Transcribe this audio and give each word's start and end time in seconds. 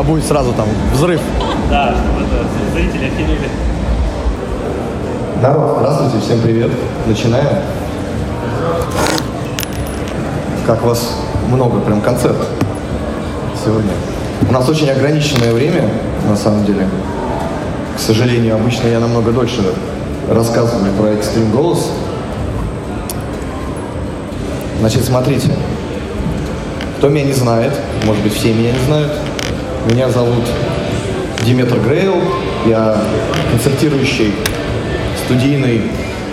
тебя 0.00 0.02
будет 0.02 0.24
сразу 0.24 0.52
там 0.52 0.66
взрыв. 0.94 1.20
Да, 1.68 1.94
чтобы 1.94 2.24
это, 2.24 2.46
зрители 2.72 3.06
охерели. 3.06 3.48
Народ, 5.42 5.76
здравствуйте, 5.78 6.24
всем 6.24 6.40
привет. 6.40 6.70
Начинаем. 7.06 7.58
Как 10.66 10.82
вас 10.82 11.16
много, 11.48 11.80
прям 11.80 12.00
концерт 12.00 12.36
сегодня. 13.64 13.92
У 14.48 14.52
нас 14.52 14.68
очень 14.68 14.90
ограниченное 14.90 15.52
время, 15.52 15.88
на 16.28 16.36
самом 16.36 16.64
деле. 16.64 16.88
К 17.96 18.00
сожалению, 18.00 18.54
обычно 18.54 18.88
я 18.88 19.00
намного 19.00 19.32
дольше 19.32 19.62
рассказываю 20.30 20.92
про 20.94 21.08
экстрим 21.10 21.50
голос. 21.50 21.90
Значит, 24.78 25.04
смотрите. 25.04 25.50
Кто 26.98 27.08
меня 27.08 27.24
не 27.24 27.32
знает, 27.32 27.72
может 28.04 28.22
быть, 28.22 28.34
все 28.34 28.52
меня 28.52 28.72
не 28.72 28.84
знают, 28.86 29.10
меня 29.86 30.08
зовут 30.08 30.44
Диметр 31.44 31.78
Грейл, 31.80 32.16
я 32.66 32.96
концертирующий 33.50 34.32
студийный 35.24 35.82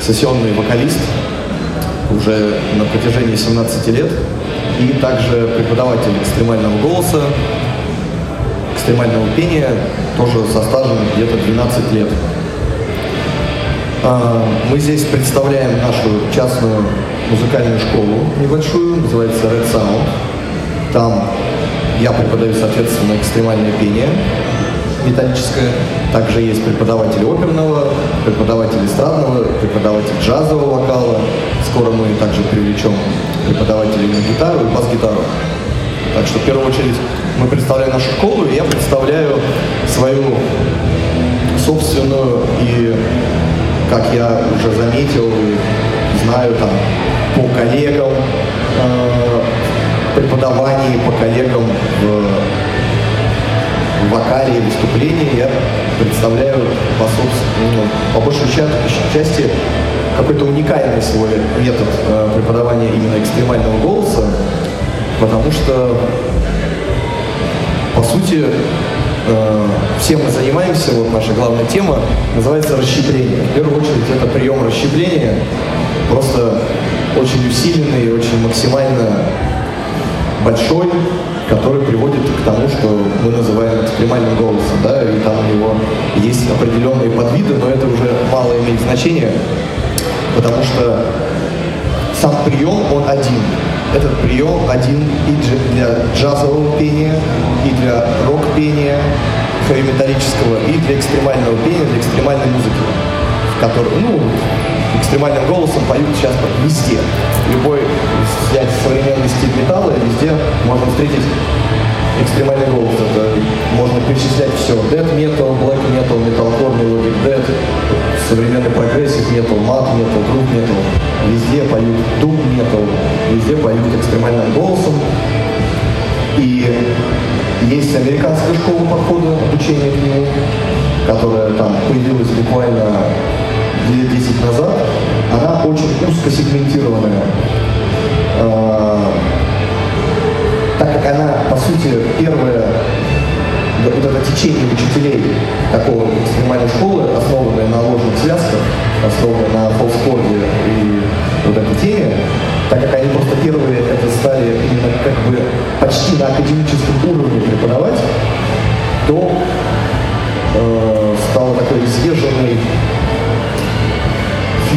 сессионный 0.01 0.53
вокалист 0.53 0.99
уже 2.11 2.59
на 2.77 2.83
протяжении 2.85 3.35
17 3.35 3.87
лет 3.87 4.11
и 4.79 4.93
также 4.99 5.47
преподаватель 5.57 6.11
экстремального 6.21 6.77
голоса, 6.81 7.21
экстремального 8.75 9.27
пения, 9.35 9.69
тоже 10.17 10.45
со 10.51 10.61
стажем 10.63 10.97
где-то 11.15 11.37
12 11.37 11.93
лет. 11.93 12.07
А, 14.03 14.45
мы 14.69 14.77
здесь 14.77 15.05
представляем 15.05 15.77
нашу 15.77 16.33
частную 16.33 16.83
музыкальную 17.31 17.79
школу 17.79 18.25
небольшую, 18.39 18.97
называется 18.97 19.47
Red 19.47 19.73
Sound. 19.73 20.01
Там 20.93 21.23
я 21.99 22.11
преподаю, 22.11 22.53
соответственно, 22.53 23.15
экстремальное 23.15 23.71
пение 23.73 24.07
металлическое. 25.05 25.71
Также 26.11 26.41
есть 26.41 26.63
преподаватели 26.63 27.23
оперного, 27.23 27.87
преподаватель 28.25 28.85
эстрадного, 28.85 29.43
преподаватель 29.61 30.13
джазового 30.21 30.79
вокала. 30.79 31.19
Скоро 31.71 31.91
мы 31.91 32.05
также 32.19 32.41
привлечем 32.43 32.93
преподавателей 33.47 34.07
на 34.07 34.19
гитару 34.27 34.59
и 34.59 34.75
бас-гитару. 34.75 35.21
Так 36.15 36.27
что 36.27 36.39
в 36.39 36.43
первую 36.43 36.67
очередь 36.67 36.95
мы 37.39 37.47
представляем 37.47 37.93
нашу 37.93 38.09
школу, 38.11 38.45
и 38.45 38.55
я 38.55 38.63
представляю 38.63 39.39
свою 39.87 40.23
собственную 41.65 42.41
и, 42.61 42.95
как 43.89 44.13
я 44.13 44.41
уже 44.55 44.75
заметил 44.75 45.31
знаю 46.23 46.53
там 46.55 46.69
по 47.35 47.47
коллегам, 47.55 48.11
э, 48.11 49.41
преподавании, 50.17 50.99
по 51.05 51.11
коллегам 51.11 51.63
в 52.01 52.57
в 54.07 54.11
вокале 54.11 54.57
и 54.57 54.61
выступлении 54.61 55.37
я 55.37 55.49
представляю 55.99 56.55
по, 56.99 57.05
ну, 57.05 57.83
по 58.13 58.21
большей 58.21 58.47
части 59.13 59.49
какой-то 60.17 60.45
уникальный 60.45 61.01
свой 61.01 61.29
метод 61.59 61.87
э, 62.07 62.29
преподавания 62.35 62.89
именно 62.89 63.21
экстремального 63.21 63.77
голоса, 63.79 64.23
потому 65.19 65.51
что, 65.51 65.97
по 67.95 68.03
сути, 68.03 68.45
э, 69.27 69.67
всем 69.99 70.23
мы 70.23 70.31
занимаемся, 70.31 70.91
вот 70.91 71.11
наша 71.11 71.33
главная 71.33 71.65
тема 71.65 71.99
называется 72.35 72.77
расщепление. 72.77 73.43
В 73.51 73.55
первую 73.55 73.77
очередь 73.77 74.09
это 74.15 74.27
прием 74.27 74.65
расщепления, 74.65 75.35
просто 76.09 76.61
очень 77.19 77.47
усиленный 77.47 78.13
очень 78.13 78.41
максимально 78.43 79.23
большой, 80.43 80.89
который 81.49 81.81
приводит 81.81 82.21
к 82.21 82.45
тому, 82.45 82.67
что 82.67 82.87
мы 83.23 83.31
называем 83.31 83.83
экстремальным 83.83 84.35
голосом, 84.35 84.77
да, 84.83 85.01
и 85.01 85.19
там 85.19 85.35
у 85.39 85.53
него 85.53 85.75
есть 86.17 86.49
определенные 86.49 87.09
подвиды, 87.11 87.55
но 87.55 87.69
это 87.69 87.85
уже 87.85 88.11
мало 88.31 88.53
имеет 88.59 88.81
значения, 88.81 89.31
потому 90.35 90.63
что 90.63 91.05
сам 92.19 92.35
прием, 92.45 92.81
он 92.93 93.03
один. 93.07 93.41
Этот 93.95 94.19
прием 94.19 94.69
один 94.69 95.01
и 95.01 95.73
для 95.73 95.87
джазового 96.13 96.77
пения, 96.77 97.13
и 97.65 97.69
для 97.81 98.05
рок-пения, 98.27 98.97
хэви-металлического, 99.67 100.57
и 100.67 100.73
для 100.79 100.97
экстремального 100.97 101.55
пения, 101.63 101.85
для 101.85 101.99
экстремальной 101.99 102.47
музыки, 102.47 102.83
в 103.55 103.61
которой, 103.61 103.91
ну, 104.01 104.19
экстремальным 104.99 105.45
голосом 105.47 105.81
поют 105.87 106.07
сейчас 106.17 106.33
везде. 106.63 106.99
Любой 107.53 107.79
взять 108.49 108.69
современный 108.83 109.29
стиль 109.29 109.61
металла, 109.61 109.93
везде 109.93 110.33
можно 110.65 110.85
встретить 110.87 111.23
экстремальный 112.21 112.67
голос. 112.67 112.95
Это 112.95 113.39
можно 113.75 113.99
перечислять 114.01 114.53
все. 114.55 114.73
Death 114.91 115.15
metal, 115.15 115.55
black 115.61 115.79
metal, 115.93 116.17
metalcore, 116.25 116.73
melodic 116.79 117.13
death, 117.25 117.45
современный 118.29 118.69
прогрессив 118.71 119.31
metal, 119.31 119.59
мат 119.65 119.87
metal, 119.95 120.23
groove 120.29 120.49
metal. 120.55 120.81
Везде 121.29 121.63
поют 121.69 121.97
doom 122.21 122.39
metal, 122.55 122.85
везде 123.31 123.55
поют 123.57 123.95
экстремальным 123.99 124.53
голосом. 124.53 124.93
И 126.37 126.67
есть 127.69 127.95
американская 127.95 128.53
школа 128.53 128.85
подхода 128.89 129.37
обучения 129.49 129.91
к 129.91 129.95
нему, 129.95 130.25
которая 131.07 131.51
там 131.53 131.75
появилась 131.87 132.29
буквально 132.29 132.83
лет 133.89 134.09
10 134.09 134.45
назад, 134.45 134.77
она 135.31 135.63
очень 135.65 135.89
узко 136.07 136.29
сегментированная. 136.29 137.23
А, 138.39 139.11
так 140.79 140.93
как 140.93 141.15
она, 141.15 141.33
по 141.49 141.57
сути, 141.57 141.99
первая 142.19 142.65
вот 143.83 143.93
это 143.93 144.31
течение 144.31 144.65
учителей 144.71 145.23
такого 145.71 146.05
экстремальной 146.23 146.67
школы, 146.67 147.03
основанное 147.17 147.67
на 147.67 147.81
ложных 147.81 148.17
связках, 148.21 148.59
основанное 149.05 149.49
на 149.53 149.69
фолскорде 149.71 150.37
и 150.67 151.01
вот 151.45 151.57
этой 151.57 151.75
теме, 151.81 152.17
так 152.69 152.81
как 152.81 152.95
они 152.95 153.09
просто 153.09 153.35
первые 153.37 153.79
это 153.79 154.09
стали 154.19 154.57
именно 154.69 154.91
как 155.03 155.13
бы 155.25 155.39
почти 155.79 156.17
на 156.17 156.27
академическом 156.27 157.09
уровне 157.09 157.41
преподавать, 157.41 157.99
то 159.07 159.31
э, 160.55 161.15
стало 161.31 161.55
такой 161.55 161.85
изверженной 161.85 162.57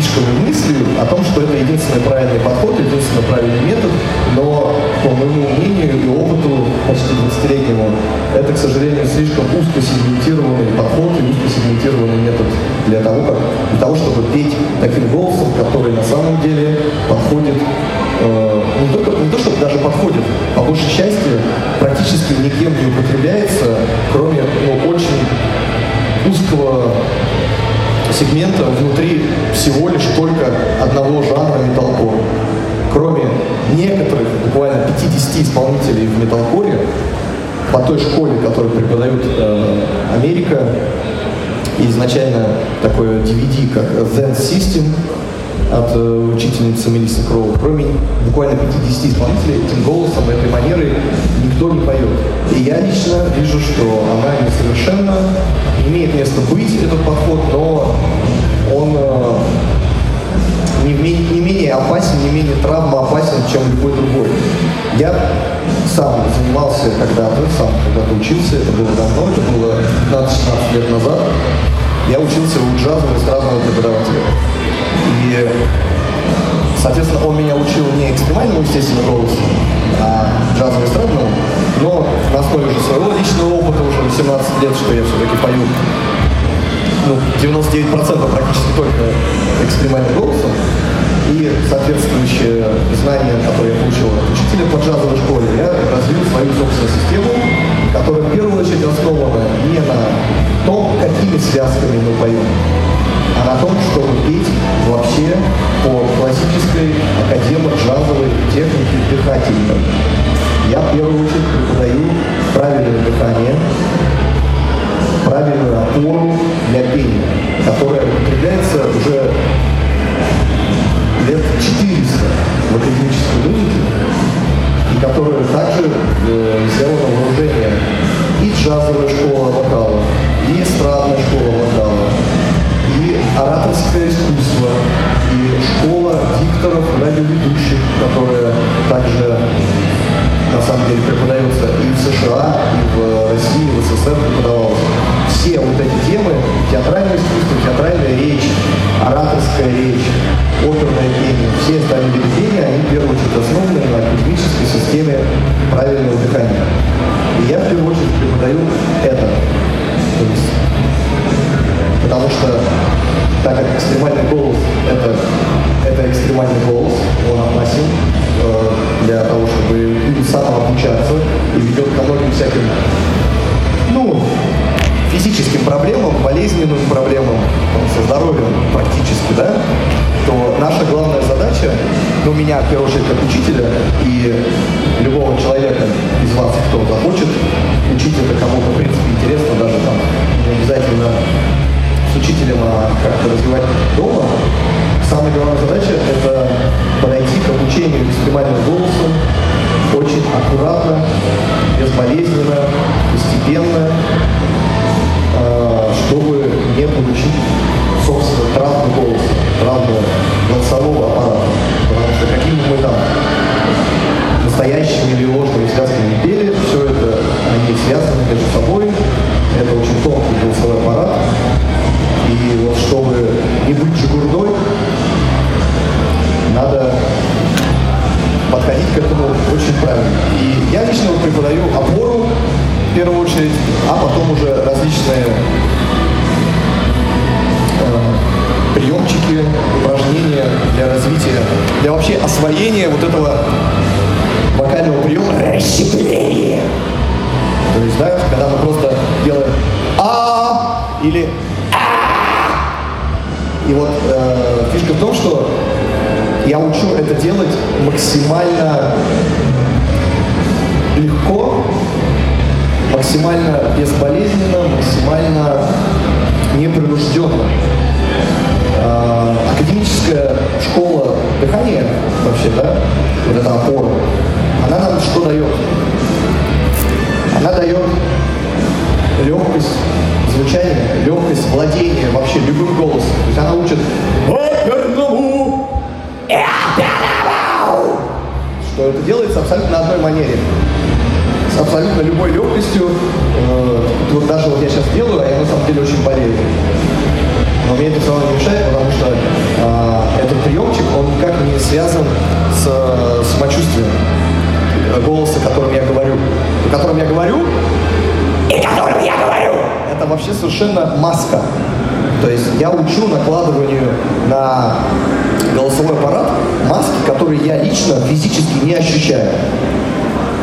фишками 0.00 0.48
мыслью 0.48 0.86
о 0.98 1.04
том, 1.04 1.22
что 1.24 1.42
это 1.42 1.52
единственный 1.56 2.00
правильный 2.00 2.40
подход, 2.40 2.78
единственный 2.78 3.22
правильный 3.28 3.60
метод, 3.60 3.90
но 4.34 4.74
по 5.04 5.10
моему 5.10 5.48
мнению 5.50 6.04
и 6.04 6.08
опыту 6.08 6.64
почти 6.88 7.12
20-летнему, 7.12 7.90
это, 8.34 8.52
к 8.52 8.56
сожалению, 8.56 9.06
слишком 9.06 9.44
узко 9.44 9.80
сегментированный 9.80 10.72
подход 10.76 11.12
и 11.20 11.30
узко 11.30 11.48
сегментированный 11.48 12.16
метод 12.16 12.46
для 12.86 13.00
того, 13.00 13.24
как, 13.26 13.36
для 13.72 13.80
того, 13.80 13.96
чтобы 13.96 14.22
петь 14.32 14.56
таким 14.80 15.08
голосом, 15.08 15.52
который 15.52 15.92
на 15.92 16.04
самом 16.04 16.40
деле 16.40 16.78
подходит 17.08 17.56
э, 18.20 18.62
не, 18.80 18.92
только, 18.92 19.10
не 19.20 19.30
то, 19.30 19.38
чтобы 19.38 19.56
даже 19.60 19.78
подходит, 19.78 20.24
по 20.56 20.62
большей 20.62 20.88
части 20.88 21.36
практически 21.78 22.32
никем 22.40 22.72
не 22.72 22.90
употребляется, 22.90 23.76
кроме 24.12 24.42
ну, 24.64 24.90
очень 24.90 25.20
узкого 26.26 26.92
сегмента 28.12 28.64
внутри 28.64 29.22
всего 29.54 29.88
лишь 29.88 30.04
только 30.16 30.46
одного 30.82 31.22
жанра 31.22 31.58
металкор. 31.58 32.14
Кроме 32.92 33.22
некоторых, 33.74 34.28
буквально 34.44 34.84
50 34.86 35.42
исполнителей 35.42 36.06
в 36.06 36.18
металкоре, 36.18 36.78
по 37.72 37.78
той 37.80 37.98
школе, 37.98 38.32
которую 38.44 38.74
преподают 38.74 39.22
э, 39.24 39.84
Америка, 40.14 40.58
изначально 41.78 42.46
такое 42.82 43.20
DVD, 43.20 43.72
как 43.72 43.84
Zen 44.08 44.32
System, 44.32 44.86
от 45.72 45.94
э, 45.94 46.32
учительницы 46.34 46.90
Мелиссы 46.90 47.22
Кроу. 47.26 47.54
Кроме 47.60 47.86
буквально 48.26 48.58
50 48.58 49.06
исполнителей, 49.06 49.64
этим 49.64 49.84
голосом, 49.84 50.28
этой 50.28 50.50
манерой 50.50 50.94
никто 51.44 51.70
не 51.70 51.80
поет. 51.80 52.08
И 52.56 52.62
я 52.62 52.80
лично 52.80 53.24
вижу, 53.38 53.60
что 53.60 54.04
она 54.10 54.34
несовершенно 54.44 55.14
имеет 55.90 56.14
место 56.14 56.40
быть, 56.52 56.82
этот 56.82 57.04
подход, 57.04 57.40
но 57.52 57.94
он 58.72 58.96
э, 58.96 59.38
не, 60.84 60.94
не 60.94 61.40
менее 61.40 61.74
опасен, 61.74 62.22
не 62.22 62.30
менее 62.30 62.56
травмоопасен, 62.56 63.42
чем 63.50 63.62
любой 63.70 63.92
другой. 63.92 64.28
Я 64.96 65.14
сам 65.94 66.22
занимался 66.36 66.90
когда-то, 66.98 67.42
сам 67.58 67.68
когда-то 67.84 68.14
учился, 68.14 68.56
это 68.56 68.72
было 68.72 68.88
давно, 68.96 69.28
это 69.30 69.40
было 69.52 69.74
15-16 70.12 70.74
лет 70.74 70.90
назад. 70.90 71.18
Я 72.08 72.18
учился 72.18 72.58
у 72.58 72.76
джазового 72.78 73.16
эстрадного 73.16 73.60
преподавателя. 73.60 74.20
И, 75.26 75.48
соответственно, 76.80 77.26
он 77.26 77.36
меня 77.36 77.54
учил 77.54 77.84
не 77.96 78.12
экстремальному, 78.12 78.62
естественно, 78.62 79.02
голосу, 79.02 79.36
а 80.00 80.28
джазово 80.56 80.84
эстрадному, 80.84 81.28
но 81.80 82.06
на 82.32 82.38
основе 82.38 82.66
уже 82.66 82.80
своего 82.80 83.12
личного 83.12 83.54
опыта, 83.54 83.82
уже 83.82 84.00
18 84.02 84.62
лет, 84.62 84.72
что 84.76 84.94
я 84.94 85.02
все-таки 85.02 85.36
пою 85.42 85.64
ну, 87.08 87.16
99% 87.42 88.30
практически 88.30 88.70
только 88.76 89.04
экстремальным 89.64 90.14
голосом, 90.20 90.50
и 91.32 91.50
соответствующие 91.68 92.64
знания, 93.02 93.34
которые 93.46 93.74
я 93.74 93.80
получил 93.80 94.08
от 94.08 94.30
учителя 94.30 94.66
по 94.70 94.76
джазовой 94.82 95.16
школе, 95.16 95.46
я 95.56 95.70
развил 95.90 96.20
свою 96.30 96.50
собственную 96.52 96.90
систему, 96.90 97.30
которая 97.92 98.22
в 98.22 98.32
первую 98.34 98.60
очередь 98.60 98.80
связками 101.50 101.98
мы 101.98 102.12
поем, 102.20 102.46
а 103.42 103.54
на 103.54 103.60
том, 103.60 103.70
чтобы 103.90 104.08
петь 104.26 104.46
вообще 104.88 105.34
по 105.82 106.06
классической 106.18 106.94
академо-джазовой 107.20 108.30
технике 108.54 108.96
дыхательной. 109.10 109.82
Я 110.70 110.78
в 110.78 110.94
первую 110.94 111.24
очередь 111.24 111.42
преподаю 111.66 111.98
правильное 112.54 113.04
дыхание, 113.04 113.56
правильную 115.24 115.82
опору 115.82 116.38
для 116.70 116.82
пения, 116.82 117.24
которая 117.64 118.02
употребляется 118.02 118.78
уже 118.96 119.32
лет 121.26 121.42
400 121.60 122.18
в 122.70 122.76
академической 122.76 123.48
музыке, 123.48 123.80
и 124.94 125.00
которая 125.00 125.42
также 125.42 125.90
э, 126.28 126.68
сделана 126.72 127.16
вооружение 127.16 127.72
и 128.40 128.52
джазовая 128.52 129.08
школа 129.08 129.50
вокала, 129.50 130.00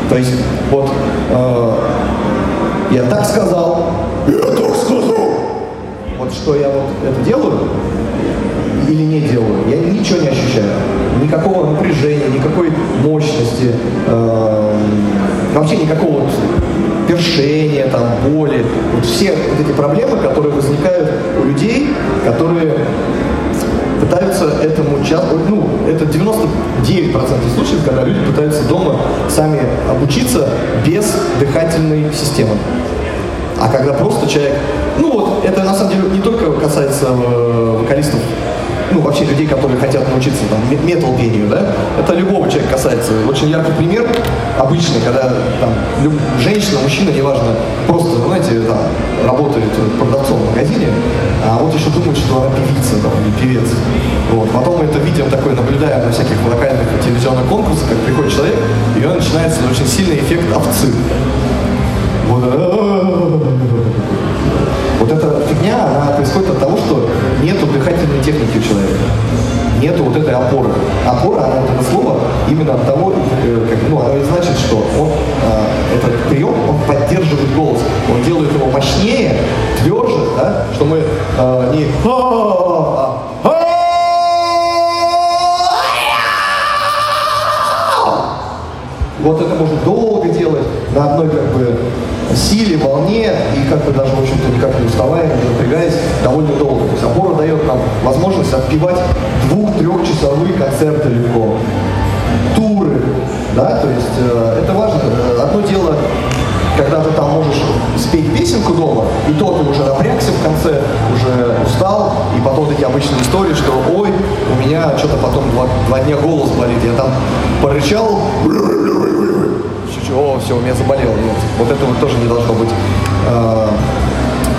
То 0.10 0.18
есть 0.18 0.32
вот 0.72 0.90
э, 1.32 1.72
я 2.92 3.04
так 3.04 3.26
сказал, 3.26 3.92
я 4.28 4.38
так 4.38 4.76
сказал. 4.76 5.16
Вот 6.18 6.34
что 6.34 6.56
я 6.56 6.70
вот 6.70 6.90
это 7.06 7.24
делаю 7.24 7.70
или 8.88 9.04
не 9.04 9.22
делаю, 9.22 9.68
я 9.68 9.78
ничего 9.78 10.22
не 10.22 10.30
ощущаю. 10.30 10.72
Никакого 11.22 11.72
напряжения, 11.72 12.28
никакой 12.34 12.72
мощности, 13.04 13.76
э, 14.08 14.76
вообще 15.54 15.78
никакого 15.78 16.22
вот 16.22 16.30
першения, 17.08 17.88
там, 17.88 18.04
боли. 18.26 18.64
Вот 18.94 19.06
все 19.06 19.32
вот 19.32 19.60
эти 19.60 19.76
проблемы, 19.76 20.18
которые 20.18 20.54
возникают 20.54 21.12
у 21.42 21.48
людей, 21.48 21.90
которые 22.26 22.74
пытаются 24.00 24.46
этому 24.62 25.04
часто, 25.04 25.36
ну, 25.48 25.68
это 25.88 26.06
99% 26.06 26.46
случаев, 27.56 27.84
когда 27.86 28.04
люди 28.04 28.20
пытаются 28.26 28.64
дома 28.68 29.00
сами 29.30 29.62
обучиться 29.90 30.50
без 30.86 31.14
дыхательной 31.40 32.14
системы. 32.14 32.56
А 33.60 33.70
когда 33.70 33.94
просто 33.94 34.28
человек, 34.28 34.56
ну 35.00 35.12
вот, 35.12 35.46
это 35.46 35.64
на 35.64 35.74
самом 35.74 35.92
деле 35.92 36.10
не 36.10 36.22
только 36.22 36.52
касается 36.52 37.08
э, 37.08 37.78
вокалистов 37.82 38.20
ну, 38.92 39.02
вообще 39.02 39.26
людей, 39.26 39.48
которые 39.48 39.80
хотят 39.80 40.08
научиться 40.10 40.44
там 40.50 40.60
метал 40.86 41.16
пению, 41.16 41.48
да, 41.48 41.74
это 42.00 42.14
любого 42.14 42.50
человека 42.50 42.74
касается. 42.74 43.12
Очень 43.28 43.50
яркий 43.50 43.72
пример, 43.74 44.08
обычный, 44.58 45.02
когда 45.02 45.24
там 45.60 45.70
люб, 46.04 46.14
женщина, 46.40 46.80
мужчина, 46.82 47.10
неважно, 47.10 47.56
просто, 47.88 48.18
знаете, 48.26 48.62
там, 48.62 48.78
работает 49.26 49.66
продавцом 50.00 50.38
в 50.38 50.50
магазине, 50.50 50.88
а 51.46 51.58
вот 51.62 51.74
еще 51.74 51.90
думает, 51.90 52.18
что 52.18 52.42
она 52.42 52.52
певица 52.56 52.96
там, 53.02 53.12
или 53.24 53.32
певец. 53.42 53.70
Вот. 54.32 54.50
Потом 54.52 54.78
мы 54.80 54.86
это 54.86 55.00
видим 55.00 55.30
такой, 55.30 55.56
наблюдаем 55.56 56.06
на 56.06 56.12
всяких 56.12 56.38
локальных 56.50 56.86
телевизионных 57.04 57.46
конкурсах, 57.48 57.90
как 57.90 57.98
приходит 58.00 58.34
человек, 58.34 58.56
и 59.00 59.06
он 59.06 59.18
начинается 59.18 59.60
очень 59.70 59.88
сильный 59.88 60.18
эффект 60.18 60.46
овцы. 60.56 60.88
Вот, 62.28 62.44
вот 65.08 65.24
эта 65.24 65.42
фигня, 65.48 65.86
она 65.86 66.12
происходит 66.12 66.50
от 66.50 66.60
того, 66.60 66.78
что 66.78 67.10
нету 67.42 67.66
дыхательной 67.68 68.22
техники 68.24 68.58
у 68.58 68.62
человека. 68.62 69.00
Нету 69.82 70.04
вот 70.04 70.16
этой 70.18 70.34
опоры. 70.34 70.70
Опора, 71.06 71.46
она 71.46 71.56
это 71.62 71.84
слово 71.92 72.20
именно 72.50 72.74
от 72.74 72.86
того, 72.86 73.14
э, 73.44 73.68
как, 73.70 73.78
ну, 73.90 74.00
оно 74.00 74.18
и 74.18 74.24
значит, 74.24 74.58
что 74.58 74.78
он, 75.00 75.10
э, 75.10 75.98
этот 75.98 76.30
прием, 76.30 76.54
он 76.68 76.78
поддерживает 76.88 77.56
голос. 77.56 77.80
Он 78.12 78.24
делает 78.24 78.52
его 78.52 78.66
мощнее, 78.68 79.40
тверже, 79.82 80.18
да, 80.36 80.66
что 80.74 80.86
мы 80.86 80.98
э, 80.98 81.74
не 81.76 81.86
«А, 82.06 83.20
а, 83.44 83.50
а». 83.50 83.68
вот 89.28 89.42
это 89.42 89.56
можно 89.56 89.76
долго 89.84 90.30
делать 90.30 90.64
на 90.96 91.12
одной 91.12 91.30
как 91.30 91.44
бы 91.54 91.78
силе, 92.38 92.78
волне 92.78 93.32
и 93.56 93.70
как 93.70 93.84
бы 93.84 93.92
даже, 93.92 94.16
в 94.16 94.20
общем-то, 94.20 94.56
никак 94.56 94.80
не 94.80 94.86
уставая, 94.86 95.26
не 95.26 95.50
напрягаясь, 95.50 95.96
довольно 96.24 96.54
долго. 96.56 96.86
То 96.86 96.92
есть 96.92 97.04
опора 97.04 97.36
дает 97.36 97.68
нам 97.68 97.80
возможность 98.04 98.54
отпевать 98.54 98.98
двух-трехчасовые 99.50 100.54
концерты 100.54 101.10
легко. 101.10 101.58
Туры, 102.56 103.02
да, 103.56 103.80
то 103.80 103.90
есть 103.90 104.18
э, 104.20 104.62
это 104.64 104.74
важно. 104.74 105.02
Одно 105.42 105.62
дело 105.62 105.96
когда 106.78 107.02
ты 107.02 107.10
там 107.12 107.32
можешь 107.32 107.60
спеть 107.98 108.32
песенку 108.38 108.74
дома, 108.74 109.06
и 109.28 109.34
то 109.34 109.58
ты 109.58 109.70
уже 109.70 109.84
напрягся 109.84 110.32
в 110.32 110.44
конце, 110.44 110.80
уже 111.14 111.58
устал, 111.66 112.14
и 112.38 112.42
потом 112.42 112.68
такие 112.68 112.86
обычные 112.86 113.20
истории, 113.22 113.54
что 113.54 113.72
ой, 113.96 114.10
у 114.12 114.64
меня 114.64 114.96
что-то 114.98 115.18
потом 115.18 115.50
два, 115.52 115.68
два 115.88 116.00
дня 116.02 116.16
голос 116.18 116.52
болит, 116.52 116.78
я 116.86 116.94
там 116.94 117.10
порычал, 117.62 118.20
о, 120.14 120.40
все, 120.40 120.56
у 120.56 120.62
меня 120.62 120.74
заболело. 120.74 121.16
Нет, 121.16 121.36
вот 121.58 121.72
этого 121.72 121.94
тоже 121.96 122.18
не 122.18 122.28
должно 122.28 122.54
быть. 122.54 122.70
А, 123.28 123.70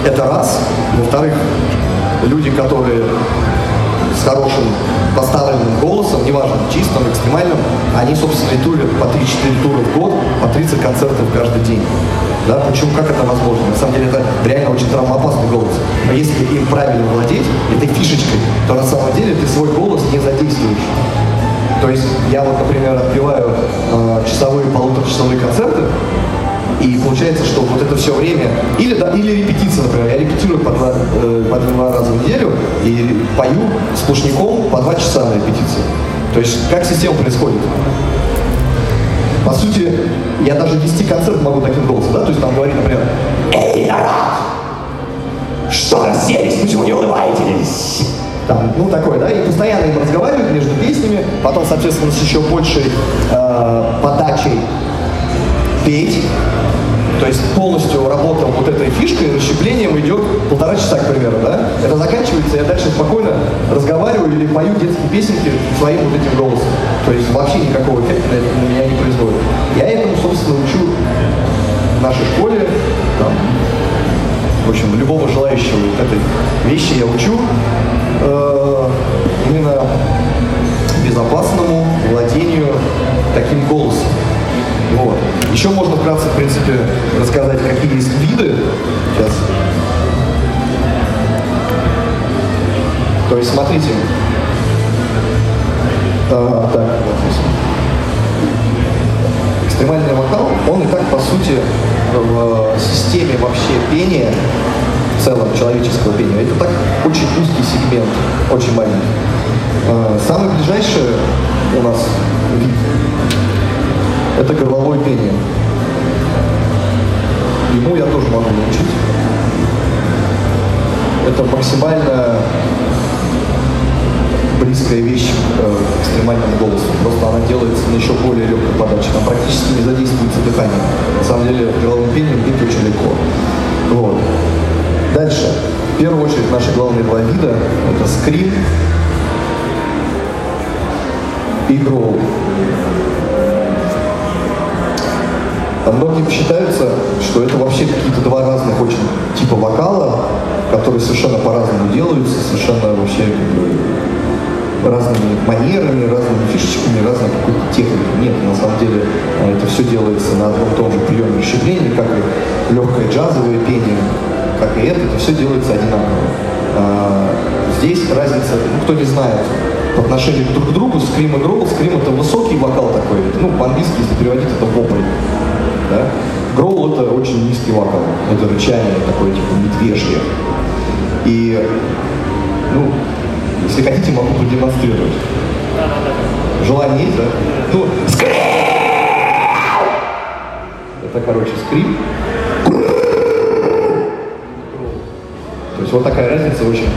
это 0.04 0.24
раз. 0.24 0.60
Во-вторых, 0.98 1.34
люди, 2.24 2.50
которые 2.50 3.04
с 4.18 4.24
хорошим 4.24 4.64
поставленным 5.16 5.80
голосом, 5.80 6.24
неважно, 6.24 6.56
чистым, 6.72 7.08
экстремальным, 7.10 7.56
они, 7.96 8.14
собственно, 8.14 8.50
и 8.50 8.58
по 8.58 9.04
3-4 9.04 9.62
тура 9.62 9.78
в 9.78 9.98
год, 9.98 10.12
по 10.42 10.48
30 10.48 10.80
концертов 10.80 11.26
каждый 11.34 11.62
день. 11.62 11.82
Да, 12.46 12.60
почему, 12.60 12.90
как 12.96 13.10
это 13.10 13.22
возможно? 13.24 13.66
На 13.66 13.76
самом 13.76 13.94
деле 13.94 14.06
это 14.06 14.22
реально 14.44 14.70
очень 14.70 14.88
травмоопасный 14.88 15.48
голос. 15.48 15.74
Но 16.06 16.12
если 16.12 16.44
им 16.44 16.66
правильно 16.66 17.06
владеть, 17.12 17.44
этой 17.76 17.88
фишечкой, 17.88 18.40
то 18.66 18.74
на 18.74 18.84
самом 18.84 19.12
деле 19.14 19.34
ты 19.34 19.46
свой 19.46 19.68
голос 19.68 20.02
не 20.12 20.18
задействуешь. 20.18 20.78
То 21.80 21.90
есть 21.90 22.04
я 22.30 22.42
вот, 22.42 22.58
например, 22.58 22.96
отпеваю 22.96 23.50
э, 23.92 24.22
часовые, 24.26 24.66
полуторачасовые 24.66 25.38
концерты, 25.38 25.82
и 26.80 26.98
получается, 27.04 27.44
что 27.44 27.62
вот 27.62 27.82
это 27.82 27.96
все 27.96 28.14
время, 28.14 28.46
или, 28.78 28.94
да, 28.94 29.12
или 29.14 29.42
репетиция, 29.42 29.82
например, 29.84 30.08
я 30.08 30.18
репетирую 30.18 30.60
по 30.60 30.70
два, 30.70 30.92
э, 31.22 31.44
по 31.50 31.58
два 31.58 31.92
раза 31.92 32.12
в 32.12 32.22
неделю 32.22 32.52
и 32.84 33.24
пою 33.36 33.62
сплошняком 33.96 34.64
по 34.70 34.80
два 34.80 34.94
часа 34.94 35.24
на 35.24 35.34
репетиции. 35.34 35.82
То 36.34 36.40
есть 36.40 36.68
как 36.70 36.84
система 36.84 37.16
происходит? 37.16 37.60
По 39.44 39.52
сути, 39.52 40.00
я 40.44 40.54
даже 40.54 40.76
вести 40.78 41.04
концерт 41.04 41.42
могу 41.42 41.60
таким 41.60 41.86
голосом, 41.86 42.12
да? 42.12 42.20
То 42.20 42.28
есть 42.28 42.40
там 42.40 42.54
говорит, 42.54 42.76
например, 42.76 43.00
«Эй, 43.52 43.86
народ! 43.86 44.10
Что 45.70 46.06
расселись? 46.06 46.60
Почему 46.60 46.84
не 46.84 46.92
улыбаетесь?» 46.92 48.17
Там, 48.48 48.72
ну, 48.78 48.88
такое, 48.88 49.18
да, 49.18 49.28
и 49.30 49.44
постоянно 49.46 49.84
им 49.84 50.00
разговаривают 50.00 50.50
между 50.52 50.74
песнями, 50.76 51.22
потом, 51.44 51.66
соответственно, 51.68 52.10
с 52.10 52.22
еще 52.22 52.40
большей 52.40 52.84
э, 53.30 53.84
подачей 54.02 54.58
петь, 55.84 56.24
то 57.20 57.26
есть 57.26 57.40
полностью 57.54 58.08
работа 58.08 58.46
вот 58.46 58.66
этой 58.68 58.88
фишкой, 58.88 59.34
расщеплением 59.36 59.98
идет 59.98 60.20
полтора 60.48 60.76
часа, 60.76 60.96
к 60.96 61.12
примеру, 61.12 61.36
да? 61.42 61.60
Это 61.84 61.96
заканчивается, 61.96 62.56
я 62.56 62.64
дальше 62.64 62.88
спокойно 62.88 63.32
разговариваю 63.70 64.32
или 64.32 64.46
пою 64.46 64.74
детские 64.74 65.08
песенки 65.10 65.52
своим 65.78 65.98
вот 66.08 66.18
этим 66.18 66.38
голосом. 66.38 66.68
То 67.04 67.12
есть 67.12 67.30
вообще 67.32 67.58
никакого 67.58 68.00
эффекта 68.00 68.28
на, 68.34 68.62
на 68.62 68.72
меня 68.72 68.86
не 68.86 68.96
производит. 68.96 69.40
Я 69.76 69.88
этому, 69.88 70.16
собственно, 70.16 70.56
учу 70.56 70.88
в 71.98 72.02
нашей 72.02 72.24
школе, 72.34 72.66
там, 73.18 73.32
в 74.66 74.70
общем, 74.70 74.98
любого 74.98 75.28
желающего 75.28 75.76
вот 75.76 76.06
этой 76.06 76.70
вещи 76.70 76.94
я 76.98 77.04
учу 77.04 77.38
именно 79.48 79.86
безопасному 81.04 81.86
владению 82.10 82.74
таким 83.34 83.66
голосом. 83.66 84.08
Вот. 84.96 85.16
Еще 85.52 85.68
можно 85.68 85.96
вкратце, 85.96 86.26
в 86.28 86.36
принципе, 86.36 86.72
рассказать, 87.20 87.58
какие 87.62 87.94
есть 87.96 88.10
виды. 88.20 88.54
Сейчас. 89.16 89.32
То 93.28 93.36
есть, 93.36 93.50
смотрите. 93.52 93.90
А, 96.30 96.70
так, 96.72 96.82
вот 97.06 97.14
здесь. 97.22 97.38
Экстремальный 99.66 100.14
вокал, 100.14 100.48
он 100.68 100.82
и 100.82 100.86
так, 100.86 101.04
по 101.10 101.18
сути, 101.18 101.58
в 102.14 102.78
системе 102.78 103.36
вообще 103.38 103.78
пения, 103.90 104.32
целом 105.22 105.48
человеческого 105.56 106.12
пения, 106.14 106.42
это 106.42 106.54
так 106.58 106.68
очень 107.04 107.26
узкий 107.40 107.62
сегмент, 107.62 108.08
очень 108.50 108.74
маленький. 108.74 108.96
А, 109.88 110.18
самый 110.26 110.50
ближайший 110.56 111.02
у 111.78 111.82
нас 111.82 111.96
вид– 112.58 112.74
это 114.40 114.54
горловое 114.54 114.98
пение. 115.00 115.32
Ему 117.74 117.96
я 117.96 118.04
тоже 118.04 118.26
могу 118.28 118.50
научить. 118.50 118.88
Это 121.28 121.44
максимально 121.44 122.36
близкая 124.60 125.00
вещь 125.00 125.30
к 125.56 125.60
э, 125.60 125.76
экстремальному 126.00 126.56
голосу. 126.58 126.84
Просто 127.02 127.28
она 127.28 127.46
делается 127.46 127.82
на 127.90 127.96
еще 127.96 128.12
более 128.14 128.46
легкой 128.46 128.74
подаче. 128.78 129.08
Там 129.12 129.24
практически 129.24 129.72
не 129.78 129.82
задействуется 129.82 130.40
дыхание. 130.44 130.80
На 131.18 131.24
самом 131.24 131.48
деле 131.48 131.72
головным 131.82 132.10
пением 132.10 132.40
бить 132.40 132.62
очень 132.62 132.86
легко. 132.86 133.12
Вот. 133.92 134.16
Дальше. 135.14 135.52
В 135.94 136.00
первую 136.00 136.24
очередь 136.24 136.50
наши 136.52 136.72
главные 136.74 137.02
два 137.02 137.20
вида– 137.20 137.54
это 137.94 138.08
скрин 138.08 138.52
и 141.68 141.76
гроул. 141.78 142.18
А 145.86 145.92
многие 145.92 146.30
считаются, 146.30 146.90
что 147.22 147.42
это 147.42 147.56
вообще 147.56 147.86
какие-то 147.86 148.20
два 148.20 148.42
разных 148.46 148.80
очень 148.80 148.98
типа 149.38 149.56
вокала, 149.56 150.26
которые 150.70 151.00
совершенно 151.00 151.38
по-разному 151.38 151.92
делаются, 151.92 152.36
совершенно 152.40 152.94
вообще 152.94 153.24
разными 154.84 155.38
манерами, 155.46 156.04
разными 156.04 156.46
фишечками, 156.52 157.04
разной 157.04 157.30
какой-то 157.30 157.74
техникой. 157.74 158.20
Нет, 158.20 158.34
на 158.44 158.54
самом 158.54 158.78
деле 158.78 159.02
э, 159.40 159.56
это 159.56 159.66
все 159.66 159.82
делается 159.84 160.36
на 160.36 160.48
одном 160.48 160.68
и 160.72 160.76
том 160.76 160.92
же 160.92 160.98
приеме 161.00 161.38
расщепления, 161.38 161.90
как 161.96 162.06
и 162.06 162.74
легкое 162.74 163.10
джазовое 163.10 163.58
пение, 163.66 163.96
как 164.58 164.76
и 164.76 164.86
это, 164.86 165.00
это 165.00 165.18
все 165.18 165.32
делается 165.32 165.72
одинаково. 165.72 166.28
А, 166.76 167.30
здесь 167.78 168.10
разница, 168.10 168.54
ну, 168.54 168.82
кто 168.84 168.94
не 168.94 169.04
знает, 169.04 169.40
по 169.96 170.02
отношению 170.02 170.46
друг 170.52 170.68
к 170.70 170.72
другу, 170.72 171.00
скрим 171.00 171.36
и 171.36 171.38
гроул, 171.38 171.66
скрим 171.66 171.96
это 171.96 172.10
высокий 172.10 172.56
вокал 172.56 172.88
такой, 172.88 173.18
ну, 173.40 173.50
по-английски, 173.58 173.92
если 173.98 174.14
переводить, 174.14 174.48
это 174.56 174.64
вопль. 174.64 175.02
Да? 175.90 176.06
Гроул 176.56 176.92
это 176.92 177.10
очень 177.10 177.48
низкий 177.48 177.72
вокал, 177.72 178.02
это 178.32 178.52
рычание 178.52 178.94
такое, 179.06 179.32
типа 179.32 179.54
медвежье. 179.54 180.18
И, 181.24 181.66
ну, 182.74 182.92
если 183.64 183.82
хотите, 183.82 184.12
могу 184.12 184.34
продемонстрировать. 184.34 185.12
Желание 186.64 187.04
есть, 187.06 187.16
да? 187.16 187.24
Ну, 187.72 187.86
скрип! 188.08 188.32
Это, 191.04 191.20
короче, 191.24 191.52
скрип. 191.66 191.86
То 195.78 195.82
есть 195.82 195.92
вот 195.92 196.02
такая 196.02 196.28
разница 196.28 196.64
очень... 196.64 196.88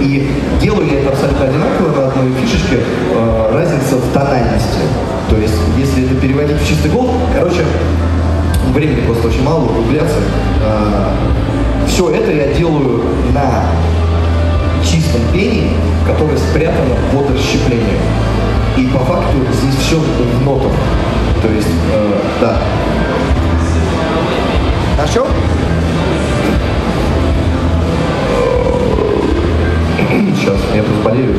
И 0.00 0.30
делаю 0.60 0.86
я 0.86 1.00
это 1.00 1.08
абсолютно 1.08 1.44
одинаково 1.44 1.88
на 2.00 2.06
одной 2.06 2.32
фишечке. 2.40 2.78
Э, 3.16 3.50
разница 3.52 3.96
в 3.96 4.12
тональности. 4.14 4.78
То 5.28 5.36
есть, 5.36 5.56
если 5.76 6.04
это 6.04 6.14
переводить 6.14 6.56
в 6.56 6.68
чистый 6.68 6.92
гол, 6.92 7.10
короче, 7.36 7.64
времени 8.72 9.04
просто 9.06 9.26
очень 9.26 9.42
мало 9.42 9.64
углубляться. 9.64 10.18
Э, 10.62 11.08
все 11.88 12.10
это 12.10 12.30
я 12.30 12.54
делаю 12.54 13.02
на 13.34 13.64
чистом 14.84 15.22
пении, 15.32 15.72
которое 16.06 16.36
спрятано 16.36 16.94
под 17.12 17.28
расщеплением. 17.36 17.98
И 18.76 18.86
по 18.86 19.00
факту 19.00 19.38
здесь 19.52 19.74
все 19.84 19.96
в 19.96 20.44
нотах. 20.44 20.70
То 21.42 21.48
есть, 21.48 21.66
э, 21.92 22.20
да. 22.40 22.58
Хорошо? 24.96 25.26
Сейчас, 30.12 30.58
я 30.74 30.82
тут 30.82 31.02
болею. 31.02 31.34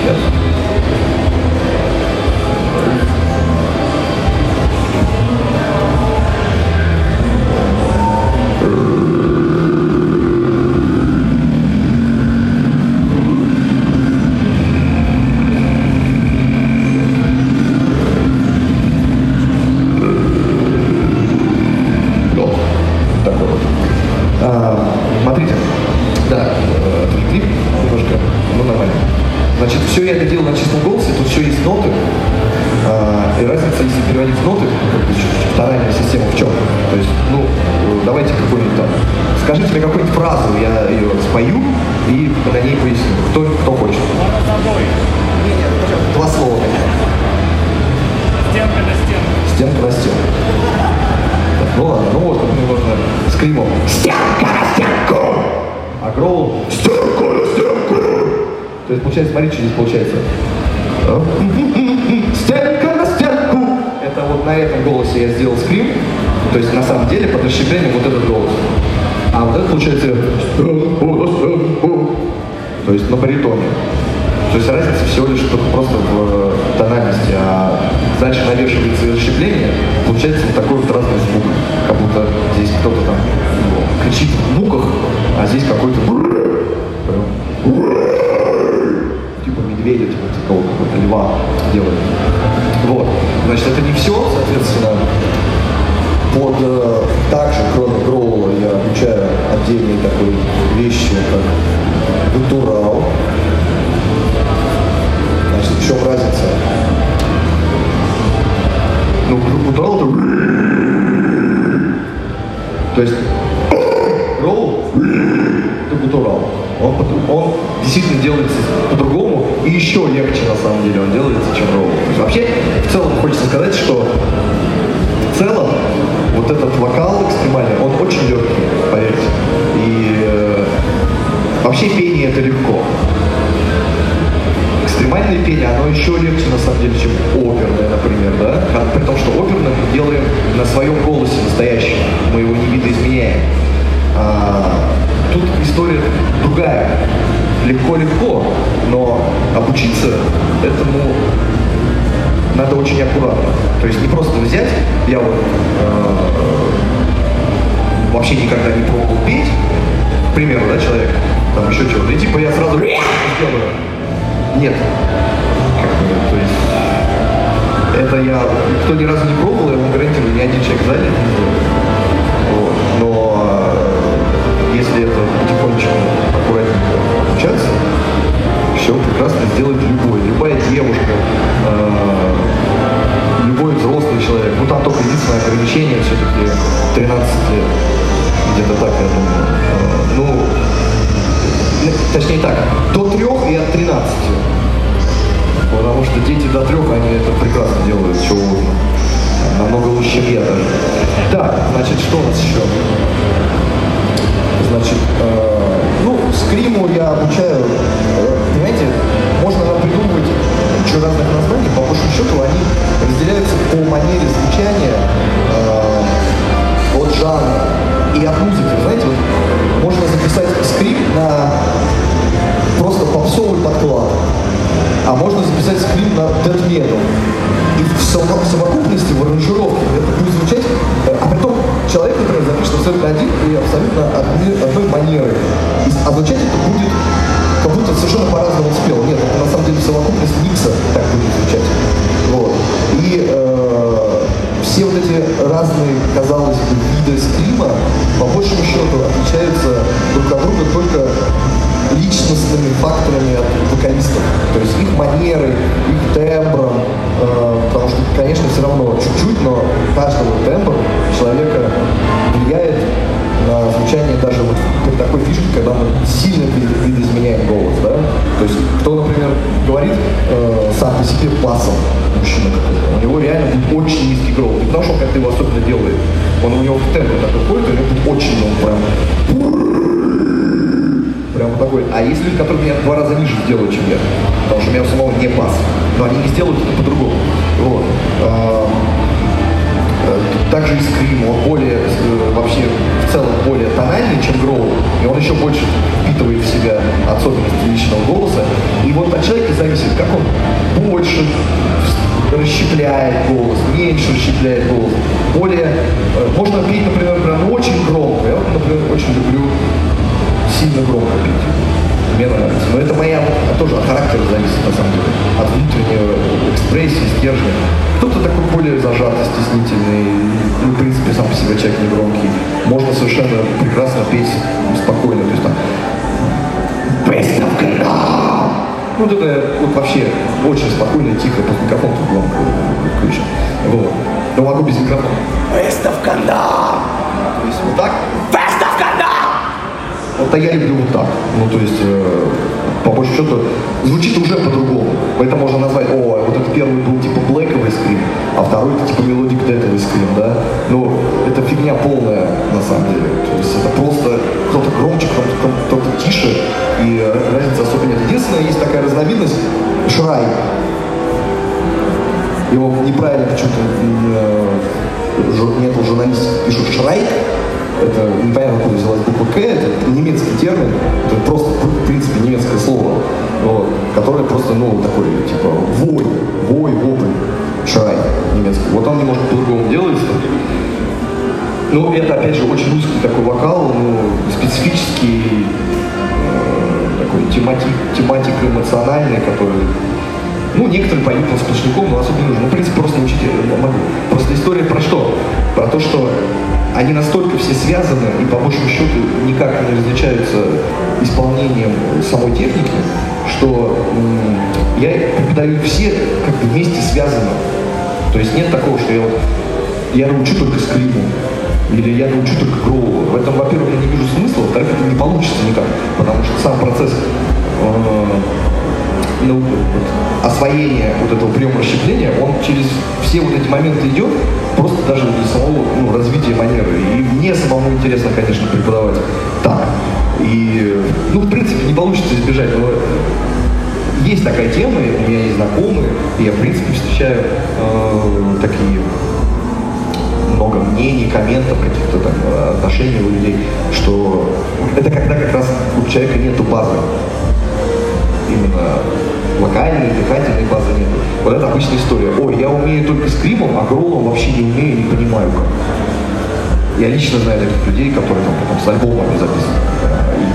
Сейчас. 0.00 0.16
Все 29.94 30.06
я 30.06 30.16
это 30.16 30.26
делал 30.26 30.44
на 30.44 30.56
чистом 30.56 30.80
голосе, 30.80 31.06
тут 31.16 31.28
все 31.28 31.42
есть 31.42 31.64
ноты. 31.64 31.88
А, 32.84 33.30
и 33.40 33.46
разница, 33.46 33.80
если 33.80 34.02
переводить 34.10 34.34
в 34.34 34.44
ноты, 34.44 34.66
как 34.90 35.00
бы, 35.06 35.14
тональная 35.56 35.92
система 35.92 36.24
в 36.32 36.36
чем? 36.36 36.48
То 36.90 36.96
есть, 36.96 37.08
ну, 37.30 37.46
давайте 38.04 38.34
какую-нибудь 38.34 38.76
там, 38.76 38.86
скажите 39.44 39.70
мне 39.70 39.80
какую-нибудь 39.80 40.12
фразу, 40.16 40.48
я 40.60 40.90
ее 40.90 41.10
спою 41.30 41.62
и 42.08 42.32
на 42.52 42.60
ней 42.60 42.74
поясню. 42.74 43.14
Кто, 43.30 43.42
кто 43.62 43.70
хочет? 43.70 44.00
Два 46.16 46.26
слова. 46.26 46.58
Стенка 48.50 48.80
на 48.82 48.94
стенку. 48.98 49.30
Стенка 49.54 49.80
на 49.86 49.92
стенку. 49.92 50.18
Ну 51.76 51.84
ладно, 51.86 52.06
ну 52.14 52.18
вот, 52.18 52.40
мне 52.42 52.66
нужно 52.66 52.96
с 53.30 53.36
кремом. 53.36 53.68
Стенка 53.86 54.42
на 54.42 54.74
стенку! 54.74 55.34
А 56.02 56.12
Гроул 56.16 56.64
стенку 56.68 57.24
на 57.24 57.46
стенку! 57.46 57.73
То 58.86 58.92
есть, 58.92 59.02
получается, 59.02 59.32
смотри, 59.32 59.50
что 59.50 59.62
здесь 59.62 59.72
получается. 59.72 60.16
А? 61.08 61.22
Стенка 62.34 62.94
на 62.96 63.06
стенку! 63.06 63.66
Это 64.04 64.20
вот 64.30 64.44
на 64.44 64.56
этом 64.56 64.84
голосе 64.84 65.22
я 65.22 65.28
сделал 65.28 65.56
скрим. 65.56 65.86
То 66.52 66.58
есть, 66.58 66.72
на 66.74 66.82
самом 66.82 67.08
деле, 67.08 67.28
под 67.28 67.44
расщеплением 67.44 67.92
вот 67.92 68.06
этот 68.06 68.26
голос. 68.26 68.50
А 69.32 69.44
вот 69.44 69.56
это 69.56 69.68
получается 69.70 70.14
стенку. 70.54 72.10
То 72.86 72.92
есть 72.92 73.08
на 73.10 73.16
баритоне. 73.16 73.62
То 74.52 74.58
есть 74.58 74.70
разница 74.70 75.04
всего 75.06 75.26
лишь 75.26 75.40
просто 75.72 75.94
в 75.96 76.12
э, 76.14 76.52
тональности, 76.78 77.32
а 77.36 77.90
дальше 78.20 78.44
навешивается 78.46 79.12
расщепление, 79.12 79.70
получается 80.06 80.46
вот 80.46 80.54
такой 80.54 80.76
вот 80.76 80.90
разный 80.94 81.18
звук, 81.18 81.42
как 81.88 81.96
будто 81.96 82.28
здесь 82.56 82.70
кто-то 82.78 83.00
там 83.04 83.16
ну, 83.72 84.04
кричит 84.04 84.28
в 84.28 84.60
муках, 84.60 84.84
а 85.40 85.46
здесь 85.46 85.64
какой-то 85.64 85.98
медведя, 89.94 90.12
типа 90.12 90.26
такого 90.42 90.62
какого-то 90.62 90.96
льва 91.06 91.30
делает. 91.72 91.98
Вот. 92.86 93.06
Значит, 93.46 93.68
это 93.68 93.80
не 93.80 93.92
все, 93.92 94.12
соответственно, 94.12 94.96
под 96.34 96.56
э, 96.60 97.02
также, 97.30 97.60
кроме 97.74 98.04
Гроула, 98.04 98.50
я 98.60 98.70
обучаю 98.70 99.24
отдельные 99.52 99.98
такой 99.98 100.34
вещи, 100.76 101.14
как 101.30 101.40
гутурал, 102.34 103.04
Значит, 105.50 105.72
в 105.78 105.86
чем 105.86 105.96
разница? 106.04 106.44
Ну, 109.30 109.38
гутурал 109.66 109.96
это... 109.96 110.04
То 112.96 113.02
есть, 113.02 113.14
роу 114.42 114.80
это 114.94 115.96
гутурал. 116.02 116.48
Он, 116.82 116.94
он 117.30 117.52
действительно 117.82 118.22
делается 118.22 118.56
по-другому 118.90 119.33
и 119.64 119.70
еще 119.70 120.06
легче 120.06 120.42
на 120.48 120.54
самом 120.56 120.82
деле 120.84 121.00
он 121.00 121.12
делается, 121.12 121.48
чем 121.56 121.66
роу. 121.74 121.90
Вообще, 122.18 122.48
в 122.86 122.92
целом 122.92 123.12
хочется 123.20 123.46
сказать, 123.46 123.74
что 123.74 124.06
в 125.32 125.38
целом 125.38 125.68
вот 126.36 126.50
этот 126.50 126.76
вокал 126.76 127.26
экстремальный, 127.28 127.78
он 127.82 127.92
очень 128.06 128.28
легкий, 128.28 128.62
поверьте. 128.90 129.28
И 129.86 130.16
э, 130.24 130.64
вообще 131.64 131.88
пение 131.88 132.30
это 132.30 132.40
легко 132.40 132.82
экстремальное 135.04 135.44
пение, 135.44 135.68
оно 135.68 135.88
еще 135.88 136.12
легче 136.12 136.46
на 136.50 136.58
самом 136.58 136.80
деле, 136.80 136.94
чем 136.98 137.10
оперное, 137.34 137.88
например, 137.88 138.32
да? 138.40 138.62
При 138.94 139.04
том, 139.04 139.16
что 139.16 139.30
оперное 139.42 139.72
мы 139.72 139.92
делаем 139.92 140.24
на 140.56 140.64
своем 140.64 141.02
голосе 141.04 141.34
настоящем, 141.44 141.96
мы 142.32 142.40
его 142.40 142.54
не 142.54 142.66
видоизменяем. 142.66 143.40
А, 144.16 144.72
тут 145.34 145.44
история 145.62 146.00
другая. 146.42 146.88
Легко-легко, 147.66 148.44
но 148.90 149.20
обучиться 149.56 150.08
этому 150.62 151.12
надо 152.54 152.76
очень 152.76 153.02
аккуратно. 153.02 153.50
То 153.80 153.86
есть 153.86 154.00
не 154.00 154.08
просто 154.08 154.38
взять, 154.38 154.68
я 155.08 155.18
вот 155.18 155.34
э, 155.34 156.16
вообще 158.12 158.36
никогда 158.36 158.70
не 158.76 158.84
пробовал 158.84 159.16
петь, 159.26 159.48
к 160.30 160.34
примеру, 160.34 160.62
да, 160.68 160.78
человек, 160.78 161.10
там 161.54 161.68
еще 161.70 161.88
чего-то, 161.90 162.12
и 162.12 162.16
типа 162.16 162.38
я 162.38 162.52
сразу 162.52 162.76
сделаю 162.76 162.94
нет. 164.56 164.74
То 166.30 166.36
есть 166.36 168.06
это 168.06 168.22
я, 168.22 168.42
кто 168.84 168.94
ни 168.94 169.04
разу 169.04 169.24
не 169.24 169.34
пробовал, 169.42 169.70
я 169.70 169.76
вам 169.78 169.90
гарантирую, 169.90 170.34
ни 170.34 170.40
один 170.40 170.60
человек 170.62 170.82
в 170.82 170.88
не 170.88 170.96
вот. 170.98 171.83
Если 174.94 175.10
это 175.10 175.20
потихонечку, 175.42 175.98
аккуратненько 176.38 176.94
обучаться, 177.28 177.66
все 178.78 178.94
прекрасно 178.94 179.40
сделает 179.54 179.80
любой. 179.82 180.20
Любая 180.22 180.54
девушка, 180.70 181.12
э, 181.66 182.34
любой 183.46 183.74
взрослый 183.74 184.22
человек. 184.22 184.52
Ну 184.60 184.66
там 184.66 184.82
только 184.82 185.00
единственное 185.00 185.40
ограничение 185.42 185.98
все-таки 186.02 186.50
13 186.94 187.26
лет. 187.50 187.64
Где-то 188.54 188.74
так, 188.80 188.92
я 189.00 189.08
думаю. 189.08 189.42
Э, 189.56 189.86
ну, 190.16 190.26
точнее 192.12 192.38
так, 192.38 192.56
до 192.92 193.10
трех 193.10 193.50
и 193.50 193.56
от 193.56 193.72
13. 193.72 194.12
Потому 195.76 196.04
что 196.04 196.20
дети 196.20 196.46
до 196.52 196.64
трех, 196.64 196.84
они 196.92 197.16
это 197.16 197.32
прекрасно 197.40 197.84
делают, 197.84 198.16
чего 198.22 198.38
угодно. 198.38 198.70
Намного 199.58 199.86
лучше, 199.88 200.12
чем 200.14 200.32
я 200.32 200.40
даже. 200.40 200.64
Так, 201.32 201.58
значит, 201.74 201.98
что 201.98 202.18
у 202.18 202.22
нас 202.22 202.38
еще? 202.38 202.60
Значит, 204.70 204.98
э, 205.20 205.80
ну, 206.04 206.18
скриму 206.32 206.88
я 206.94 207.10
обучаю, 207.10 207.64
э, 207.64 208.38
понимаете, 208.52 208.86
можно 209.42 209.60
придумывать 209.80 210.28
кучу 210.82 211.02
разных 211.02 211.26
названий, 211.34 211.68
по 211.76 211.82
большому 211.82 212.10
счету 212.12 212.42
они 212.42 212.60
разделяются 213.08 213.54
по 213.70 213.76
манере 213.90 214.26
звучания 214.28 214.94
э, 215.52 217.00
от 217.00 217.14
жанра 217.14 217.64
и 218.14 218.24
от 218.24 218.40
музыки. 218.40 218.74
Знаете, 218.82 219.06
вот 219.06 219.84
можно 219.84 220.06
записать 220.06 220.48
скрипт 220.64 221.14
на 221.14 221.50
просто 222.78 223.06
попсовый 223.06 223.60
подклад, 223.62 224.10
а 225.06 225.14
можно 225.14 225.40
записать 225.42 225.78
скрипт 225.80 226.16
на 226.16 226.28
metal. 226.74 226.98
И 227.78 227.82
в 227.82 228.02
совокупности, 228.02 228.56
абсолютно 232.84 233.08
один 233.08 233.30
и 233.50 233.56
абсолютно 233.56 234.04
одной, 234.18 234.62
одной 234.62 234.88
манерой. 234.88 235.32
И, 235.86 235.90
звучать 236.10 236.36
это 236.36 236.68
будет 236.68 236.92
как 237.62 237.72
будто 237.72 237.94
совершенно 237.94 238.30
по-разному 238.30 238.70
спел. 238.84 239.02
Нет, 239.04 239.16
это 239.16 239.42
на 239.42 239.50
самом 239.50 239.64
деле 239.64 239.80
совокупность 239.80 240.34
микса 240.44 240.68
так 240.92 241.02
будет 241.16 241.32
звучать. 241.32 241.64
Вот. 242.32 242.52
И 243.00 243.26
э, 243.26 244.26
все 244.62 244.84
вот 244.84 244.96
эти 245.00 245.24
разные, 245.48 245.96
казалось 246.14 246.58
бы, 246.58 246.76
виды 247.08 247.18
стрима, 247.18 247.70
по 248.20 248.26
большему 248.26 248.62
счету, 248.62 249.00
отличаются 249.00 249.80
друг 250.12 250.32
от 250.32 250.42
друга 250.42 250.64
только 250.74 251.08
личностными 251.92 252.72
факторами 252.80 253.34
от 253.34 253.72
вокалистов. 253.72 254.22
То 254.52 254.60
есть 254.60 254.72
их 254.80 254.96
манеры, 254.96 255.48
их 255.48 256.14
тембром, 256.14 256.80
э, 257.20 257.60
потому 257.72 257.88
что, 257.88 257.98
конечно, 258.16 258.44
все 258.52 258.62
равно 258.62 258.96
чуть-чуть, 258.96 259.42
но 259.42 259.64
каждого 259.94 260.32
тембр 260.44 260.74
человека 261.18 261.70
влияет 262.34 262.76
на 263.48 263.70
звучание 263.70 264.16
даже 264.22 264.42
вот 264.42 264.56
такой 264.98 265.20
фишке, 265.20 265.44
когда 265.54 265.74
мы 265.74 265.86
сильно 266.06 266.44
видоизменяем 266.84 267.46
голос, 267.46 267.74
да? 267.82 267.90
То 268.38 268.44
есть 268.44 268.56
кто, 268.80 268.94
например, 268.94 269.30
говорит 269.66 269.92
э, 270.30 270.72
сам 270.78 270.96
по 270.96 271.04
себе 271.04 271.30
басом, 271.42 271.74
мужчина 272.18 272.50
какой-то, 272.50 272.96
у 272.96 273.02
него 273.02 273.20
реально 273.20 273.50
будет 273.50 273.84
очень 273.84 274.10
низкий 274.10 274.32
голос. 274.32 274.60
Не 274.60 274.66
потому 274.66 274.84
что 274.84 274.92
он 274.94 274.98
как-то 274.98 275.18
его 275.18 275.28
особенно 275.30 275.60
делает, 275.60 275.96
он 276.44 276.52
у 276.52 276.62
него 276.62 276.76
в 276.76 276.94
темп 276.94 277.08
такой 277.20 277.46
ходит, 277.46 277.68
у 277.68 277.72
него 277.72 277.84
будет 277.88 278.16
очень, 278.16 278.36
он 278.44 278.54
прям 278.64 279.63
прям 281.34 281.50
вот 281.50 281.58
такой. 281.58 281.84
А 281.92 282.00
есть 282.02 282.24
люди, 282.24 282.36
которые 282.36 282.64
меня 282.64 282.74
два 282.84 282.96
раза 282.96 283.14
ниже 283.14 283.34
сделают, 283.44 283.70
чем 283.72 283.82
я, 283.90 283.96
потому 284.44 284.62
что 284.62 284.70
у 284.70 284.74
меня 284.74 284.84
самого 284.84 285.12
не 285.18 285.28
бас. 285.28 285.52
Но 285.98 286.04
они 286.04 286.18
не 286.18 286.28
сделают 286.28 286.58
это 286.58 286.76
по-другому. 286.76 287.14
Вот. 287.62 287.84
А, 288.22 288.68
э, 290.06 290.50
также 290.50 290.74
и 290.74 290.80
скрим, 290.80 291.28
он 291.28 291.48
более, 291.48 291.78
э, 291.78 292.32
вообще 292.34 292.62
в 293.08 293.12
целом 293.12 293.30
более 293.46 293.68
тональный, 293.70 294.22
чем 294.22 294.40
гроу, 294.40 294.68
и 295.02 295.06
он 295.06 295.18
еще 295.18 295.34
больше 295.34 295.60
впитывает 296.02 296.40
в 296.40 296.46
себя 296.46 296.80
особенности 297.10 297.66
личного 297.68 298.04
голоса. 298.06 298.44
И 298.84 298.92
вот 298.92 299.12
от 299.12 299.24
человека 299.24 299.52
зависит, 299.54 299.90
как 299.98 300.06
он 300.14 300.90
больше 300.90 301.24
расщепляет 302.32 303.14
голос, 303.28 303.58
меньше 303.76 304.12
расщепляет 304.12 304.66
голос. 304.68 304.92
Более, 305.34 305.66
э, 305.66 306.28
можно 306.36 306.62
петь, 306.64 306.84
например, 306.84 307.20
прям 307.20 307.50
очень 307.52 307.84
громко. 307.86 308.26
Я, 308.28 308.36
например, 308.52 308.92
очень 308.92 309.14
люблю 309.14 309.42
сильно 310.48 310.82
громко 310.86 311.12
петь. 311.24 311.44
Мне 312.16 312.26
нравится. 312.26 312.66
Но 312.72 312.78
это 312.78 312.94
моя 312.94 313.20
тоже 313.58 313.76
от 313.76 313.84
характера 313.86 314.22
зависит, 314.30 314.62
на 314.64 314.72
самом 314.72 314.92
деле. 314.92 315.10
От 315.40 315.48
внутренней 315.50 315.98
экспрессии, 316.52 317.10
стержня. 317.18 317.50
Кто-то 317.98 318.20
такой 318.20 318.44
более 318.54 318.78
зажатый, 318.78 319.26
стеснительный, 319.26 320.04
ну, 320.62 320.72
в 320.72 320.78
принципе, 320.78 321.12
сам 321.12 321.26
по 321.26 321.34
себе 321.34 321.58
человек 321.58 321.80
не 321.80 321.88
громкий. 321.88 322.30
Можно 322.66 322.92
совершенно 322.92 323.42
прекрасно 323.60 324.04
петь 324.10 324.30
спокойно. 324.78 325.24
То 325.24 325.30
есть 325.30 325.42
там 325.42 325.52
выставка 327.06 327.66
Ну, 328.98 329.04
вот 329.04 329.12
это 329.12 329.44
вот 329.60 329.74
вообще 329.74 330.06
очень 330.46 330.70
спокойно, 330.70 331.14
тихо, 331.16 331.42
под 331.42 331.60
микрофон 331.62 331.90
тут 331.98 332.08
громко 332.10 332.36
включен. 332.98 333.24
Вот. 333.70 333.92
Но 334.36 334.42
могу 334.42 334.62
без 334.62 334.78
микрофона. 334.78 335.08
Выставка 335.52 336.12
да! 336.26 336.74
То 337.40 337.46
есть 337.46 337.58
вот 337.64 337.76
так. 337.76 337.92
Выставка 338.30 338.86
да! 338.98 339.33
А 340.32 340.38
я 340.38 340.52
люблю 340.52 340.76
вот 340.76 340.92
так. 340.92 341.06
Ну, 341.38 341.48
то 341.50 341.58
есть, 341.58 341.80
э, 341.82 342.26
по 342.84 342.90
большому 342.90 343.16
счету, 343.16 343.38
звучит 343.84 344.16
уже 344.18 344.36
по-другому. 344.36 344.90
Это 345.20 345.36
можно 345.36 345.58
назвать, 345.58 345.86
о, 345.90 346.24
вот 346.26 346.36
этот 346.36 346.52
первый 346.54 346.82
был 346.82 347.00
типа 347.00 347.20
блэковый 347.28 347.70
скрин, 347.70 347.98
а 348.36 348.42
второй 348.44 348.74
это 348.74 348.86
типа 348.86 349.02
melodic 349.02 349.44
death 349.46 349.64
овый 349.64 349.78
scream, 349.78 350.08
да? 350.16 350.36
Но 350.70 350.92
это 351.26 351.42
фигня 351.42 351.74
полная, 351.74 352.26
на 352.52 352.62
самом 352.62 352.92
деле. 352.92 353.08
То 353.30 353.38
есть 353.38 353.56
это 353.58 353.68
просто 353.80 354.20
кто-то 354.50 354.70
громче, 354.80 355.06
кто-то, 355.06 355.52
кто-то 355.66 356.04
тише, 356.04 356.36
и 356.84 357.12
разницы 357.32 357.62
особо 357.62 357.86
нет. 357.86 357.98
Единственное, 358.08 358.42
есть 358.42 358.60
такая 358.60 358.82
разновидность, 358.82 359.36
Schrei. 359.88 360.22
Его 362.52 362.72
неправильно 362.86 363.26
почему-то 363.26 363.58
э, 363.82 364.44
ряд 365.60 365.72
журналистов 365.84 366.46
пишут 366.46 366.66
Schreik, 366.68 367.04
это 367.84 368.10
непонятно 368.24 368.56
откуда 368.58 368.76
взялась 368.76 369.00
буква 369.00 369.26
К, 369.32 369.38
это 369.38 369.90
немецкий 369.90 370.36
термин, 370.40 370.72
это 371.06 371.16
просто, 371.26 371.50
в 371.50 371.86
принципе, 371.86 372.20
немецкое 372.20 372.58
слово, 372.58 372.94
вот, 373.44 373.66
которое 373.94 374.24
просто, 374.24 374.54
ну, 374.54 374.82
такой, 374.82 375.06
типа, 375.28 375.48
вой, 375.78 376.04
вой, 376.48 376.72
вопль, 376.72 377.06
шрай 377.66 377.96
немецкий. 378.34 378.64
Вот 378.72 378.86
он 378.86 378.98
немножко 378.98 379.24
по-другому 379.30 379.68
делает, 379.68 379.98
что 379.98 380.12
ну, 381.72 381.92
это, 381.92 382.14
опять 382.14 382.36
же, 382.36 382.44
очень 382.44 382.72
русский 382.72 383.00
такой 383.02 383.24
вокал, 383.24 383.72
ну, 383.74 383.96
специфический, 384.30 385.46
э, 386.24 387.04
такой 387.04 387.32
тематик, 387.34 387.66
тематика 387.96 388.46
эмоциональная, 388.46 389.20
который 389.20 389.58
ну, 390.54 390.68
некоторые 390.68 391.04
поют 391.04 391.28
по 391.28 391.36
сплошняком, 391.36 391.90
но 391.90 391.98
особо 391.98 392.20
не 392.20 392.28
нужно. 392.28 392.42
Ну, 392.42 392.48
в 392.48 392.50
принципе, 392.52 392.80
просто 392.80 392.98
научите 392.98 393.26
могу. 393.60 393.74
Просто 394.10 394.34
история 394.34 394.62
про 394.62 394.80
что? 394.80 395.18
Про 395.56 395.66
то, 395.66 395.80
что 395.80 396.08
они 396.74 396.92
настолько 396.92 397.38
все 397.38 397.54
связаны 397.54 398.08
и 398.20 398.24
по 398.24 398.36
большому 398.36 398.68
счету 398.68 398.98
никак 399.26 399.62
не 399.70 399.78
различаются 399.78 400.44
исполнением 401.02 401.72
самой 402.02 402.32
техники, 402.32 402.70
что 403.30 403.78
я 404.78 404.90
преподаю 405.16 405.60
все 405.62 405.94
как 406.26 406.34
бы 406.36 406.48
вместе 406.48 406.80
связаны. 406.82 407.30
То 408.12 408.18
есть 408.18 408.34
нет 408.36 408.50
такого, 408.50 408.78
что 408.78 408.92
я 408.92 409.00
вот 409.00 409.20
я 409.94 410.08
научу 410.08 410.36
только 410.36 410.58
скриму, 410.58 411.02
или 411.72 411.90
я 411.90 412.08
научу 412.08 412.34
только 412.38 412.56
гроулу. 412.64 413.04
В 413.10 413.16
этом, 413.16 413.34
во-первых, 413.34 413.68
я 413.70 413.80
не 413.80 413.86
вижу 413.86 414.04
смысла, 414.16 414.42
во-вторых, 414.42 414.68
это 414.72 414.92
не 414.92 414.98
получится 414.98 415.36
никак, 415.48 415.64
потому 415.96 416.24
что 416.24 416.32
сам 416.42 416.58
процесс 416.58 416.90
э, 416.90 418.04
ну, 419.22 419.38
вот, 419.38 420.30
освоения 420.30 420.92
вот 421.02 421.16
этого 421.16 421.30
приема 421.32 421.60
расщепления, 421.60 422.12
он 422.20 422.32
через 422.46 422.66
все 423.02 423.20
вот 423.20 423.34
эти 423.34 423.48
моменты 423.48 423.88
идет, 423.88 424.10
просто 424.56 424.76
даже 424.88 425.02
для 425.02 425.26
самого 425.26 425.64
ну, 425.80 425.92
развития 425.96 426.34
манеры. 426.34 426.70
И 426.96 427.02
мне 427.02 427.34
самому 427.34 427.70
интересно, 427.72 428.10
конечно, 428.14 428.46
преподавать 428.48 428.96
так. 429.42 429.68
И, 430.20 430.80
ну, 431.12 431.20
в 431.20 431.30
принципе, 431.30 431.66
не 431.66 431.74
получится 431.74 432.14
избежать, 432.14 432.50
но 432.58 432.70
есть 434.04 434.24
такая 434.24 434.48
тема, 434.50 434.78
у 434.78 435.08
меня 435.08 435.20
есть 435.20 435.36
знакомые, 435.36 435.88
и 436.18 436.24
я, 436.24 436.32
в 436.32 436.36
принципе, 436.36 436.72
встречаю 436.72 437.22
э, 437.58 438.36
такие 438.40 438.80
много 440.34 440.58
мнений, 440.58 441.10
комментов, 441.10 441.58
каких-то 441.58 441.98
там 441.98 442.12
отношений 442.56 443.00
у 443.00 443.10
людей, 443.10 443.36
что 443.72 444.30
это 444.76 444.90
когда 444.90 445.14
как 445.14 445.32
раз 445.32 445.46
у 445.80 445.88
человека 445.90 446.18
нету 446.18 446.42
базы 446.42 446.76
именно 448.28 448.78
локальной, 449.40 449.88
дыхательной 449.88 450.44
базы 450.50 450.72
нет. 450.78 450.88
Вот 451.22 451.34
это 451.34 451.50
обычная 451.50 451.76
история. 451.76 452.10
Ой, 452.18 452.36
я 452.38 452.48
умею 452.48 452.86
только 452.86 453.08
скримом, 453.08 453.58
а 453.58 453.66
гроулом 453.66 454.04
вообще 454.04 454.32
не 454.32 454.50
умею, 454.50 454.76
не 454.78 454.84
понимаю 454.84 455.30
как. 455.30 455.46
Я 456.78 456.88
лично 456.88 457.20
знаю 457.20 457.40
таких 457.40 457.66
людей, 457.66 457.92
которые 457.92 458.24
там 458.24 458.34
потом 458.40 458.58
с 458.60 458.68
альбомами 458.68 459.16
записаны. 459.16 459.58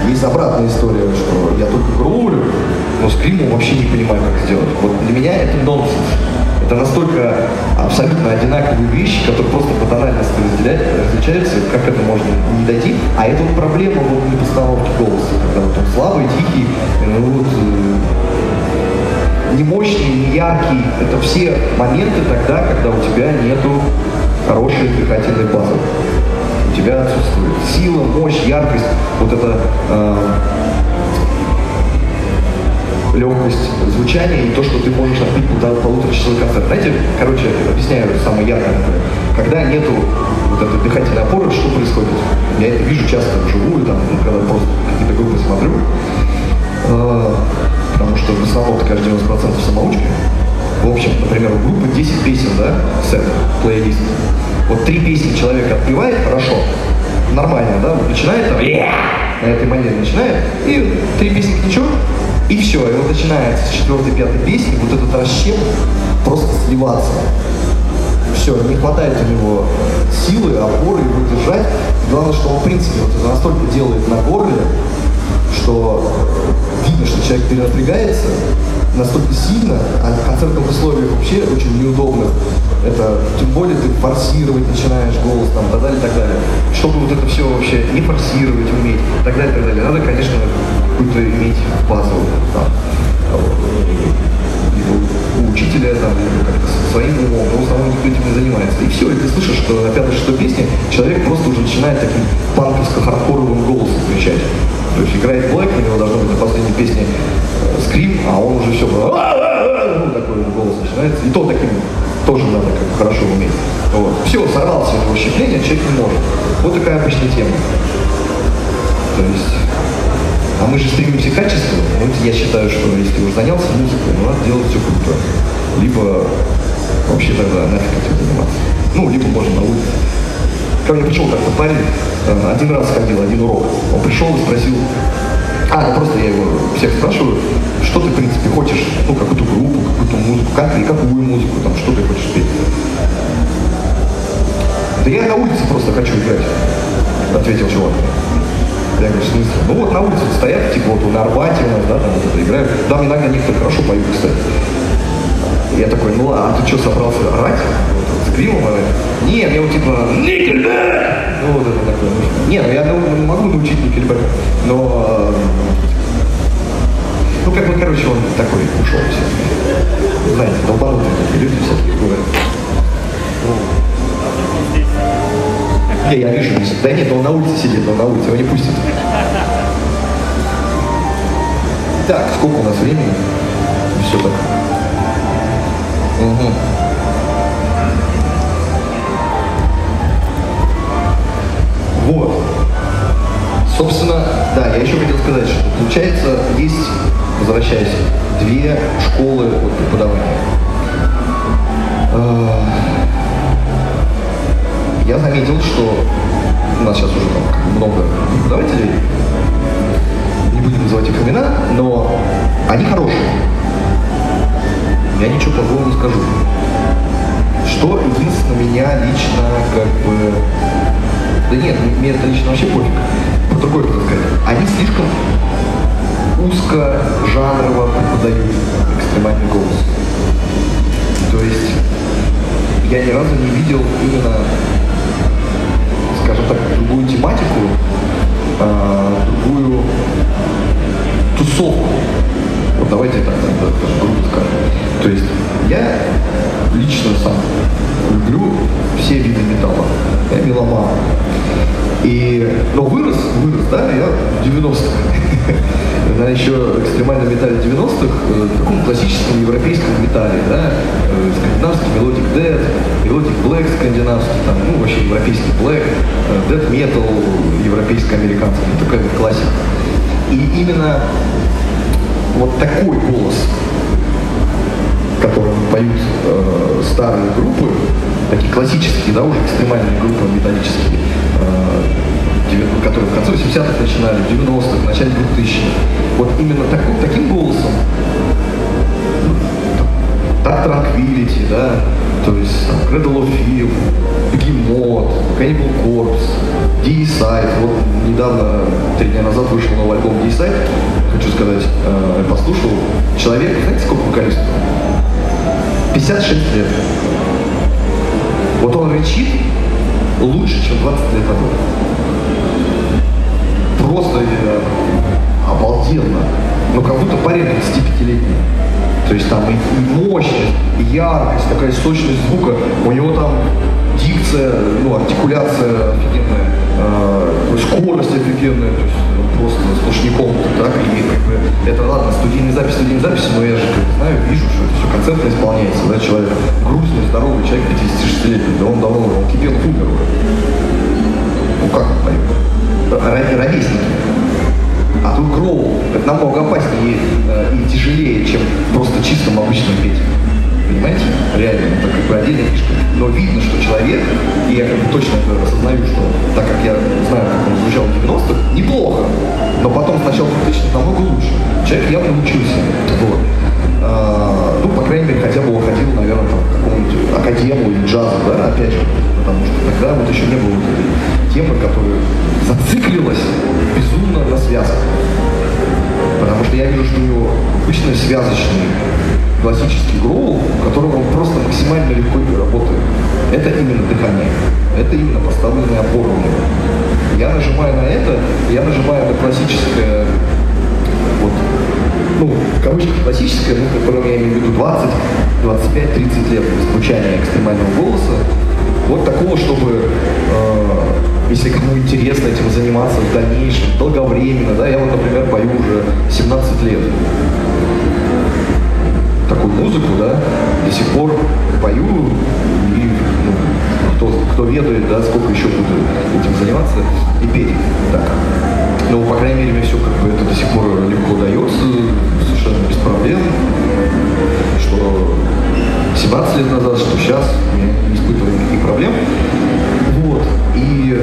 И 0.08 0.12
есть 0.12 0.24
обратная 0.24 0.68
история, 0.68 1.10
что 1.14 1.56
я 1.60 1.66
только 1.66 1.92
гроулю, 1.98 2.44
но 3.02 3.10
скримом 3.10 3.52
вообще 3.52 3.76
не 3.76 3.86
понимаю, 3.86 4.22
как 4.22 4.46
сделать. 4.46 4.70
Вот 4.82 4.92
для 5.06 5.18
меня 5.18 5.34
это 5.34 5.58
нонсенс. 5.66 5.92
Это 6.70 6.82
настолько 6.82 7.34
абсолютно 7.80 8.32
одинаковые 8.32 8.88
вещи, 8.92 9.26
которые 9.26 9.52
просто 9.52 9.74
по 9.74 9.88
тональности 9.88 10.36
различаются, 10.54 11.56
как 11.72 11.88
это 11.88 12.00
можно 12.04 12.28
не 12.60 12.64
дойти. 12.64 12.96
А 13.18 13.26
это 13.26 13.42
вот 13.42 13.56
проблема 13.56 14.04
вот, 14.04 14.30
не 14.30 14.38
постановки 14.38 14.92
голоса, 15.00 15.34
когда 15.42 15.66
вот 15.66 15.76
он 15.76 15.84
слабый, 15.96 16.26
тихий, 16.38 16.68
ну 17.08 17.22
вот 17.22 17.48
не 19.58 19.64
мощный, 19.64 20.10
не 20.10 20.36
яркий. 20.36 20.86
Это 21.02 21.20
все 21.24 21.58
моменты 21.76 22.22
тогда, 22.30 22.64
когда 22.68 22.90
у 22.96 23.02
тебя 23.02 23.32
нету 23.32 23.82
хорошей 24.48 24.90
дыхательной 24.90 25.46
базы. 25.46 25.74
У 26.72 26.76
тебя 26.76 27.02
отсутствует 27.02 27.54
сила, 27.76 28.04
мощь, 28.04 28.44
яркость, 28.46 28.86
вот 29.20 29.34
это 29.34 29.60
э, 29.90 30.18
легкость 33.16 33.70
звучания 33.96 34.46
и 34.46 34.50
то, 34.50 34.64
что 34.64 34.80
ты 34.80 34.92
можешь 34.92 35.20
отбить 35.22 35.46
полуторачасовой 35.60 36.40
концерт. 36.40 36.66
Знаете, 36.68 36.94
короче, 37.20 37.46
объясняю 37.70 38.08
самое 38.24 38.48
яркое. 38.48 38.76
Когда 39.36 39.64
нету 39.64 39.92
вот 40.50 40.62
этой 40.62 40.80
дыхательной 40.82 41.24
опоры, 41.24 41.52
что 41.52 41.70
происходит? 41.70 42.10
Я 42.60 42.68
это 42.68 42.84
вижу 42.84 43.08
часто 43.08 43.40
вживую, 43.46 43.86
там, 43.86 43.98
ну, 44.12 44.18
когда 44.24 44.40
просто 44.46 44.68
какие-то 44.92 45.14
группы 45.14 45.40
смотрю. 45.40 45.72
Э, 46.90 47.36
потому 47.94 48.18
что 48.18 48.34
в 48.34 48.44
основном 48.44 48.80
каждый 48.80 49.12
90% 49.12 49.66
самоучки. 49.66 50.08
В 50.84 50.92
общем, 50.92 51.12
например, 51.22 51.52
у 51.54 51.68
группы 51.68 51.94
10 51.96 52.24
песен, 52.24 52.50
да, 52.58 52.76
сет, 53.10 53.22
плейлист. 53.64 54.00
Вот 54.70 54.86
три 54.86 55.00
песни 55.00 55.36
человек 55.36 55.72
отпевает 55.72 56.16
хорошо, 56.24 56.54
нормально, 57.34 57.72
да, 57.82 57.96
начинает 58.08 58.50
там, 58.50 58.58
на 58.58 59.48
этой 59.48 59.68
манере 59.68 59.96
начинает, 59.96 60.36
и 60.66 60.94
три 61.18 61.30
песни 61.32 61.56
ничего, 61.66 61.88
и 62.50 62.58
все, 62.58 62.90
и 62.90 62.94
вот 62.94 63.12
начинается 63.12 63.68
с 63.68 63.78
четвертой, 63.78 64.12
пятой 64.12 64.40
песни 64.40 64.76
вот 64.82 64.92
этот 64.92 65.14
расщеп 65.14 65.56
просто 66.26 66.50
сливаться. 66.68 67.12
Все, 68.36 68.56
не 68.64 68.76
хватает 68.76 69.16
у 69.22 69.32
него 69.32 69.66
силы, 70.12 70.58
опоры 70.58 71.04
его 71.04 71.30
держать. 71.30 71.68
Главное, 72.10 72.34
что 72.34 72.50
он, 72.50 72.60
в 72.60 72.64
принципе, 72.64 73.00
вот 73.02 73.16
это 73.16 73.28
настолько 73.28 73.72
делает 73.72 74.08
на 74.08 74.22
горле, 74.24 74.62
что 75.56 76.12
видно, 76.88 77.06
что 77.06 77.28
человек 77.28 77.48
перенапрягается 77.48 78.28
настолько 78.96 79.34
сильно, 79.34 79.78
а 80.04 80.18
в 80.20 80.26
концертных 80.26 80.70
условиях 80.70 81.12
вообще 81.12 81.44
очень 81.44 81.84
неудобно. 81.84 82.26
Это 82.86 83.20
тем 83.38 83.50
более 83.52 83.76
ты 83.76 83.90
форсировать 84.00 84.66
начинаешь 84.68 85.16
голос 85.24 85.50
там, 85.54 85.66
так 85.70 85.82
далее, 85.82 86.00
так 86.00 86.16
далее. 86.16 86.40
Чтобы 86.74 87.00
вот 87.00 87.12
это 87.12 87.26
все 87.28 87.44
вообще 87.48 87.84
не 87.94 88.02
форсировать 88.02 88.72
уметь, 88.72 89.02
так 89.24 89.36
далее, 89.36 89.54
так 89.54 89.66
далее. 89.66 89.84
Надо, 89.84 90.00
конечно, 90.00 90.36
какую-то 90.92 91.20
иметь 91.20 91.58
базу 91.90 92.16
там, 92.54 92.66
у 95.40 95.52
учителя 95.52 95.94
там, 95.96 96.12
как-то 96.46 96.68
своим 96.92 97.18
умом, 97.20 97.48
но 97.52 97.58
в 97.60 97.64
основном 97.64 97.90
никто 97.90 98.08
этим 98.08 98.26
не 98.28 98.34
занимается. 98.34 98.80
И 98.84 98.90
все, 98.90 99.12
и 99.12 99.16
ты 99.16 99.28
слышишь, 99.28 99.58
что 99.58 99.82
на 99.82 99.90
пятой-шестой 99.90 100.38
песне 100.38 100.66
человек 100.90 101.26
просто 101.26 101.50
уже 101.50 101.62
начинает 101.62 102.00
таким 102.00 102.24
панковско-хардкоровым 102.56 103.66
голосом 103.66 104.00
кричать. 104.12 104.40
То 104.96 105.04
есть 105.04 105.16
играет 105.16 105.52
Блэк, 105.52 105.70
у 105.78 105.82
него 105.82 105.98
должно 105.98 106.18
быть 106.18 106.32
на 106.32 106.38
последней 106.38 106.74
песне 106.74 107.04
э, 107.04 107.82
скрим, 107.88 108.20
а 108.28 108.40
он 108.40 108.58
уже 108.58 108.72
все 108.72 108.88
ну, 108.88 110.12
такой 110.12 110.44
голос 110.56 110.76
начинается. 110.82 111.26
И 111.26 111.30
то 111.30 111.46
таким 111.46 111.70
тоже 112.30 112.46
надо 112.46 112.68
как 112.68 113.08
хорошо 113.08 113.26
уметь. 113.26 113.50
Вот. 113.92 114.14
Все, 114.28 114.48
сорвался 114.50 114.98
этого 114.98 115.18
щепления, 115.18 115.60
человек 115.64 115.82
не 115.90 116.00
может. 116.00 116.20
Вот 116.62 116.76
такая 116.76 117.02
обычная 117.02 117.28
тема. 117.30 117.50
То 119.18 119.24
есть, 119.24 119.50
а 120.62 120.68
мы 120.68 120.78
же 120.78 120.88
стремимся 120.90 121.32
к 121.32 121.34
качеству. 121.34 121.82
Вот 122.00 122.10
я 122.24 122.32
считаю, 122.32 122.70
что 122.70 122.86
если 122.96 123.20
уже 123.24 123.34
занялся 123.34 123.66
музыкой, 123.74 124.14
ну, 124.16 124.30
надо 124.30 124.46
делать 124.46 124.68
все 124.70 124.78
круто. 124.78 125.18
Либо 125.82 126.24
вообще 127.10 127.34
тогда 127.34 127.66
нафиг 127.66 127.90
этим 127.98 128.24
заниматься. 128.24 128.60
Ну, 128.94 129.10
либо 129.10 129.26
можно 129.30 129.56
на 129.56 129.62
улице. 129.62 129.90
Ко 130.86 130.94
мне 130.94 131.04
пришел 131.06 131.26
как-то 131.30 131.50
парень, 131.58 131.82
э, 132.28 132.54
один 132.54 132.70
раз 132.76 132.90
ходил, 132.94 133.24
один 133.24 133.42
урок. 133.42 133.66
Он 133.92 134.02
пришел 134.02 134.28
и 134.38 134.42
спросил, 134.46 134.76
а, 135.72 135.88
ну 135.88 135.96
просто 135.96 136.18
я 136.20 136.30
его 136.30 136.44
всех 136.78 136.92
спрашиваю, 136.94 137.38
что 137.84 138.00
ты, 138.00 138.08
в 138.08 138.16
принципе, 138.16 138.50
хочешь, 138.50 138.84
ну, 139.08 139.14
какую-то 139.14 139.44
группу, 139.44 139.80
какую-то 139.80 140.18
музыку, 140.18 140.52
как 140.56 140.78
и 140.78 140.84
какую 140.84 141.14
музыку, 141.14 141.60
там, 141.64 141.74
что 141.78 141.94
ты 141.94 142.02
хочешь 142.04 142.32
петь. 142.34 142.46
Да 145.04 145.10
я 145.10 145.24
на 145.24 145.36
улице 145.36 145.68
просто 145.70 145.92
хочу 145.92 146.14
играть, 146.16 146.46
ответил 147.36 147.70
чувак. 147.70 147.94
Я 149.00 149.08
говорю, 149.08 149.24
в 149.24 149.28
смысле? 149.28 149.52
Ну 149.68 149.74
вот 149.76 149.94
на 149.94 150.02
улице 150.02 150.24
стоят, 150.38 150.74
типа 150.74 150.90
вот 150.90 151.14
на 151.14 151.22
Арбате 151.22 151.64
у 151.64 151.78
нас, 151.78 151.88
да, 151.88 152.00
там 152.00 152.12
вот 152.16 152.26
это 152.26 152.44
играют. 152.44 152.70
Да, 152.90 153.06
иногда 153.06 153.28
некоторые 153.28 153.60
хорошо 153.60 153.82
поют, 153.84 154.06
кстати. 154.12 154.36
Я 155.78 155.88
такой, 155.88 156.12
ну 156.18 156.32
а 156.34 156.54
ты 156.60 156.68
что, 156.68 156.78
собрался 156.80 157.20
орать? 157.34 157.60
Она, 158.48 159.30
нет, 159.30 159.52
я 159.54 159.62
вот 159.62 159.72
типа, 159.72 160.10
Никельбек! 160.18 161.20
Ну 161.42 161.54
вот 161.54 161.68
это 161.68 161.80
такое. 161.80 162.10
Нет, 162.48 162.64
ну 162.66 162.74
я 162.74 162.84
ну, 162.86 163.26
могу 163.26 163.50
научить 163.50 163.84
Никельбек, 163.84 164.18
но 164.66 165.34
Ну, 167.46 167.52
как 167.52 167.68
бы, 167.68 167.80
короче, 167.80 168.08
он 168.08 168.18
такой 168.38 168.62
ушел 168.82 169.00
все. 169.10 170.34
Знаете, 170.36 170.56
долбанутые 170.68 171.10
такие 171.26 171.44
люди 171.44 171.56
всякие 171.58 171.94
бывают. 171.94 172.26
Не, 176.10 176.20
я 176.20 176.32
вижу, 176.32 176.60
вижу. 176.60 176.72
Да 176.82 176.92
нет, 176.92 177.12
он 177.12 177.24
на 177.24 177.32
улице 177.32 177.58
сидит, 177.64 177.88
он 177.88 177.98
на 177.98 178.06
улице, 178.06 178.28
его 178.28 178.36
не 178.36 178.44
пустят. 178.44 178.74
Так, 182.08 182.26
сколько 182.38 182.56
у 182.56 182.64
нас 182.64 182.76
времени? 182.78 183.14
Все 184.08 184.18
так. 184.18 184.32
Угу. 186.22 186.89
Вот. 192.10 192.32
Собственно, 193.78 194.26
да, 194.56 194.76
я 194.76 194.82
еще 194.82 194.98
хотел 194.98 195.16
сказать, 195.20 195.48
что 195.48 195.70
получается, 195.78 196.40
есть, 196.58 196.74
возвращаясь, 197.40 197.94
две 198.42 198.80
школы 199.00 199.46
вот, 199.62 199.72
преподавания. 199.78 200.24
А, 202.12 202.66
я 205.06 205.20
заметил, 205.20 205.62
что 205.62 206.04
у 206.82 206.84
нас 206.84 206.98
сейчас 206.98 207.12
уже 207.12 207.28
там 207.28 207.74
много 207.76 208.04
преподавателей, 208.34 208.90
не 210.52 210.62
будем 210.62 210.82
называть 210.82 211.08
их 211.10 211.16
имена, 211.22 211.46
но 211.78 212.12
они 212.68 212.86
хорошие. 212.86 213.30
Я 215.22 215.28
ничего 215.28 215.52
плохого 215.52 215.86
не 215.86 215.94
скажу. 215.94 216.20
Что 217.68 218.00
единственное 218.00 218.64
меня 218.64 219.06
лично 219.06 219.44
как 219.76 219.88
бы 220.08 220.34
да 221.50 221.56
нет, 221.56 221.76
мне 222.00 222.12
это 222.12 222.28
лично 222.28 222.50
вообще 222.50 222.68
пофиг. 222.68 222.92
Про 223.50 223.60
другое 223.60 223.84
хотел 223.84 224.02
сказать. 224.02 224.26
Они 224.48 224.68
слишком 224.68 225.06
узко 226.46 227.02
жанрово 227.34 227.90
преподают 227.90 228.56
экстремальный 228.98 229.48
голос. 229.52 229.84
То 231.32 231.44
есть 231.44 231.72
я 232.92 233.04
ни 233.04 233.12
разу 233.12 233.34
не 233.36 233.50
видел 233.62 233.82
именно, 234.04 234.36
скажем 236.24 236.46
так, 236.48 236.58
другую 236.76 237.08
тематику, 237.08 237.62
а, 238.60 239.26
другую 239.46 239.82
тусовку. 241.38 241.88
Давайте 242.90 243.20
так, 243.20 243.36
грубо 244.02 244.18
скажем. 244.32 244.50
То 245.04 245.10
есть 245.10 245.26
я 245.70 246.00
лично 246.74 247.12
сам 247.24 247.34
люблю 248.12 248.54
все 248.98 249.20
виды 249.20 249.42
металла. 249.44 249.86
Я 250.32 250.42
меломан. 250.44 250.90
И, 252.04 252.50
но 252.76 252.84
вырос, 252.84 253.18
вырос, 253.44 253.66
да, 253.70 253.92
я 253.92 254.08
в 254.08 254.48
90-х. 254.48 254.80
На 256.18 256.30
еще 256.30 256.52
экстремальном 256.82 257.30
металле 257.30 257.58
90-х, 257.58 258.08
э, 258.32 258.48
таком 258.58 258.84
классическом 258.84 259.42
европейском 259.42 260.02
металле, 260.02 260.42
да, 260.50 260.72
э, 261.10 261.32
скандинавский 261.38 261.88
Melodic 261.96 262.36
Dead, 262.36 262.60
Melodic 263.06 263.48
Black 263.48 263.66
скандинавский, 263.78 264.32
там, 264.46 264.56
ну, 264.68 264.80
вообще 264.80 265.04
европейский 265.06 265.52
Black, 265.62 265.84
э, 265.84 266.52
Dead 266.52 266.72
Metal 266.72 267.06
европейско-американский, 267.64 268.66
такая 268.84 269.00
вот 269.00 269.12
классика. 269.18 269.48
И 270.32 270.62
именно 270.62 271.02
вот 272.38 272.58
такой 272.60 272.98
голос, 272.98 273.36
которым 275.22 275.56
поют 275.72 276.02
э, 276.26 276.82
старые 276.92 277.32
группы, 277.32 277.72
такие 278.32 278.52
классические, 278.52 279.14
да, 279.14 279.24
уже 279.24 279.40
экстремальные 279.42 280.00
группы 280.00 280.26
металлические, 280.34 281.00
э, 281.42 282.84
которые 282.84 283.10
в 283.10 283.16
конце 283.16 283.32
80-х 283.32 283.82
начинали, 283.82 284.18
в 284.24 284.32
90-х, 284.32 284.78
в 284.78 284.86
начале 284.86 285.12
2000-х. 285.12 285.80
Вот 286.18 286.30
именно 286.40 286.66
такой, 286.66 286.96
таким 287.02 287.30
голосом 287.30 287.72
так 290.44 290.66
Tranquility, 290.66 291.50
да, 291.50 291.76
то 292.30 292.38
есть 292.38 292.68
там, 292.68 292.78
Cradle 292.82 293.24
of 293.24 293.28
Fear, 293.28 293.68
Behemoth. 294.34 295.10
Вот 297.62 297.72
недавно, 298.08 298.66
три 299.00 299.10
дня 299.10 299.24
назад 299.24 299.50
вышел 299.50 299.76
новый 299.76 299.98
альбом 299.98 300.14
D-Side, 300.22 300.54
хочу 301.12 301.32
сказать, 301.32 301.64
э, 301.86 302.24
послушал. 302.30 302.70
Человек, 303.18 303.58
знаете, 303.64 303.84
сколько 303.84 304.02
вокалистов? 304.02 304.44
56 305.96 306.32
лет. 306.56 306.68
Вот 308.62 308.76
он 308.76 308.92
рычит 308.92 309.30
лучше, 310.22 310.64
чем 310.68 310.78
20 310.84 311.00
лет 311.14 311.24
назад. 311.28 311.52
Просто 313.80 314.20
э, 314.20 314.62
обалденно. 315.50 316.20
Ну, 316.76 316.82
как 316.84 317.00
будто 317.00 317.18
парень 317.18 317.46
25-летний. 317.46 318.69
То 319.10 319.16
есть 319.16 319.28
там 319.28 319.44
и, 319.50 320.08
мощность, 320.08 320.54
и 320.80 320.84
яркость, 320.96 321.50
такая 321.50 321.72
сочность 321.72 322.22
звука. 322.30 322.54
У 322.86 322.92
него 322.92 323.12
там 323.14 323.32
дикция, 323.98 324.54
ну, 324.84 324.96
артикуляция 324.96 325.94
офигенная, 325.94 326.46
э, 326.78 327.58
скорость 327.58 328.12
офигенная, 328.12 328.70
то 328.70 328.82
есть 328.84 328.96
просто 329.40 329.60
сплошняком 329.82 330.36
так, 330.60 330.72
и 330.78 331.02
как 331.10 331.20
бы, 331.26 331.40
это 331.66 331.82
ладно, 331.88 332.12
студийная 332.12 332.54
запись, 332.54 332.74
студийная 332.76 333.02
запись, 333.02 333.24
но 333.36 333.44
я 333.44 333.56
же 333.56 333.64
как 333.74 333.98
знаю, 333.98 334.16
вижу, 334.30 334.46
что 334.46 334.64
это 334.64 334.74
все 334.78 334.88
концертно 334.94 335.30
исполняется, 335.30 335.84
да, 335.90 336.00
человек 336.00 336.30
грустный, 336.68 337.08
здоровый 337.10 337.44
человек, 337.48 337.66
56-летний, 337.66 338.60
да 338.60 338.66
он 338.66 338.80
давно, 338.80 339.08
он 339.08 339.26
кипел 339.26 339.52
умер 339.66 339.90
уже. 339.90 340.06
Ну 341.64 341.70
как? 341.74 341.88
Ровесники. 343.02 343.90
А 345.04 345.16
тут 345.16 345.28
гроу, 345.32 345.80
это 345.96 346.06
намного 346.06 346.42
опаснее 346.42 346.98
э, 347.30 347.56
и 347.56 347.72
тяжелее, 347.72 348.26
чем 348.26 348.42
просто 348.74 349.04
чистым 349.04 349.40
обычным 349.40 349.78
петь. 349.82 350.00
Понимаете? 350.68 351.02
Реально, 351.38 351.76
это 351.76 351.88
как 351.88 352.04
бы 352.08 352.16
отдельная 352.16 352.46
фишка. 352.52 352.74
Но 352.98 353.08
видно, 353.08 353.42
что 353.42 353.64
человек, 353.64 354.02
и 354.50 354.54
я 354.54 354.68
как 354.68 354.78
бы 354.78 354.92
точно 354.92 355.14
осознаю, 355.44 355.80
что 355.86 356.02
так 356.36 356.46
как 356.48 356.58
я 356.64 356.76
знаю, 357.10 357.26
как 357.26 357.48
он 357.48 357.58
звучал 357.64 357.86
в 357.86 358.06
90-х, 358.06 358.56
неплохо. 358.56 359.04
Но 359.64 359.70
потом 359.70 359.98
сначала 360.04 360.30
2000 360.46 360.74
намного 360.74 361.00
лучше. 361.00 361.32
Человек 361.68 361.92
явно 361.92 362.22
учился. 362.22 362.60
Вот. 363.02 363.20
Ну, 364.62 364.70
по 364.70 364.82
крайней 364.84 365.06
мере, 365.06 365.22
хотя 365.22 365.42
бы 365.42 365.56
уходил, 365.56 365.88
наверное, 365.96 366.28
там, 366.28 366.40
в 366.40 366.52
какому-нибудь 366.54 366.96
академу 367.18 367.72
или 367.72 367.86
джазу, 367.86 368.16
да, 368.28 368.48
опять 368.48 368.72
же. 368.72 368.80
Потому 369.20 369.46
что 369.46 369.56
тогда 369.72 369.94
вот 369.94 370.10
еще 370.10 370.26
не 370.28 370.36
было 370.36 370.56
этой 370.60 371.34
темы, 371.34 371.56
которая 371.56 372.00
зациклилась 372.48 373.24
безумно 373.76 374.26
на 374.30 374.38
связках. 374.38 374.84
Потому 376.20 376.44
что 376.44 376.56
я 376.56 376.66
вижу, 376.66 376.86
что 376.86 377.00
у 377.00 377.04
него 377.04 377.28
обычно 377.64 377.96
связочный 377.96 378.68
классический 379.42 380.00
гроул, 380.02 380.42
в 380.60 380.68
котором 380.68 380.96
он 380.96 381.04
просто 381.14 381.36
максимально 381.40 381.92
легко 381.92 382.20
работает. 382.38 382.80
Это 383.32 383.50
именно 383.50 383.84
дыхание. 383.88 384.30
Это 384.78 384.96
именно 384.96 385.20
поставленные 385.20 385.80
опоры 385.80 386.10
у. 386.10 387.18
Я 387.20 387.30
нажимаю 387.30 387.76
на 387.76 387.88
это, 387.88 388.18
я 388.50 388.62
нажимаю 388.64 389.08
на 389.08 389.14
классическое, 389.14 390.06
ну, 392.20 392.28
в 392.28 392.64
кавычках 392.64 393.04
классическое, 393.04 393.56
ну, 393.56 393.80
которым 393.80 394.08
я 394.08 394.18
имею 394.18 394.34
в 394.34 394.36
виду 394.44 394.54
20, 394.54 394.90
25, 395.44 395.94
30 395.94 396.32
лет 396.32 396.44
звучания 396.72 397.20
экстремального 397.20 397.70
голоса. 397.76 398.14
Вот 398.88 399.06
такого, 399.06 399.38
чтобы 399.38 399.86
э, 400.32 400.80
если 401.30 401.50
кому 401.50 401.78
интересно 401.78 402.28
этим 402.28 402.50
заниматься 402.50 402.98
в 403.00 403.14
дальнейшем, 403.14 403.78
долговременно, 403.78 404.56
да, 404.56 404.68
я 404.68 404.78
вот, 404.80 404.92
например, 404.92 405.28
пою 405.28 405.46
уже 405.46 405.84
17 406.12 406.64
лет 406.64 406.80
такую 409.30 409.54
музыку, 409.54 409.88
да, 410.00 410.20
до 410.66 410.72
сих 410.72 410.88
пор 410.88 411.12
пою, 411.62 411.86
и 412.76 412.90
ну, 413.26 413.96
кто, 413.96 414.12
кто 414.34 414.44
ведает, 414.46 414.90
да, 414.90 415.02
сколько 415.04 415.32
еще 415.32 415.46
буду 415.48 415.86
этим 416.20 416.36
заниматься 416.40 416.78
и 417.22 417.28
петь. 417.28 417.54
Так. 417.92 418.59
Но, 418.90 419.04
по 419.04 419.16
крайней 419.16 419.42
мере, 419.42 419.54
мне 419.54 419.62
все 419.62 419.78
как 419.78 419.94
бы 420.02 420.10
это 420.10 420.26
до 420.26 420.36
сих 420.36 420.48
пор 420.50 420.66
легко 420.90 421.16
дается, 421.22 421.66
совершенно 422.26 422.68
без 422.68 422.78
проблем, 422.78 423.20
что 424.60 425.16
17 425.96 426.38
лет 426.38 426.52
назад, 426.52 426.78
что 426.80 426.98
сейчас, 426.98 427.36
я 427.56 427.90
не 427.90 427.96
испытываю 427.96 428.34
никаких 428.34 428.62
проблем. 428.62 428.92
Вот. 430.04 430.24
И 430.56 430.98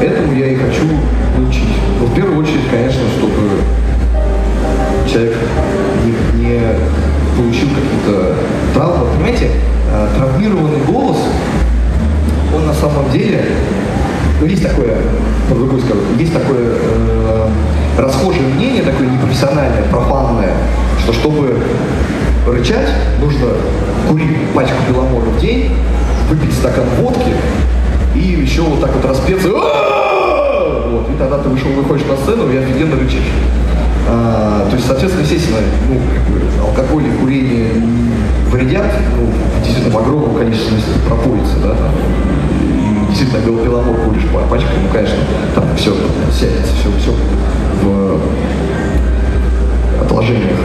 этому 0.00 0.34
я 0.34 0.46
и 0.48 0.56
хочу 0.56 0.86
научить. 1.36 1.68
Но 2.00 2.06
в 2.06 2.14
первую 2.14 2.38
очередь, 2.38 2.68
конечно, 2.70 3.02
чтобы 3.18 3.60
человек 5.06 5.36
не, 6.04 6.44
не 6.44 6.60
получил 7.36 7.68
какие-то 7.68 8.36
травмы. 8.72 9.06
Понимаете, 9.16 9.50
э, 9.92 10.08
травмированный 10.16 10.80
голос, 10.86 11.18
он 12.54 12.66
на 12.66 12.74
самом 12.74 13.10
деле, 13.10 13.44
ну 14.40 14.46
есть 14.46 14.62
такое, 14.62 14.96
по-другому 15.48 15.80
скажу, 15.80 16.00
есть 16.18 16.32
такое 16.32 16.58
э, 16.60 17.48
расхожее 17.98 18.42
мнение, 18.42 18.82
такое 18.82 19.08
непрофессиональное, 19.08 19.82
профанное, 19.90 20.54
что 21.02 21.12
чтобы 21.12 21.54
рычать, 22.46 22.88
нужно 23.20 23.48
курить 24.08 24.36
пачку 24.54 24.76
беломора 24.88 25.26
в 25.26 25.40
день, 25.40 25.72
выпить 26.30 26.54
стакан 26.54 26.84
водки 27.00 27.32
и 28.14 28.18
еще 28.18 28.62
вот 28.62 28.80
так 28.80 28.94
вот 28.94 29.04
распеться. 29.04 29.48
Вот, 29.48 31.10
и 31.10 31.18
тогда 31.18 31.38
ты 31.38 31.48
вышел, 31.48 31.68
выходишь 31.70 32.06
на 32.06 32.16
сцену 32.16 32.50
и 32.50 32.56
офигенно 32.56 32.96
рычишь. 32.96 33.30
А, 34.08 34.66
то 34.70 34.74
есть, 34.74 34.86
соответственно, 34.86 35.22
естественно, 35.22 35.58
ну, 35.88 36.00
алкоголь 36.66 37.04
и 37.06 37.10
курение 37.20 37.68
вредят, 38.50 38.86
ну, 39.16 39.28
действительно, 39.62 39.94
в 39.94 39.98
огромном 39.98 40.34
количестве 40.34 40.78
пропоится, 41.06 41.56
да, 41.62 41.70
там, 41.70 41.90
действительно 43.18 43.44
бел 43.44 43.64
беломор 43.64 43.96
куришь 44.02 44.26
по 44.32 44.38
пачкой, 44.40 44.76
ну, 44.80 44.88
конечно, 44.92 45.16
там 45.54 45.64
все 45.76 45.92
сядется, 46.32 46.72
все, 46.78 46.88
все 47.00 47.12
в 47.82 48.20
отложениях 50.02 50.58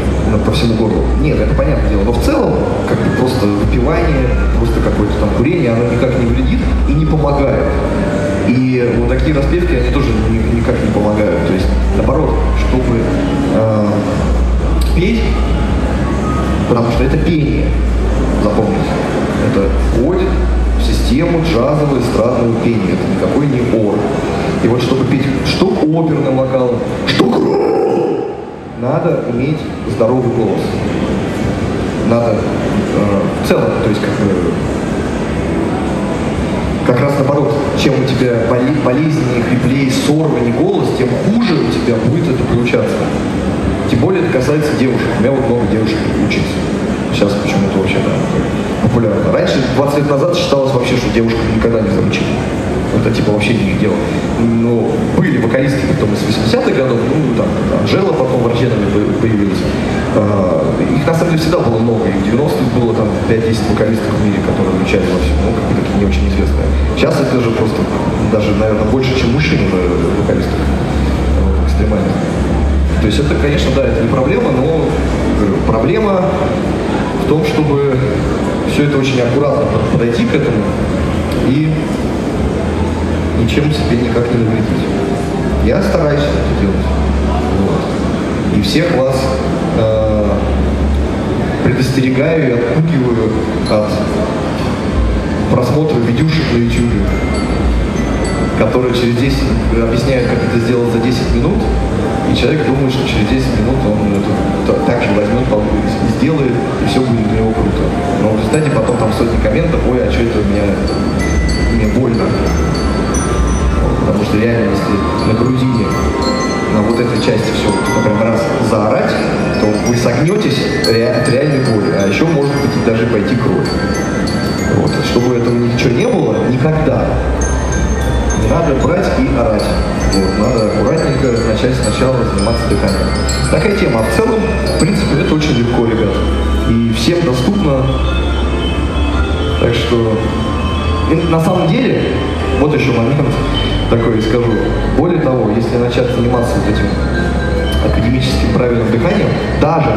по 0.46 0.52
всему 0.52 0.76
горлу. 0.76 1.04
Нет, 1.20 1.40
это 1.40 1.56
понятное 1.56 1.90
дело. 1.90 2.04
Но 2.04 2.12
в 2.12 2.24
целом, 2.24 2.54
как 2.88 2.98
бы 3.00 3.16
просто 3.18 3.46
выпивание, 3.48 4.28
просто 4.58 4.80
какое-то 4.82 5.14
там 5.20 5.30
курение, 5.38 5.72
оно 5.72 5.86
никак 5.86 6.20
не 6.20 6.26
вредит 6.28 6.60
и 6.88 6.94
не 6.94 7.06
помогает. 7.06 7.66
И 8.48 8.94
вот 8.98 9.10
такие 9.10 9.36
распевки, 9.36 9.76
они 9.76 9.90
тоже 9.92 10.10
никак 10.54 10.76
не 10.80 10.92
помогают. 10.92 11.48
То 11.48 11.54
есть, 11.54 11.66
наоборот, 11.96 12.36
чтобы 12.60 13.00
э, 13.56 13.88
петь, 14.96 15.24
потому 16.70 16.92
что 16.92 17.04
это 17.04 17.18
пение, 17.18 17.66
запомните. 18.44 18.78
Это 19.50 19.70
входит 19.92 20.30
в 21.14 21.16
систему 21.16 21.44
джазового 21.44 22.00
эстрадного 22.00 22.60
пения. 22.64 22.94
Это 22.94 23.16
никакой 23.16 23.46
не 23.46 23.86
ор. 23.86 23.96
И 24.64 24.68
вот 24.68 24.82
чтобы 24.82 25.06
петь 25.06 25.26
что 25.46 25.68
оперным 25.68 26.38
вокалом, 26.38 26.78
что 27.06 27.26
надо 28.82 29.26
иметь 29.32 29.60
здоровый 29.96 30.32
голос. 30.36 30.62
Надо 32.10 32.32
э, 32.32 33.44
в 33.44 33.48
целом, 33.48 33.72
то 33.84 33.90
есть 33.90 34.02
как 34.02 34.10
бы 34.10 34.52
как 36.88 37.00
раз 37.00 37.14
наоборот, 37.20 37.54
чем 37.82 37.94
у 37.94 38.06
тебя 38.06 38.34
боли, 38.50 38.74
болезненнее, 38.84 39.44
хриплее, 39.50 39.92
сорваннее 39.92 40.54
голос, 40.54 40.90
тем 40.98 41.08
хуже 41.26 41.54
у 41.54 41.72
тебя 41.72 41.96
будет 42.08 42.28
это 42.28 42.44
получаться. 42.44 42.96
Тем 43.90 44.00
более 44.00 44.24
это 44.24 44.34
касается 44.34 44.72
девушек. 44.80 45.08
У 45.18 45.22
меня 45.22 45.32
вот 45.32 45.48
много 45.48 45.68
девушек 45.72 45.98
учится. 46.28 46.54
Сейчас 47.14 47.32
почему-то 47.34 47.78
вообще 47.78 47.98
да, 47.98 48.12
популярно. 48.82 49.32
Раньше, 49.32 49.62
20 49.76 49.98
лет 49.98 50.10
назад, 50.10 50.36
считалось 50.36 50.74
вообще, 50.74 50.98
что 50.98 51.14
девушка 51.14 51.40
никогда 51.56 51.82
не 51.82 51.90
заручит. 51.90 52.24
Это 52.96 53.14
типа 53.14 53.32
вообще 53.32 53.54
не 53.54 53.72
их 53.72 53.80
дело. 53.80 53.96
Ну, 54.40 54.92
были 55.18 55.38
вокалистки 55.38 55.82
потом 55.88 56.10
из 56.14 56.22
80-х 56.22 56.72
годов, 56.72 57.00
ну, 57.10 57.36
там, 57.38 57.48
Анжела 57.80 58.14
потом 58.14 58.44
в 58.44 58.48
Арченове 58.48 58.86
появилась. 59.22 59.58
А, 60.16 60.64
их 60.96 61.06
на 61.06 61.14
самом 61.14 61.32
деле 61.32 61.42
всегда 61.42 61.60
было 61.60 61.80
много, 61.80 62.06
и 62.06 62.12
в 62.12 62.34
90-х 62.34 62.80
было 62.80 62.94
там 62.94 63.08
5-10 63.30 63.72
вокалистов 63.72 64.14
в 64.14 64.26
мире, 64.26 64.38
которые 64.46 64.78
звучали 64.78 65.06
во 65.10 65.20
всем, 65.22 65.38
ну, 65.46 65.54
как 65.54 65.82
такие 65.82 66.00
не 66.00 66.06
очень 66.06 66.28
известные. 66.30 66.68
Сейчас 66.98 67.20
это 67.20 67.42
же 67.42 67.50
просто 67.52 67.78
даже, 68.32 68.52
наверное, 68.56 68.86
больше, 68.92 69.18
чем 69.20 69.34
мужчин 69.34 69.60
уже 69.68 69.82
вокалистов 70.22 70.60
экстремальных. 71.66 72.14
То 73.02 73.08
есть 73.08 73.20
это, 73.20 73.36
конечно, 73.42 73.72
да, 73.76 73.84
это 73.86 74.02
не 74.02 74.08
проблема, 74.08 74.52
но 74.52 74.86
проблема 75.68 76.30
в 77.24 77.30
том, 77.30 77.44
чтобы 77.46 77.98
все 78.72 78.86
это 78.86 78.98
очень 78.98 79.22
аккуратно 79.22 79.66
подойти 79.92 80.26
к 80.26 80.36
этому 80.36 80.64
и 81.48 81.74
ничем 83.42 83.72
себе 83.72 83.98
никак 84.02 84.32
не 84.32 84.44
навредить. 84.44 84.84
Я 85.66 85.82
стараюсь 85.82 86.22
это 86.22 86.62
делать. 86.62 86.86
Вот. 87.60 88.58
И 88.58 88.62
всех 88.62 88.96
вас 88.98 89.16
э, 89.78 90.30
предостерегаю 91.64 92.50
и 92.50 92.54
отпугиваю 92.54 93.32
от 93.70 93.90
просмотра 95.52 95.96
видюшек 95.98 96.44
на 96.54 96.58
YouTube, 96.58 96.92
которые 98.58 98.94
через 98.94 99.16
10 99.18 99.38
объясняют, 99.82 100.30
как 100.30 100.38
это 100.44 100.60
сделать 100.60 100.92
за 100.92 101.00
10 101.00 101.36
минут, 101.36 101.60
и 102.32 102.36
человек 102.36 102.66
думает, 102.66 102.92
что 102.94 103.08
через 103.08 103.28
10 103.30 103.60
минут 103.60 103.80
он 103.86 104.24
это 104.64 104.74
так 104.86 105.02
же 105.02 105.10
возьмет, 105.16 105.46
сделает, 106.20 106.54
и 106.84 106.90
все 106.90 107.00
будет 107.02 107.28
у 107.28 107.36
него 107.36 107.52
круто. 107.52 107.84
Но 108.22 108.30
в 108.30 108.38
результате 108.38 108.70
потом 108.72 108.98
там 108.98 109.12
сотни 109.14 109.38
комментов, 109.44 109.80
ой, 109.90 110.08
а 110.08 110.12
что 110.12 110.24
это 110.24 110.40
у 110.40 110.44
меня, 110.44 110.64
мне 111.74 111.88
больно. 111.94 112.26
Потому 114.06 114.24
что 114.24 114.38
реально, 114.38 114.72
если 114.72 114.94
на 115.28 115.34
грудине, 115.40 115.86
на 116.74 116.82
вот 116.82 117.00
этой 117.00 117.18
части 117.18 117.50
все 117.54 117.68
вот, 117.68 118.04
прям 118.04 118.22
раз 118.22 118.42
заорать, 118.70 119.12
то 119.62 119.68
вы 119.88 119.96
согнетесь 119.96 120.60
от 120.82 121.30
реальной 121.30 121.60
боли. 121.72 121.92
А 122.00 122.08
еще 122.08 122.26
может 122.26 122.54
быть 122.62 122.86
даже 122.86 123.06
пойти 123.08 123.36
кровь. 123.36 123.68
Вот. 124.78 124.92
Чтобы 125.12 125.36
этого 125.38 125.56
ничего 125.56 125.92
не 125.92 126.08
было, 126.08 126.38
никогда 126.50 127.06
надо 128.50 128.76
брать 128.76 129.08
и 129.20 129.38
орать. 129.38 129.64
Вот. 130.14 130.40
Надо 130.40 130.66
аккуратненько 130.68 131.28
начать 131.48 131.76
сначала 131.76 132.24
заниматься 132.24 132.68
дыханием. 132.70 133.08
Такая 133.52 133.76
тема. 133.76 134.00
А 134.00 134.04
в 134.04 134.16
целом, 134.16 134.40
в 134.76 134.80
принципе, 134.80 135.22
это 135.22 135.34
очень 135.36 135.58
легко, 135.58 135.86
ребят. 135.86 136.14
И 136.70 136.94
всем 136.94 137.22
доступно. 137.22 137.84
Так 139.62 139.74
что, 139.74 140.18
и 141.12 141.16
на 141.32 141.40
самом 141.40 141.68
деле, 141.68 142.02
вот 142.60 142.74
еще 142.74 142.92
момент 142.92 143.28
такой 143.90 144.22
скажу. 144.22 144.52
Более 144.98 145.22
того, 145.22 145.52
если 145.56 145.78
начать 145.78 146.10
заниматься 146.16 146.54
вот 146.56 146.74
этим 146.74 146.88
академическим 147.86 148.54
правильным 148.54 148.92
дыханием, 148.92 149.30
даже 149.62 149.90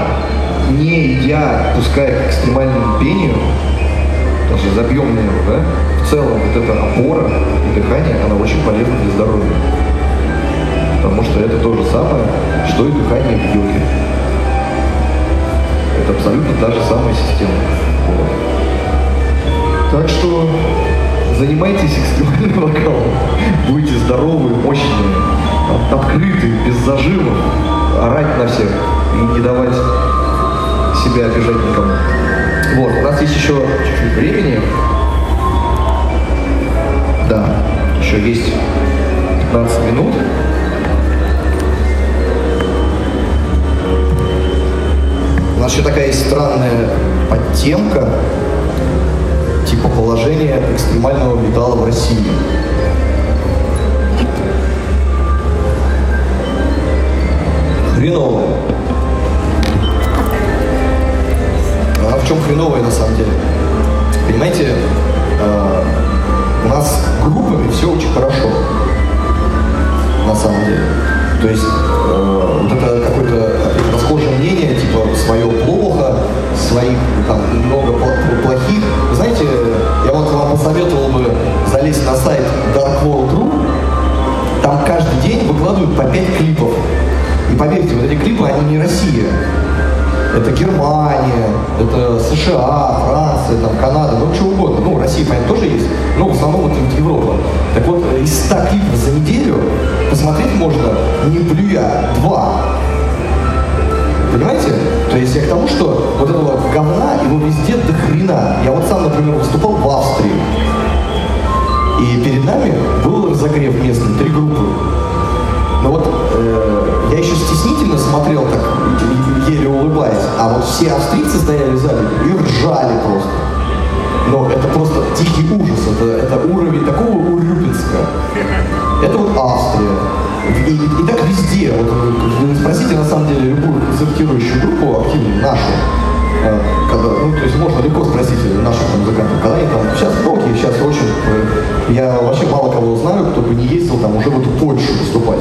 не 0.71 1.15
идя, 1.15 1.73
пускай 1.77 2.13
к 2.13 2.27
экстремальному 2.29 2.99
пению, 2.99 3.35
что 4.55 4.75
забьем 4.75 5.15
на 5.15 5.21
него, 5.21 5.41
да, 5.49 6.05
в 6.05 6.11
целом 6.11 6.39
вот 6.39 6.63
эта 6.63 6.73
опора 6.73 7.27
и 7.67 7.81
дыхание, 7.81 8.17
она 8.25 8.35
очень 8.37 8.63
полезна 8.65 8.95
для 9.03 9.13
здоровья. 9.13 9.53
Потому 11.03 11.23
что 11.23 11.41
это 11.41 11.59
то 11.59 11.75
же 11.75 11.85
самое, 11.85 12.25
что 12.69 12.87
и 12.87 12.93
дыхание 12.93 13.39
в 13.39 13.55
йоге. 13.55 13.83
Это 16.03 16.13
абсолютно 16.13 16.55
та 16.61 16.73
же 16.73 16.81
самая 16.89 17.15
система. 17.15 17.53
Вот. 18.09 20.01
Так 20.01 20.09
что 20.09 20.49
занимайтесь 21.39 21.99
экстремальным 21.99 22.61
вокалом. 22.61 23.13
Будете 23.69 23.99
здоровые, 23.99 24.57
мощные, 24.57 25.17
открытые, 25.93 26.53
без 26.67 26.77
зажимов, 26.85 27.37
орать 28.01 28.39
на 28.39 28.47
всех 28.47 28.71
и 29.15 29.35
не 29.35 29.41
давать 29.41 29.75
себя 30.95 31.27
обижать 31.27 31.57
никому. 31.57 31.93
Вот, 32.75 32.93
у 32.93 33.03
нас 33.03 33.21
есть 33.23 33.35
еще 33.35 33.55
чуть-чуть 33.87 34.13
времени. 34.17 34.61
Да, 37.29 37.47
еще 38.01 38.21
есть 38.21 38.53
15 39.53 39.93
минут. 39.93 40.15
У 45.57 45.61
нас 45.61 45.73
еще 45.73 45.83
такая 45.83 46.09
есть 46.09 46.27
странная 46.27 46.91
подтемка, 47.31 48.09
типа 49.67 49.89
положения 49.89 50.63
экстремального 50.75 51.41
металла 51.41 51.77
в 51.77 51.87
России. 51.87 52.27
Хреновое. 57.97 58.66
В 62.27 62.29
чем 62.29 62.43
хреновое 62.43 62.83
на 62.83 62.91
самом 62.91 63.15
деле? 63.15 63.31
Понимаете, 64.27 64.75
э, 65.41 65.85
у 66.65 66.69
нас 66.69 67.01
группами 67.25 67.71
все 67.71 67.89
очень 67.89 68.13
хорошо. 68.13 68.49
На 70.27 70.35
самом 70.35 70.65
деле. 70.65 70.81
То 71.41 71.49
есть 71.49 71.63
э, 71.63 72.59
вот 72.63 72.73
это 72.73 73.07
какое-то 73.07 73.53
расхожее 73.95 74.31
мнение, 74.31 74.75
типа 74.75 75.07
свое 75.15 75.47
плохо, 75.47 76.17
своих 76.57 76.99
там 77.29 77.43
много 77.65 77.93
плохих. 78.43 78.83
Знаете, 79.13 79.45
я 80.05 80.13
вот 80.13 80.33
вам 80.33 80.51
посоветовал 80.51 81.07
бы 81.11 81.33
залезть 81.71 82.05
на 82.05 82.17
сайт 82.17 82.43
darkworld.ru, 82.75 83.53
там 84.65 84.85
каждый 84.85 85.21
день 85.21 85.47
выкладывают 85.47 85.97
по 85.97 86.03
5 86.03 86.37
клипов. 86.39 86.73
И 87.53 87.57
поверьте, 87.57 87.95
вот 87.95 88.11
эти 88.11 88.19
клипы, 88.19 88.47
они 88.49 88.73
не 88.73 88.79
Россия. 88.83 89.27
Это 90.37 90.53
Германия, 90.53 91.49
это 91.81 92.21
США, 92.21 93.01
Франция, 93.07 93.59
там, 93.63 93.75
Канада, 93.79 94.19
ну 94.19 94.35
что 94.35 94.45
угодно. 94.45 94.81
Ну, 94.85 94.99
Россия, 94.99 95.25
понятно, 95.25 95.55
тоже 95.55 95.67
есть, 95.67 95.87
но 96.19 96.29
в 96.29 96.33
основном 96.33 96.67
это 96.67 96.77
Европа. 96.99 97.37
Так 97.75 97.87
вот, 97.87 98.05
из 98.23 98.45
100 98.45 98.55
клипов 98.71 98.97
за 98.97 99.13
неделю 99.13 99.57
посмотреть 100.11 100.55
можно, 100.57 100.93
не 101.27 101.39
плюя, 101.39 102.11
два. 102.21 102.61
Понимаете? 104.31 104.75
То 105.11 105.17
есть 105.17 105.35
я 105.35 105.43
к 105.43 105.49
тому, 105.49 105.67
что 105.67 106.17
вот 106.19 106.29
этого 106.29 106.61
говна, 106.71 107.15
его 107.25 107.39
везде 107.39 107.77
до 107.77 107.95
хрена. 107.95 108.57
Я 108.63 108.73
вот 108.73 108.85
сам, 108.85 109.05
например, 109.05 109.37
выступал 109.37 109.73
в 109.73 109.89
Австрии. 109.89 110.33
И 111.99 112.23
перед 112.23 112.45
нами 112.45 112.75
был 113.03 113.31
разогрев 113.31 113.83
местный, 113.83 114.19
три 114.19 114.29
группы. 114.29 114.61
Но 115.87 115.93
вот 115.93 116.05
э, 116.35 117.09
я 117.13 117.19
еще 117.19 117.37
стеснительно 117.37 117.97
смотрел, 117.97 118.43
так 118.43 118.61
еле 119.49 119.69
улыбаясь, 119.69 120.25
а 120.37 120.55
вот 120.55 120.65
все 120.65 120.91
австрийцы 120.91 121.39
стояли 121.39 121.71
в 121.71 121.79
зале 121.79 122.01
и 122.25 122.37
ржали 122.37 122.99
просто. 123.07 123.31
Но 124.33 124.51
это 124.51 124.67
просто 124.67 125.05
дикий 125.17 125.49
ужас, 125.55 125.79
это, 125.93 126.27
это 126.27 126.45
уровень 126.53 126.85
такого 126.85 127.19
Урюпинска. 127.19 127.99
Это 129.05 129.17
вот 129.17 129.31
Австрия. 129.39 129.91
И, 130.67 130.75
и 130.75 131.07
так 131.07 131.23
везде. 131.25 131.73
Вот, 131.79 131.89
вы 132.41 132.57
спросите, 132.57 132.97
на 132.97 133.05
самом 133.05 133.29
деле, 133.29 133.51
любую 133.51 133.81
концертирующую 133.81 134.61
группу, 134.63 135.03
активную, 135.03 135.41
нашу, 135.41 135.71
э, 136.43 136.61
когда, 136.91 137.09
ну, 137.11 137.33
то 137.33 137.45
есть 137.45 137.57
можно 137.57 137.81
легко 137.81 138.05
спросить 138.07 138.63
наших 138.65 138.83
там, 138.91 139.01
музыкантов, 139.03 139.41
когда 139.41 139.57
они 139.57 139.69
там, 139.69 139.81
сейчас 139.97 140.13
роки, 140.25 140.49
сейчас 140.57 140.75
очень, 140.83 141.07
э, 141.29 141.93
я 141.93 142.19
вообще 142.21 142.47
мало 142.47 142.73
кого 142.73 142.97
знаю, 142.97 143.27
кто 143.27 143.41
бы 143.43 143.55
не 143.55 143.67
ездил 143.67 143.99
там 143.99 144.17
уже 144.17 144.31
в 144.31 144.41
эту 144.41 144.51
Польшу 144.51 144.93
выступать. 144.99 145.41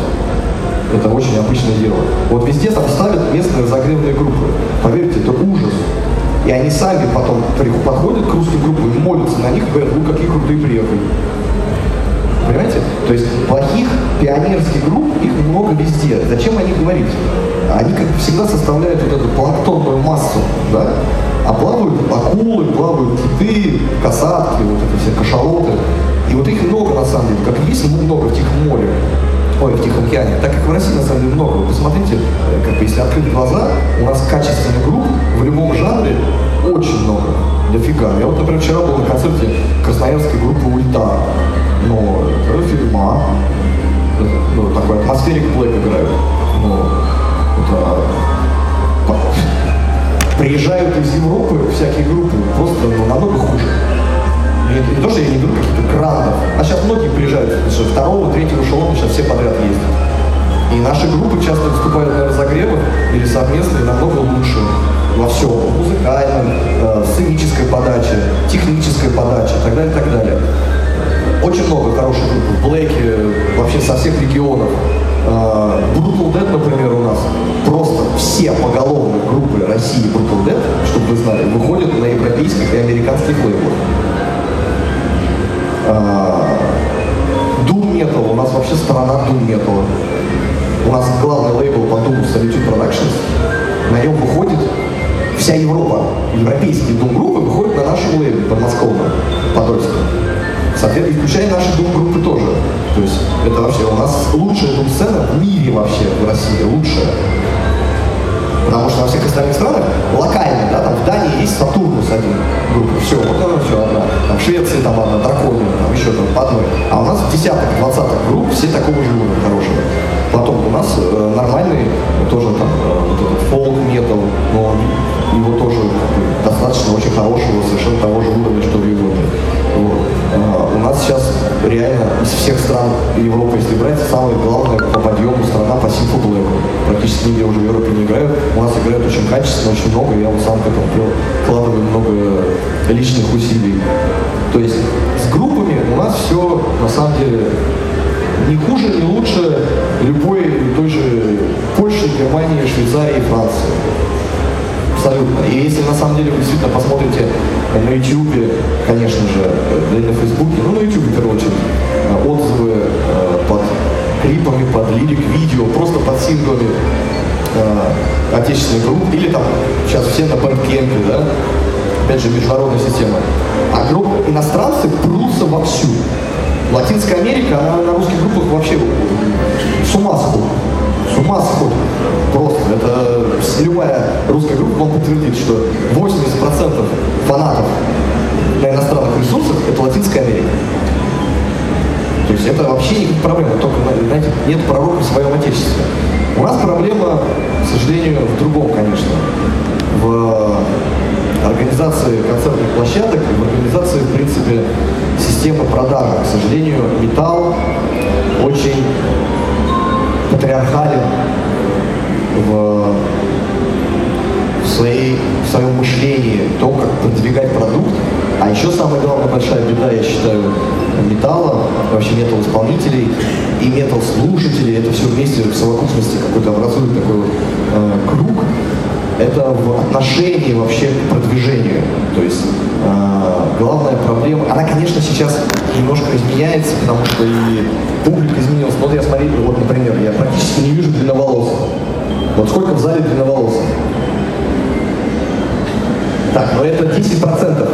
Это 0.95 1.09
очень 1.09 1.37
обычное 1.37 1.75
дело. 1.75 1.97
Вот 2.29 2.47
везде 2.47 2.71
там 2.71 2.83
ставят 2.87 3.33
местные 3.33 3.63
разогревные 3.63 4.13
группы. 4.13 4.47
Поверьте, 4.81 5.19
это 5.19 5.31
ужас. 5.31 5.73
И 6.45 6.51
они 6.51 6.69
сами 6.69 7.07
потом 7.13 7.41
подходят 7.83 8.25
к 8.27 8.33
русским 8.33 8.61
группам 8.63 8.91
и 8.91 8.99
молятся 8.99 9.39
на 9.39 9.49
них, 9.49 9.63
говорят, 9.71 9.91
вы 9.93 10.13
какие 10.13 10.27
крутые 10.27 10.59
приехали. 10.59 10.99
Понимаете? 12.47 12.77
То 13.07 13.13
есть 13.13 13.25
плохих 13.47 13.87
пионерских 14.21 14.85
групп, 14.85 15.07
их 15.23 15.31
много 15.49 15.73
везде. 15.73 16.21
Зачем 16.29 16.57
они 16.57 16.73
говорить? 16.73 17.07
Они, 17.73 17.91
как 17.93 18.05
всегда, 18.19 18.45
составляют 18.45 19.01
вот 19.03 19.19
эту 19.19 19.27
планктонную 19.29 19.97
массу, 19.97 20.39
да? 20.71 20.87
А 21.47 21.53
плавают 21.53 21.93
акулы, 22.11 22.65
плавают 22.65 23.19
киты, 23.39 23.79
касатки, 24.03 24.61
вот 24.61 24.77
это 24.77 25.01
все 25.01 25.11
кашалоты. 25.17 25.71
И 26.31 26.35
вот 26.35 26.47
их 26.47 26.61
много, 26.63 26.93
на 26.93 27.05
самом 27.05 27.27
деле. 27.29 27.39
Как 27.45 27.55
есть 27.67 27.85
много 27.91 28.25
в 28.25 28.35
Тихом 28.35 28.69
море, 28.69 28.87
ой, 29.61 29.73
в 29.73 29.83
Тихом 29.83 30.05
океане, 30.05 30.35
так 30.41 30.51
как 30.51 30.65
в 30.65 30.71
России, 30.71 30.93
на 30.93 31.01
самом 31.01 31.21
деле, 31.21 31.35
много. 31.35 31.57
Вы 31.57 31.67
посмотрите, 31.67 32.15
э, 32.15 32.63
как 32.63 32.77
бы, 32.77 32.83
если 32.83 33.01
открыть 33.01 33.31
глаза, 33.31 33.69
у 34.01 34.05
нас 34.05 34.27
качественных 34.29 34.83
групп 34.85 35.05
в 35.37 35.43
любом 35.43 35.75
жанре 35.75 36.15
очень 36.71 37.03
много. 37.03 37.29
Дофига. 37.71 38.11
Я 38.19 38.27
вот, 38.27 38.37
например, 38.37 38.61
вчера 38.61 38.79
был 38.79 38.97
на 38.97 39.05
концерте 39.05 39.49
красноярской 39.83 40.39
группы 40.39 40.65
«Ульта». 40.67 41.09
Ну, 41.87 42.29
это 42.53 42.67
фильма. 42.67 43.21
Ну, 44.55 44.69
такой 44.73 44.99
атмосферик 44.99 45.43
Блэк 45.55 45.77
играют. 45.77 46.09
Ну, 46.61 46.79
это... 47.61 48.01
Приезжают 50.39 50.97
из 50.97 51.15
Европы 51.15 51.71
всякие 51.73 52.05
группы, 52.05 52.35
просто 52.57 52.75
ну, 52.83 53.05
намного 53.05 53.37
хуже. 53.37 53.65
Не, 54.69 54.95
не 54.95 55.01
то, 55.01 55.09
что 55.09 55.19
я 55.19 55.29
не 55.29 55.37
беру 55.37 55.53
каких-то 55.53 55.81
грандов, 55.97 56.33
а 56.59 56.63
сейчас 56.63 56.83
многие 56.83 57.09
приезжают, 57.09 57.51
что 57.71 57.83
второго, 57.83 58.33
третьего 58.33 58.63
эшелона 58.63 58.95
сейчас 58.95 59.11
все 59.11 59.23
подряд 59.23 59.53
ездят. 59.61 60.15
И 60.73 60.79
наши 60.79 61.07
группы 61.07 61.43
часто 61.43 61.69
выступают 61.69 62.09
на 62.09 62.25
разогревах 62.25 62.79
или 63.13 63.25
совместные 63.25 63.85
намного 63.85 64.19
лучше 64.19 64.57
во 65.15 65.27
всем. 65.29 65.51
Музыкальном, 65.77 66.51
э, 66.81 67.05
сценической 67.13 67.65
подаче, 67.67 68.17
технической 68.49 69.09
подаче 69.11 69.53
и 69.59 69.63
так 69.63 69.75
далее, 69.75 69.93
так 69.93 70.11
далее. 70.11 70.37
Очень 71.43 71.67
много 71.67 71.95
хороших 71.95 72.23
групп. 72.23 72.43
В 72.59 72.69
Блэке, 72.69 73.15
вообще 73.57 73.79
со 73.79 73.95
всех 73.95 74.19
регионов. 74.21 74.69
Uh, 75.27 75.81
Brutal 75.95 76.31
Dead, 76.33 76.51
например, 76.51 76.93
у 76.93 77.03
нас 77.03 77.17
просто 77.65 78.03
все 78.15 78.51
поголовные 78.51 79.21
группы 79.27 79.65
России 79.65 80.05
Brutal 80.05 80.45
Dead, 80.45 80.59
чтобы 80.87 81.07
вы 81.07 81.15
знали, 81.15 81.45
выходят 81.45 81.99
на 81.99 82.05
европейских 82.05 82.71
и 82.71 82.77
американских 82.77 83.35
лейблах. 83.43 83.73
Doom 87.67 87.93
Metal, 87.93 88.31
у 88.31 88.35
нас 88.35 88.51
вообще 88.51 88.75
страна 88.75 89.13
Doom 89.27 89.47
Metal. 89.47 89.83
У 90.87 90.91
нас 90.91 91.05
главный 91.21 91.51
лейбл 91.59 91.83
по 91.83 91.95
Doom 91.95 92.23
Solitude 92.23 92.67
Productions. 92.67 93.13
На 93.91 94.01
нем 94.01 94.15
выходит 94.15 94.59
вся 95.37 95.55
Европа. 95.55 96.07
Европейские 96.33 96.97
Doom 96.97 97.15
группы 97.15 97.39
выходят 97.39 97.75
на 97.77 97.91
нашем 97.91 98.19
лейбле 98.19 98.41
подмосковном, 98.45 99.11
Подольском. 99.55 100.01
Соответственно, 100.75 101.19
включая 101.19 101.51
наши 101.51 101.69
Doom 101.79 101.93
группы 101.93 102.19
тоже. 102.19 102.47
То 102.95 103.01
есть 103.01 103.21
это 103.45 103.61
вообще 103.61 103.83
у 103.83 103.95
нас 103.95 104.27
лучшая 104.33 104.71
Doom 104.71 104.89
сцена 104.89 105.27
в 105.31 105.41
мире 105.41 105.71
вообще, 105.71 106.05
в 106.19 106.27
России, 106.27 106.63
лучшая. 106.63 107.13
Потому 108.65 108.89
что 108.89 109.01
во 109.01 109.07
всех 109.07 109.25
остальных 109.25 109.53
странах 109.53 109.83
локально, 110.17 110.69
да, 110.71 110.81
там 110.81 110.95
в 110.95 111.05
Дании 111.05 111.41
есть 111.41 111.57
Сатурнус 111.57 112.05
один 112.11 112.33
группа, 112.73 112.99
все, 112.99 113.15
вот 113.17 113.37
она 113.37 113.59
все 113.63 113.83
одна. 113.83 114.01
Там 114.27 114.37
в 114.37 114.41
Швеции 114.41 114.81
там 114.81 114.99
одна, 114.99 115.17
Дракония, 115.19 115.65
там 115.79 115.93
еще 115.93 116.11
там 116.11 116.25
по 116.35 116.47
одной. 116.47 116.63
А 116.91 117.01
у 117.01 117.05
нас 117.05 117.19
десяток, 117.31 117.69
двадцаток 117.79 118.17
групп, 118.27 118.51
все 118.51 118.67
такого 118.67 118.97
же 119.03 119.11
уровня 119.11 119.35
хорошего. 119.43 119.81
Потом 120.33 120.67
у 120.67 120.69
нас 120.69 120.87
э, 120.97 121.33
нормальный, 121.35 121.85
тоже 122.29 122.47
там 122.57 122.67
э, 122.67 122.99
вот 123.07 123.19
этот 123.21 123.47
фолк 123.49 123.77
метал, 123.87 124.19
но 124.53 124.75
его 125.33 125.57
тоже 125.57 125.79
достаточно 126.43 126.95
очень 126.95 127.11
хорошего, 127.11 127.63
совершенно 127.69 127.99
того 128.01 128.21
же 128.21 128.29
уровня, 128.29 128.61
что 128.63 128.77
в 128.77 128.85
Европе. 128.85 129.21
Нас 130.85 131.01
сейчас 131.01 131.31
реально 131.67 132.05
из 132.21 132.29
всех 132.29 132.59
стран 132.59 132.91
Европы, 133.17 133.57
если 133.57 133.73
брать, 133.73 133.97
самая 134.07 134.35
главная 134.35 134.77
по 134.77 134.99
подъему 134.99 135.43
страна 135.43 135.77
по 135.77 135.89
Симфу 135.89 136.19
Блэку. 136.19 136.51
Практически 136.87 137.29
нигде 137.29 137.43
уже 137.43 137.57
в 137.57 137.63
Европе 137.63 137.89
не 137.89 138.03
играют. 138.03 138.31
У 138.55 138.61
нас 138.61 138.71
играют 138.77 139.03
очень 139.03 139.27
качественно, 139.27 139.71
очень 139.71 139.89
много. 139.89 140.13
Я 140.13 140.29
вот 140.29 140.39
сам 140.43 140.59
к 140.59 140.67
этому 140.67 141.09
вкладываю 141.43 141.81
много 141.85 142.43
личных 142.89 143.33
усилий. 143.33 143.81
То 144.53 144.59
есть 144.59 144.75
с 144.75 145.33
группами 145.33 145.81
у 145.91 145.97
нас 145.97 146.17
все 146.23 146.61
на 146.79 146.87
самом 146.87 147.17
деле 147.17 147.39
не 148.47 148.55
хуже, 148.55 148.89
не 148.89 149.07
лучше 149.07 149.65
любой 150.03 150.43
той 150.75 150.87
же 150.87 151.39
Польши, 151.75 152.11
Германии, 152.15 152.61
Швейцарии, 152.67 153.21
Франции. 153.21 154.04
Абсолютно. 155.05 155.45
И 155.45 155.63
если 155.63 155.83
на 155.83 155.93
самом 155.93 156.17
деле 156.17 156.31
вы 156.31 156.37
действительно 156.37 156.73
посмотрите 156.73 157.27
на 157.75 157.89
YouTube, 157.93 158.51
конечно 158.87 159.21
же, 159.27 159.51
да 159.91 159.97
и 159.97 160.01
на 160.01 160.13
Фейсбуке, 160.13 160.61
ну 160.65 160.71
на 160.71 160.79
YouTube 160.79 161.03
в 161.03 161.13
первую 161.13 161.35
очередь, 161.35 161.53
отзывы 162.25 162.71
э, 162.73 163.39
под 163.47 163.61
клипами, 164.23 164.65
под 164.73 164.89
лирик, 164.93 165.19
видео, 165.19 165.65
просто 165.65 165.99
под 165.99 166.19
синглами 166.19 166.69
э, 167.55 168.35
отечественных 168.35 168.85
групп, 168.85 169.13
или 169.13 169.29
там 169.29 169.43
сейчас 169.87 170.07
все 170.07 170.25
на 170.25 170.37
бэндкемпе, 170.37 170.97
да, 171.07 171.23
опять 172.05 172.21
же, 172.21 172.29
международная 172.29 172.79
система. 172.79 173.19
А 173.73 173.87
группы 173.91 174.27
иностранцы 174.27 174.87
прутся 174.89 175.45
вовсю. 175.45 175.89
Латинская 176.73 177.17
Америка, 177.21 177.59
она 177.59 177.83
на 177.83 177.93
русских 177.93 178.19
группах 178.21 178.51
вообще 178.51 178.79
с 179.85 179.95
ума 179.95 180.17
сходит. 180.17 180.74
С 181.15 181.19
ума 181.19 181.41
сходит. 181.41 181.77
Просто. 182.33 182.59
Это 182.73 183.63
любая 183.63 184.03
русская 184.27 184.55
группа 184.55 184.79
вам 184.79 184.91
подтвердит, 184.91 185.35
что 185.35 185.65
80% 185.93 186.85
фанатов 187.27 187.65
на 188.61 188.69
иностранных 188.69 189.17
ресурсах 189.19 189.55
это 189.69 189.81
Латинская 189.81 190.21
Америка. 190.21 190.49
То 192.27 192.33
есть 192.33 192.47
это 192.47 192.63
вообще 192.63 193.01
никаких 193.01 193.21
проблем. 193.21 193.49
Только, 193.61 193.75
знаете, 194.07 194.27
нет 194.47 194.65
пророка 194.65 194.97
в 194.97 195.03
своем 195.05 195.33
отечестве. 195.33 195.83
У 196.37 196.43
нас 196.43 196.57
проблема, 196.61 197.19
к 197.63 197.79
сожалению, 197.79 198.21
в 198.25 198.39
другом, 198.39 198.71
конечно. 198.73 199.07
В 200.01 200.57
организации 201.45 202.21
концертных 202.23 202.69
площадок 202.75 203.21
и 203.21 203.39
в 203.39 203.43
организации, 203.43 203.99
в 203.99 204.13
принципе, 204.13 204.63
системы 205.19 205.63
продажи. 205.65 206.11
К 206.23 206.25
сожалению, 206.25 206.81
металл 207.01 207.55
очень 208.43 208.83
патриархален 210.31 210.99
в, 212.47 212.93
в, 214.63 214.67
своей, 214.67 215.17
в 215.45 215.51
своем 215.51 215.75
мышлении, 215.75 216.41
то, 216.59 216.69
как 216.69 216.89
продвигать 217.01 217.51
продукт. 217.51 217.91
А 218.41 218.49
еще 218.49 218.69
самая 218.71 218.99
главная 219.01 219.27
большая 219.27 219.61
беда, 219.61 219.91
я 219.91 220.03
считаю, 220.03 220.43
металла, 221.09 221.63
вообще 221.91 222.15
метал 222.15 222.41
исполнителей 222.41 223.07
и 223.61 223.67
метал 223.67 223.99
слушателей, 224.01 224.77
это 224.77 224.91
все 224.91 225.05
вместе 225.05 225.43
в 225.43 225.55
совокупности 225.55 226.17
какой-то 226.17 226.49
образует 226.49 226.93
такой 226.93 227.21
э, 227.73 227.91
круг, 228.07 228.43
это 229.19 229.51
в 229.51 229.79
отношении 229.79 230.53
вообще 230.53 230.87
к 230.87 231.13
продвижению. 231.13 231.81
То 232.15 232.21
есть 232.21 232.41
э, 232.83 233.57
главная 233.59 233.95
проблема, 233.97 234.51
она, 234.51 234.63
конечно, 234.63 235.01
сейчас 235.01 235.39
немножко 235.77 236.05
изменяется, 236.15 236.71
потому 236.81 237.05
что 237.05 237.23
и 237.23 237.67
публика 238.03 238.39
изменилась. 238.39 238.75
Вот 238.81 238.93
я 238.93 239.01
смотрю, 239.01 239.29
вот, 239.45 239.57
например, 239.57 239.97
я 240.03 240.11
практически 240.11 240.61
не 240.61 240.71
вижу 240.71 240.89
длинноволосых. 240.91 241.59
Вот 242.37 242.49
сколько 242.49 242.73
в 242.73 242.79
зале 242.79 243.01
длинноволосых? 243.01 243.63
Так, 246.33 246.49
но 246.57 246.65
это 246.65 246.83
10%. 246.83 247.69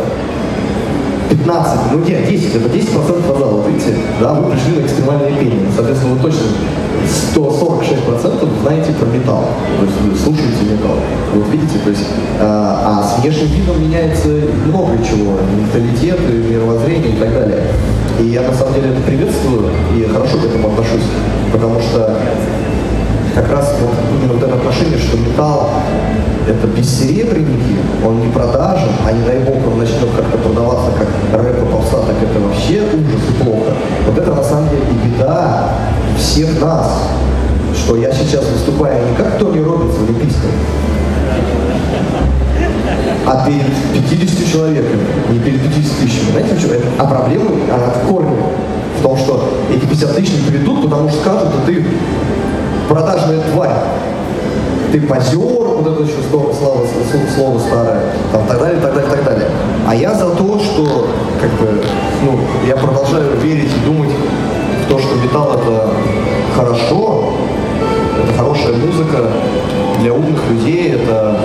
15, 1.32 1.92
ну 1.94 2.04
где, 2.04 2.22
10, 2.24 2.56
это 2.56 2.68
10% 2.68 3.22
по 3.24 3.40
залу, 3.40 3.64
видите? 3.68 3.96
Да, 4.20 4.34
вы 4.34 4.52
пришли 4.52 4.82
на 4.82 4.86
экстремальное 4.86 5.32
пение. 5.32 5.72
Соответственно, 5.74 6.16
вы 6.16 6.22
точно 6.22 6.46
146% 7.36 8.62
знаете 8.62 8.92
про 8.94 9.06
металл, 9.08 9.46
то 9.80 9.86
есть 9.86 10.02
вы 10.02 10.16
слушаете 10.18 10.64
металл. 10.72 10.98
Вот 11.34 11.48
видите, 11.50 11.80
то 11.84 11.90
есть, 11.90 12.06
а, 12.40 13.00
а 13.00 13.04
с 13.04 13.22
внешним 13.22 13.48
видом 13.48 13.82
меняется 13.82 14.30
много 14.66 14.98
чего, 15.04 15.38
менталитет, 15.58 16.20
мировоззрение 16.50 17.14
и 17.14 17.18
так 17.18 17.34
далее. 17.34 17.64
И 18.20 18.26
я 18.26 18.42
на 18.42 18.54
самом 18.54 18.76
деле 18.76 18.90
это 18.90 19.02
приветствую 19.02 19.70
и 19.96 20.04
хорошо 20.04 20.38
к 20.38 20.46
этому 20.46 20.70
отношусь, 20.70 21.08
потому 21.52 21.80
что 21.80 22.20
как 23.34 23.50
раз 23.52 23.76
вот 23.82 23.92
именно 24.14 24.34
вот 24.34 24.44
это 24.44 24.56
отношение, 24.56 24.98
что 24.98 25.18
металл 25.18 25.70
это 26.48 26.68
бессеребренники, 26.68 27.78
он 28.06 28.20
не 28.22 28.32
продажен, 28.32 28.90
а 29.06 29.12
не 29.12 29.24
дай 29.26 29.40
бог 29.40 29.58
он 29.68 29.80
начнет 29.80 30.10
как-то 30.16 30.38
продаваться 30.38 30.92
как 30.98 31.42
рэп 31.42 31.64
и 31.64 31.72
попса, 31.72 31.98
так 32.08 32.16
это 32.22 32.40
вообще 32.40 32.82
ужас 32.82 33.22
и 33.30 33.44
плохо. 33.44 33.74
Вот 34.08 34.18
это 34.18 34.34
на 34.34 34.44
самом 34.44 34.70
деле 34.70 34.82
и 34.82 35.08
беда 35.08 35.70
всех 36.18 36.60
нас, 36.62 37.10
что 37.76 37.96
я 37.98 38.12
сейчас 38.12 38.44
выступаю 38.46 39.08
не 39.08 39.16
как 39.16 39.38
Тони 39.38 39.60
Робинс 39.60 39.96
в 39.96 40.04
Олимпийском, 40.04 40.50
а 43.26 43.46
перед 43.46 44.10
50 44.10 44.52
человеками, 44.52 45.02
не 45.30 45.40
перед 45.40 45.62
50 45.62 45.98
тысячами. 45.98 46.32
Знаете, 46.32 46.60
что? 46.60 46.76
А 46.98 47.06
проблема, 47.06 47.52
она 47.72 47.88
в 47.88 48.10
корне 48.10 48.36
в 49.00 49.04
том, 49.04 49.18
что 49.18 49.50
эти 49.74 49.86
50 49.86 50.16
тысяч 50.16 50.32
не 50.34 50.52
придут, 50.52 50.84
потому 50.84 51.10
что 51.10 51.20
скажут, 51.22 51.50
что 51.50 51.62
ты 51.66 51.86
продажная 52.90 53.40
тварь 53.54 53.76
ты 54.92 55.02
позер, 55.02 55.40
вот 55.40 55.88
это 55.88 56.04
еще 56.04 56.18
слово, 56.30 56.54
слово, 56.54 56.86
слово 57.36 57.60
старое, 57.60 58.02
там, 58.32 58.46
так 58.46 58.60
далее, 58.60 58.80
так 58.82 58.94
далее, 58.94 59.10
так 59.10 59.26
далее. 59.26 59.48
А 59.88 59.96
я 59.96 60.14
за 60.14 60.30
то, 60.32 60.60
что, 60.60 61.08
как 61.40 61.52
бы, 61.52 61.82
ну, 62.24 62.40
я 62.68 62.76
продолжаю 62.76 63.38
верить 63.42 63.72
и 63.76 63.86
думать 63.86 64.12
в 64.86 64.90
то, 64.90 65.00
что 65.00 65.16
металл 65.16 65.54
это 65.54 65.90
хорошо, 66.56 67.34
это 68.22 68.38
хорошая 68.38 68.74
музыка 68.74 69.28
для 70.02 70.14
умных 70.14 70.40
людей, 70.50 70.92
это 70.92 71.38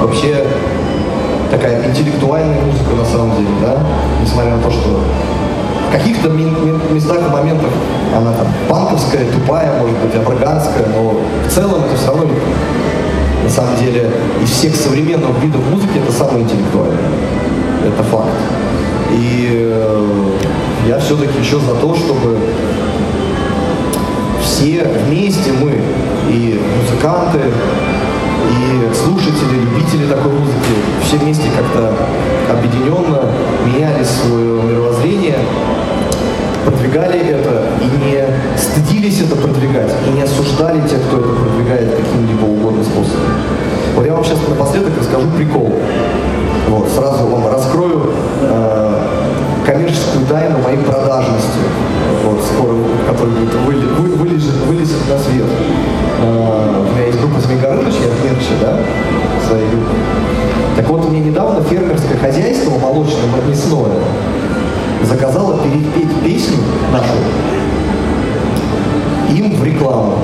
вообще 0.00 0.44
такая 1.50 1.88
интеллектуальная 1.88 2.60
музыка 2.60 2.90
на 2.98 3.04
самом 3.04 3.36
деле, 3.36 3.50
да, 3.62 3.78
несмотря 4.20 4.56
на 4.56 4.62
то, 4.62 4.70
что 4.70 5.00
каких-то 5.94 6.28
местах 6.28 7.18
и 7.18 7.32
моментах 7.32 7.70
она 8.16 8.32
там 8.32 8.46
панковская, 8.68 9.24
тупая, 9.32 9.80
может 9.80 9.96
быть, 9.98 10.14
афроганская, 10.16 10.86
но 10.94 11.20
в 11.46 11.52
целом 11.52 11.84
это 11.84 11.96
все 11.96 12.08
равно 12.08 12.26
на 13.44 13.50
самом 13.50 13.76
деле 13.76 14.10
из 14.42 14.50
всех 14.50 14.74
современных 14.74 15.40
видов 15.42 15.60
музыки 15.70 15.98
это 16.02 16.12
самое 16.12 16.44
интеллектуальное. 16.44 16.98
Это 17.86 18.02
факт. 18.02 18.30
И 19.12 19.50
э, 19.52 20.06
я 20.88 20.98
все-таки 20.98 21.38
еще 21.38 21.60
за 21.60 21.74
то, 21.74 21.94
чтобы 21.94 22.38
все 24.42 24.84
вместе 25.06 25.52
мы, 25.60 25.80
и 26.30 26.60
музыканты, 26.80 27.40
и 28.50 28.94
слушатели, 28.94 29.60
любители 29.60 30.06
такой 30.06 30.32
музыки, 30.32 30.74
все 31.04 31.18
вместе 31.18 31.44
как-то 31.56 31.92
объединенно 32.50 33.30
меняли 33.66 34.02
свое 34.04 34.62
мировоззрение, 34.62 35.38
продвигали 36.64 37.18
это 37.18 37.66
и 37.80 38.06
не 38.06 38.24
стыдились 38.58 39.20
это 39.20 39.36
продвигать, 39.36 39.92
и 40.08 40.10
не 40.10 40.22
осуждали 40.22 40.80
тех, 40.88 41.00
кто 41.08 41.18
это 41.18 41.28
продвигает 41.28 41.94
каким-либо 41.94 42.44
угодным 42.44 42.84
способом. 42.84 43.20
Вот 43.94 44.06
я 44.06 44.14
вам 44.14 44.24
сейчас 44.24 44.38
напоследок 44.48 44.92
расскажу 44.98 45.28
прикол. 45.36 45.72
Вот, 46.68 46.88
сразу 46.88 47.26
вам 47.26 47.46
раскрою 47.46 48.10
э, 48.40 48.98
коммерческую 49.66 50.26
тайну 50.26 50.58
моей 50.58 50.78
продажности, 50.78 51.60
вот, 52.24 52.42
скоро, 52.42 52.74
который 53.06 53.34
будет 53.34 53.54
выли, 53.66 53.86
вы, 53.98 54.16
вылезет, 54.16 54.56
вылезет 54.66 55.08
на 55.08 55.18
свет. 55.18 55.46
Э, 56.22 56.84
у 56.88 56.94
меня 56.94 57.06
есть 57.06 57.20
группа 57.20 57.40
Змей 57.40 57.58
Горыныч, 57.58 57.94
я 58.02 58.08
в 58.08 58.24
мерче, 58.24 58.54
да, 58.60 58.78
своей 59.46 59.68
группы. 59.68 59.94
Так 60.76 60.88
вот, 60.88 61.08
меня 61.10 61.24
недавно 61.24 61.62
фермерское 61.62 62.16
хозяйство 62.16 62.78
молочно-мясное 62.78 63.92
заказала 65.04 65.58
перепеть 65.62 66.22
песню 66.22 66.58
нашу 66.92 67.14
им 69.30 69.56
в 69.56 69.64
рекламу. 69.64 70.18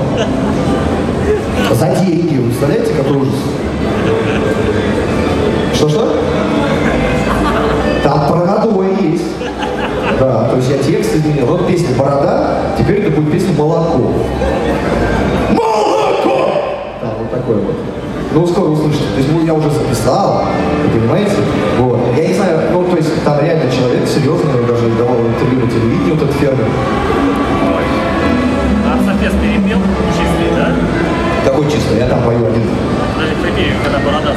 За 1.73 1.87
деньги, 2.05 2.37
вы 2.37 2.45
представляете, 2.45 2.93
какой 2.95 3.17
ужас? 3.17 3.35
Что-что? 5.75 6.17
Там 8.03 8.27
про 8.29 8.41
есть. 9.01 9.25
Да, 10.19 10.49
то 10.49 10.57
есть 10.57 10.71
я 10.71 10.79
текст 10.79 11.15
изменил. 11.15 11.47
Вот 11.47 11.67
песня 11.67 11.97
«Борода», 11.97 12.75
теперь 12.79 13.01
это 13.01 13.11
будет 13.11 13.33
песня 13.33 13.55
«Молоко». 13.57 14.13
Молоко! 15.51 16.53
Да, 17.01 17.15
вот 17.19 17.31
такой 17.31 17.57
вот. 17.57 17.75
Ну, 18.33 18.47
скоро 18.47 18.67
услышите. 18.67 19.05
То 19.15 19.19
есть 19.19 19.33
ну, 19.33 19.45
я 19.45 19.55
уже 19.55 19.71
записал, 19.71 20.43
понимаете? 20.93 21.33
Вот. 21.79 22.01
Я 22.17 22.29
не 22.29 22.35
знаю, 22.35 22.61
ну, 23.41 23.47
там 23.47 23.47
реально 23.47 23.73
человек 23.73 24.07
серьезный, 24.07 24.67
даже 24.67 24.89
давал 24.91 25.17
интервью 25.21 25.65
на 25.65 25.71
телевидении, 25.71 26.13
вот 26.13 26.23
этот 26.23 26.37
фермер. 26.37 26.67
А 28.87 28.99
Софес 28.99 29.33
перепел 29.41 29.79
чистый, 30.13 30.57
да? 30.57 30.73
Какой 31.45 31.65
чистый? 31.71 31.99
Я 31.99 32.07
там 32.09 32.23
пою 32.23 32.47
один. 32.47 32.63
Даже 33.17 33.35
прибери, 33.43 33.73
когда 33.83 33.99
борода 33.99 34.35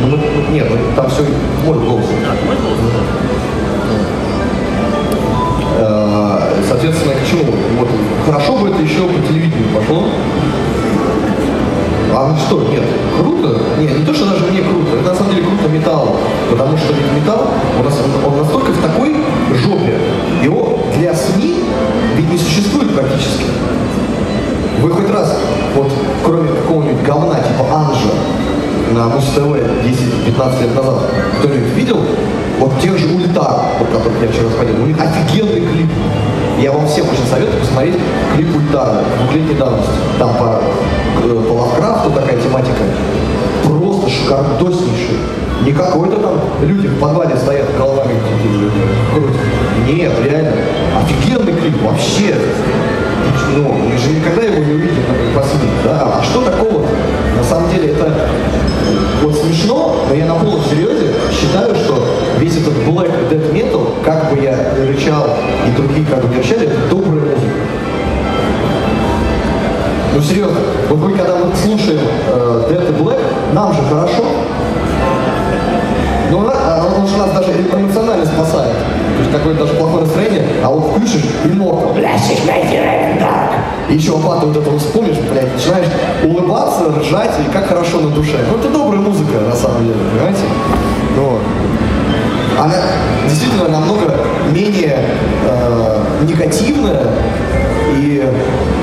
Ну, 0.00 0.16
мы, 0.16 0.18
нет, 0.52 0.66
ну, 0.70 0.76
там 0.94 1.08
все 1.08 1.22
мой 1.64 1.78
голос. 1.78 2.04
А, 2.26 2.36
твой 2.36 2.56
голос? 2.56 2.78
Э, 5.78 6.64
соответственно, 6.68 7.14
к 7.14 7.30
чему? 7.30 7.52
Вот, 7.78 7.88
хорошо 8.26 8.56
бы 8.58 8.68
это 8.68 8.82
еще 8.82 9.02
по 9.02 9.26
телевидению 9.26 9.68
пошло. 9.74 10.10
А 12.14 12.28
ну 12.28 12.36
что, 12.36 12.68
нет, 12.70 12.82
круто? 13.20 13.60
Нет, 13.78 13.98
не 13.98 14.04
то, 14.04 14.14
что 14.14 14.26
даже 14.26 14.46
мне 14.46 14.62
круто, 14.62 14.96
это 14.98 15.10
на 15.10 15.14
самом 15.14 15.30
деле 15.30 15.46
круто 15.46 15.68
металл, 15.68 16.16
потому 16.50 16.76
что 16.76 16.94
металл, 17.14 17.48
у 17.78 17.84
нас, 17.84 17.94
он 18.26 18.38
настолько 18.38 18.72
в 18.72 18.80
такой 18.80 19.16
жопе, 19.54 19.98
его 20.42 20.78
для 20.96 21.14
СМИ 21.14 21.64
ведь 22.16 22.30
не 22.30 22.38
существует 22.38 22.94
практически. 22.94 23.44
Вы 24.80 24.90
хоть 24.90 25.10
раз, 25.10 25.36
вот 25.74 25.90
кроме 26.24 26.48
какого-нибудь 26.48 27.02
говна 27.02 27.34
типа 27.34 27.64
Анжа 27.72 28.10
на 28.94 29.08
Муз-ТВ 29.08 29.38
10-15 29.38 30.62
лет 30.62 30.74
назад, 30.74 31.02
кто-нибудь 31.38 31.72
видел 31.74 32.00
вот 32.58 32.80
тех 32.80 32.96
же 32.98 33.06
Ультар, 33.14 33.60
вот 33.78 33.88
которых 33.88 34.22
я 34.22 34.28
вчера 34.28 34.48
сходил, 34.50 34.82
у 34.82 34.86
них 34.86 34.96
офигенный 34.98 35.60
клип. 35.60 35.90
Я 36.58 36.72
вам 36.72 36.86
всем 36.86 37.06
очень 37.06 37.26
советую 37.28 37.60
посмотреть 37.60 37.96
клип 38.34 38.48
Ультара 38.56 39.02
двухлетней 39.18 39.54
давности. 39.54 39.90
Там 40.18 40.30
по, 40.38 40.62
по 41.22 41.52
Лавкрафту 41.52 42.10
такая 42.10 42.40
тематика. 42.40 42.82
Просто 43.64 44.10
шикардоснейший. 44.10 45.18
Не 45.64 45.72
какой-то 45.72 46.16
там 46.16 46.40
люди 46.62 46.86
в 46.86 47.00
подвале 47.00 47.36
стоят 47.36 47.66
головами 47.76 48.14
крутят. 49.12 49.40
Нет, 49.86 50.12
реально. 50.24 50.52
Офигенный 51.02 51.52
клип 51.54 51.82
вообще. 51.82 52.36
Ну, 53.56 53.72
мы 53.72 53.96
же 53.96 54.10
никогда 54.10 54.42
его 54.42 54.58
не 54.64 54.72
увидим 54.72 55.02
на 55.34 55.40
посылке, 55.40 55.66
да? 55.84 56.20
А 56.20 56.22
что 56.22 56.42
такого? 56.42 56.82
На 57.36 57.42
самом 57.42 57.70
деле 57.70 57.92
это 57.92 58.12
вот 59.22 59.34
смешно, 59.34 60.04
но 60.08 60.14
я 60.14 60.26
на 60.26 60.34
полном 60.34 60.62
серьезе 60.62 61.12
считаю, 61.32 61.74
что 61.74 62.06
весь 62.38 62.56
этот 62.56 62.74
black 62.86 63.10
death 63.30 63.52
metal, 63.52 63.94
как 64.04 64.30
бы 64.30 64.42
я 64.42 64.56
рычал 64.76 65.26
и 65.66 65.76
другие 65.76 66.06
как 66.06 66.22
бы 66.22 66.28
не 66.28 66.42
рычали, 66.42 66.66
это 66.66 66.76
добрая 66.90 67.20
музыка. 67.20 67.75
Ну 70.16 70.22
серьезно, 70.22 70.56
вот 70.88 70.98
мы 70.98 71.12
когда 71.14 71.36
мы 71.36 71.54
слушаем 71.54 72.00
э, 72.00 72.62
Death 72.70 72.88
и 72.88 73.02
Black, 73.02 73.20
нам 73.52 73.70
же 73.74 73.82
хорошо. 73.82 74.24
Ну, 76.30 76.38
он, 76.38 76.46
он 76.46 77.06
же 77.06 77.18
нас 77.18 77.32
даже 77.32 77.52
эмоционально 77.52 78.24
спасает. 78.24 78.72
То 78.72 79.20
есть 79.20 79.30
какое-то 79.30 79.66
даже 79.66 79.74
плохое 79.74 80.04
настроение, 80.04 80.46
а 80.64 80.70
вот 80.70 80.92
включишь 80.92 81.22
и 81.44 81.48
Immortal. 81.48 81.92
И 83.90 83.94
еще 83.94 84.14
оплату 84.14 84.46
вот 84.46 84.56
это 84.56 84.70
вот 84.70 84.80
вспомнишь, 84.80 85.18
блядь, 85.30 85.52
начинаешь 85.52 85.88
улыбаться, 86.24 86.84
ржать, 86.98 87.32
и 87.46 87.52
как 87.52 87.66
хорошо 87.66 88.00
на 88.00 88.08
душе. 88.08 88.38
Ну, 88.50 88.58
это 88.58 88.70
добрая 88.70 89.02
музыка, 89.02 89.40
на 89.46 89.54
самом 89.54 89.82
деле, 89.82 89.98
понимаете? 90.12 90.40
Ну, 91.14 91.38
она 92.58 92.74
действительно 93.28 93.68
намного 93.68 94.14
менее 94.50 94.98
э, 95.46 96.04
негативная 96.22 97.02
и 97.98 98.24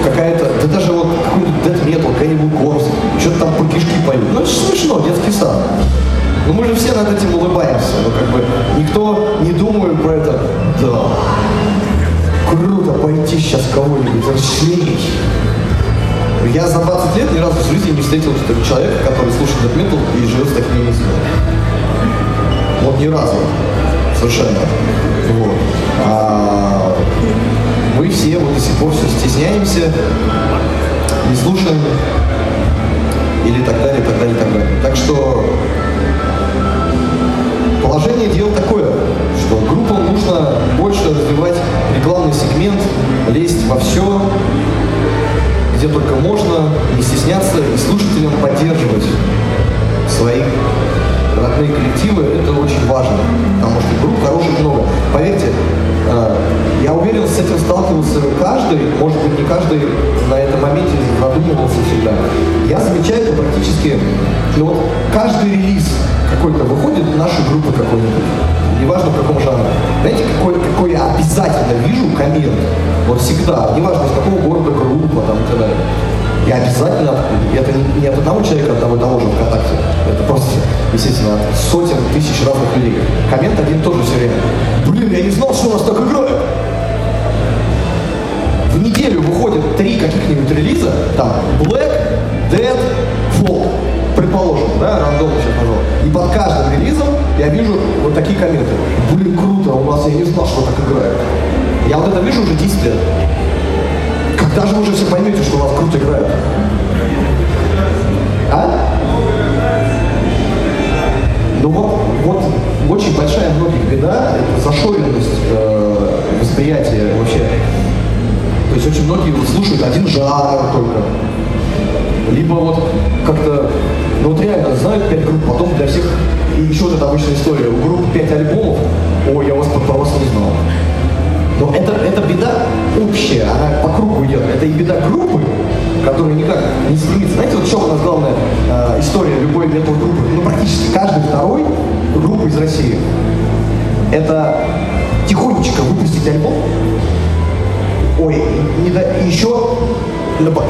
какая-то, 0.03 0.42
да 0.63 0.79
даже 0.79 0.93
вот 0.93 1.07
какой-то 1.23 1.89
death 1.89 2.01
какой-нибудь 2.01 2.57
корпус, 2.57 2.83
что-то 3.19 3.39
там 3.39 3.53
по 3.55 3.65
кишки 3.73 3.95
поют. 4.07 4.23
Ну 4.31 4.39
это 4.39 4.49
смешно, 4.49 5.01
детский 5.01 5.31
сад. 5.31 5.57
Но 6.47 6.53
мы 6.53 6.65
же 6.65 6.75
все 6.75 6.93
над 6.93 7.11
этим 7.11 7.35
улыбаемся, 7.35 7.93
но 8.03 8.11
как 8.11 8.31
бы 8.31 8.43
никто 8.77 9.37
не 9.41 9.51
думает 9.51 10.01
про 10.01 10.13
это. 10.13 10.41
Да, 10.81 11.03
круто 12.49 12.93
пойти 12.93 13.37
сейчас 13.37 13.63
кого-нибудь 13.73 14.33
расчленить. 14.33 15.09
Я 16.53 16.67
за 16.67 16.79
20 16.79 17.17
лет 17.17 17.31
ни 17.31 17.39
разу 17.39 17.55
в 17.59 17.71
жизни 17.71 17.91
не 17.91 18.01
встретил 18.01 18.33
человека, 18.67 19.03
который 19.05 19.31
слушает 19.33 19.59
death 19.63 19.77
metal 19.77 19.99
и 20.17 20.27
живет 20.27 20.47
с 20.47 20.53
такими 20.53 20.83
мыслями. 20.83 21.11
Вот 22.83 22.99
ни 22.99 23.07
разу. 23.07 23.35
Совершенно. 24.17 24.59
Вот. 25.39 25.55
А 26.05 26.82
мы 28.03 28.09
все 28.09 28.37
вот 28.37 28.53
до 28.53 28.59
сих 28.59 28.75
пор 28.75 28.91
все 28.91 29.07
стесняемся, 29.07 29.89
не 31.29 31.35
слушаем 31.37 31.79
или 33.45 33.63
так 33.63 33.81
далее, 33.81 34.03
так 34.03 34.19
далее, 34.19 34.35
так 34.35 34.51
далее. 34.51 34.67
Так 34.81 34.95
что 34.97 35.45
положение 37.81 38.27
дел 38.27 38.49
такое, 38.49 38.87
что 39.39 39.55
группам 39.69 40.11
нужно 40.11 40.55
больше 40.77 41.11
развивать 41.11 41.55
рекламный 41.97 42.33
сегмент, 42.33 42.81
лезть 43.29 43.65
во 43.67 43.79
все, 43.79 44.21
где 45.77 45.87
только 45.87 46.15
можно, 46.15 46.71
не 46.97 47.01
стесняться 47.01 47.59
и 47.59 47.77
слушателям 47.77 48.33
поддерживать 48.41 49.05
своих 50.09 50.43
родные 51.41 51.71
коллективы, 51.71 52.23
это 52.23 52.51
очень 52.51 52.85
важно, 52.85 53.17
потому 53.61 53.79
что 53.79 53.89
групп 54.01 54.25
хороших 54.25 54.59
много. 54.59 54.83
Поверьте, 55.13 55.52
я 56.83 56.93
уверен, 56.93 57.25
с 57.25 57.39
этим 57.39 57.57
сталкивался 57.57 58.19
каждый, 58.41 58.77
может 58.99 59.17
быть, 59.23 59.39
не 59.39 59.45
каждый 59.45 59.87
на 60.29 60.35
этом 60.35 60.61
моменте 60.61 60.91
задумывался 61.17 61.77
всегда. 61.87 62.11
Я 62.67 62.79
замечаю 62.81 63.23
это 63.23 63.41
практически, 63.41 63.97
ну 64.57 64.65
вот 64.65 64.77
каждый 65.13 65.51
релиз 65.51 65.85
какой-то 66.29 66.65
выходит 66.65 67.15
нашей 67.15 67.47
группы 67.49 67.71
какой-нибудь, 67.71 68.23
неважно 68.81 69.11
в 69.11 69.17
каком 69.17 69.39
жанре. 69.39 69.63
Знаете, 70.01 70.23
какой, 70.37 70.55
какой 70.55 70.91
я 70.91 71.15
обязательно 71.15 71.73
вижу 71.87 72.03
коммент, 72.17 72.59
вот 73.07 73.21
всегда, 73.21 73.71
неважно 73.77 74.03
из 74.03 74.11
какого 74.11 74.41
города 74.41 74.71
группа 74.71 75.21
там 75.25 75.37
и 75.37 75.47
так 75.49 75.59
далее. 75.59 75.77
Я 76.45 76.55
обязательно, 76.55 77.15
это 77.55 77.71
не, 77.71 78.01
не 78.01 78.07
от 78.07 78.17
одного 78.17 78.41
человека, 78.41 78.73
одного 78.73 78.97
и 78.97 78.99
того 78.99 79.19
же 79.21 79.27
ВКонтакте, 79.27 79.75
это 80.11 80.23
просто, 80.23 80.59
естественно, 80.91 81.35
от 81.35 81.55
сотен 81.55 81.95
тысяч 82.13 82.45
разных 82.45 82.75
людей. 82.75 82.99
Коммент 83.31 83.57
один 83.57 83.81
тоже 83.81 84.03
все 84.03 84.15
время. 84.15 84.33
Блин, 84.85 85.09
я 85.13 85.21
не 85.21 85.31
знал, 85.31 85.53
что 85.53 85.69
у 85.69 85.73
нас 85.73 85.83
так 85.83 85.97
играют. 86.01 86.41
Неделю 88.93 89.21
выходит 89.21 89.75
три 89.75 89.97
каких-нибудь 89.97 90.51
релиза, 90.51 90.91
там, 91.17 91.31
Black, 91.61 91.91
Dead, 92.51 92.77
Folk, 93.41 93.67
предположим, 94.15 94.67
да, 94.79 94.99
рандомно 94.99 95.33
сейчас 95.41 95.55
назвал. 95.59 95.79
И 96.05 96.09
под 96.11 96.31
каждым 96.31 96.73
релизом 96.73 97.07
я 97.39 97.47
вижу 97.47 97.73
вот 98.03 98.13
такие 98.13 98.37
комменты. 98.37 98.69
Блин, 99.11 99.35
круто, 99.35 99.71
у 99.71 99.91
нас 99.91 100.05
я 100.07 100.13
не 100.13 100.23
знал, 100.25 100.45
что 100.45 100.61
так 100.61 100.75
играют. 100.87 101.17
Я 101.89 101.97
вот 101.97 102.09
это 102.09 102.19
вижу 102.19 102.43
уже 102.43 102.53
10 102.53 102.83
лет. 102.83 102.93
Когда 104.37 104.67
же 104.67 104.75
вы 104.75 104.83
уже 104.83 104.93
все 104.93 105.05
поймете, 105.07 105.41
что 105.41 105.57
у 105.57 105.61
вас 105.61 105.71
круто 105.75 105.97
играют? 105.97 106.27
А? 108.51 108.99
Ну 111.63 111.69
вот, 111.69 111.99
вот 112.25 112.43
очень 112.89 113.17
большая 113.17 113.53
многих 113.55 113.89
беда, 113.89 114.35
это 114.37 114.61
зашоренность 114.61 115.29
э, 115.51 116.19
восприятия 116.39 117.13
вообще. 117.17 117.41
То 118.73 118.79
есть 118.79 118.87
очень 118.87 119.05
многие 119.05 119.29
вот 119.29 119.47
слушают 119.47 119.83
один 119.83 120.07
жанр 120.07 120.73
только. 120.73 120.99
Либо 122.31 122.53
вот 122.53 122.83
как-то, 123.23 123.69
ну 124.23 124.29
вот 124.31 124.41
реально 124.41 124.75
знают 124.75 125.07
пять 125.09 125.23
групп, 125.23 125.45
потом 125.47 125.75
для 125.75 125.85
всех, 125.85 126.09
и 126.57 126.61
еще 126.63 126.85
вот 126.85 126.95
эта 126.95 127.07
обычная 127.07 127.35
история, 127.35 127.67
у 127.67 127.75
группы 127.75 128.05
пять 128.11 128.31
альбомов, 128.31 128.79
ой, 129.31 129.45
я 129.45 129.53
вас 129.53 129.67
про 129.67 129.93
вас 129.93 130.09
не 130.19 130.27
знал. 130.27 130.49
Но 131.59 131.75
это, 131.75 131.91
это 131.91 132.21
беда 132.21 132.65
общая, 132.99 133.43
она 133.43 133.83
по 133.83 133.89
кругу 133.89 134.25
идет. 134.25 134.41
Это 134.41 134.65
и 134.65 134.71
беда 134.71 134.95
группы, 135.07 135.39
которая 136.03 136.33
никак 136.33 136.57
не 136.89 136.97
стремится. 136.97 137.35
Знаете, 137.35 137.57
вот 137.57 137.67
что 137.67 137.77
у 137.77 137.87
нас 137.89 138.01
главная 138.01 138.33
э, 138.71 138.99
история 139.01 139.39
любой 139.39 139.67
метал 139.67 139.93
группы? 139.93 140.17
Ну, 140.35 140.41
практически 140.41 140.91
каждый 140.91 141.21
второй 141.21 141.63
группа 142.15 142.47
из 142.47 142.57
России. 142.57 142.97
Это 144.11 144.65
тихонечко 145.27 145.81
выпустить 145.81 146.27
альбом. 146.27 146.53
Ой, 148.25 148.41
не 148.83 148.89
да, 148.89 149.01
еще, 149.25 149.49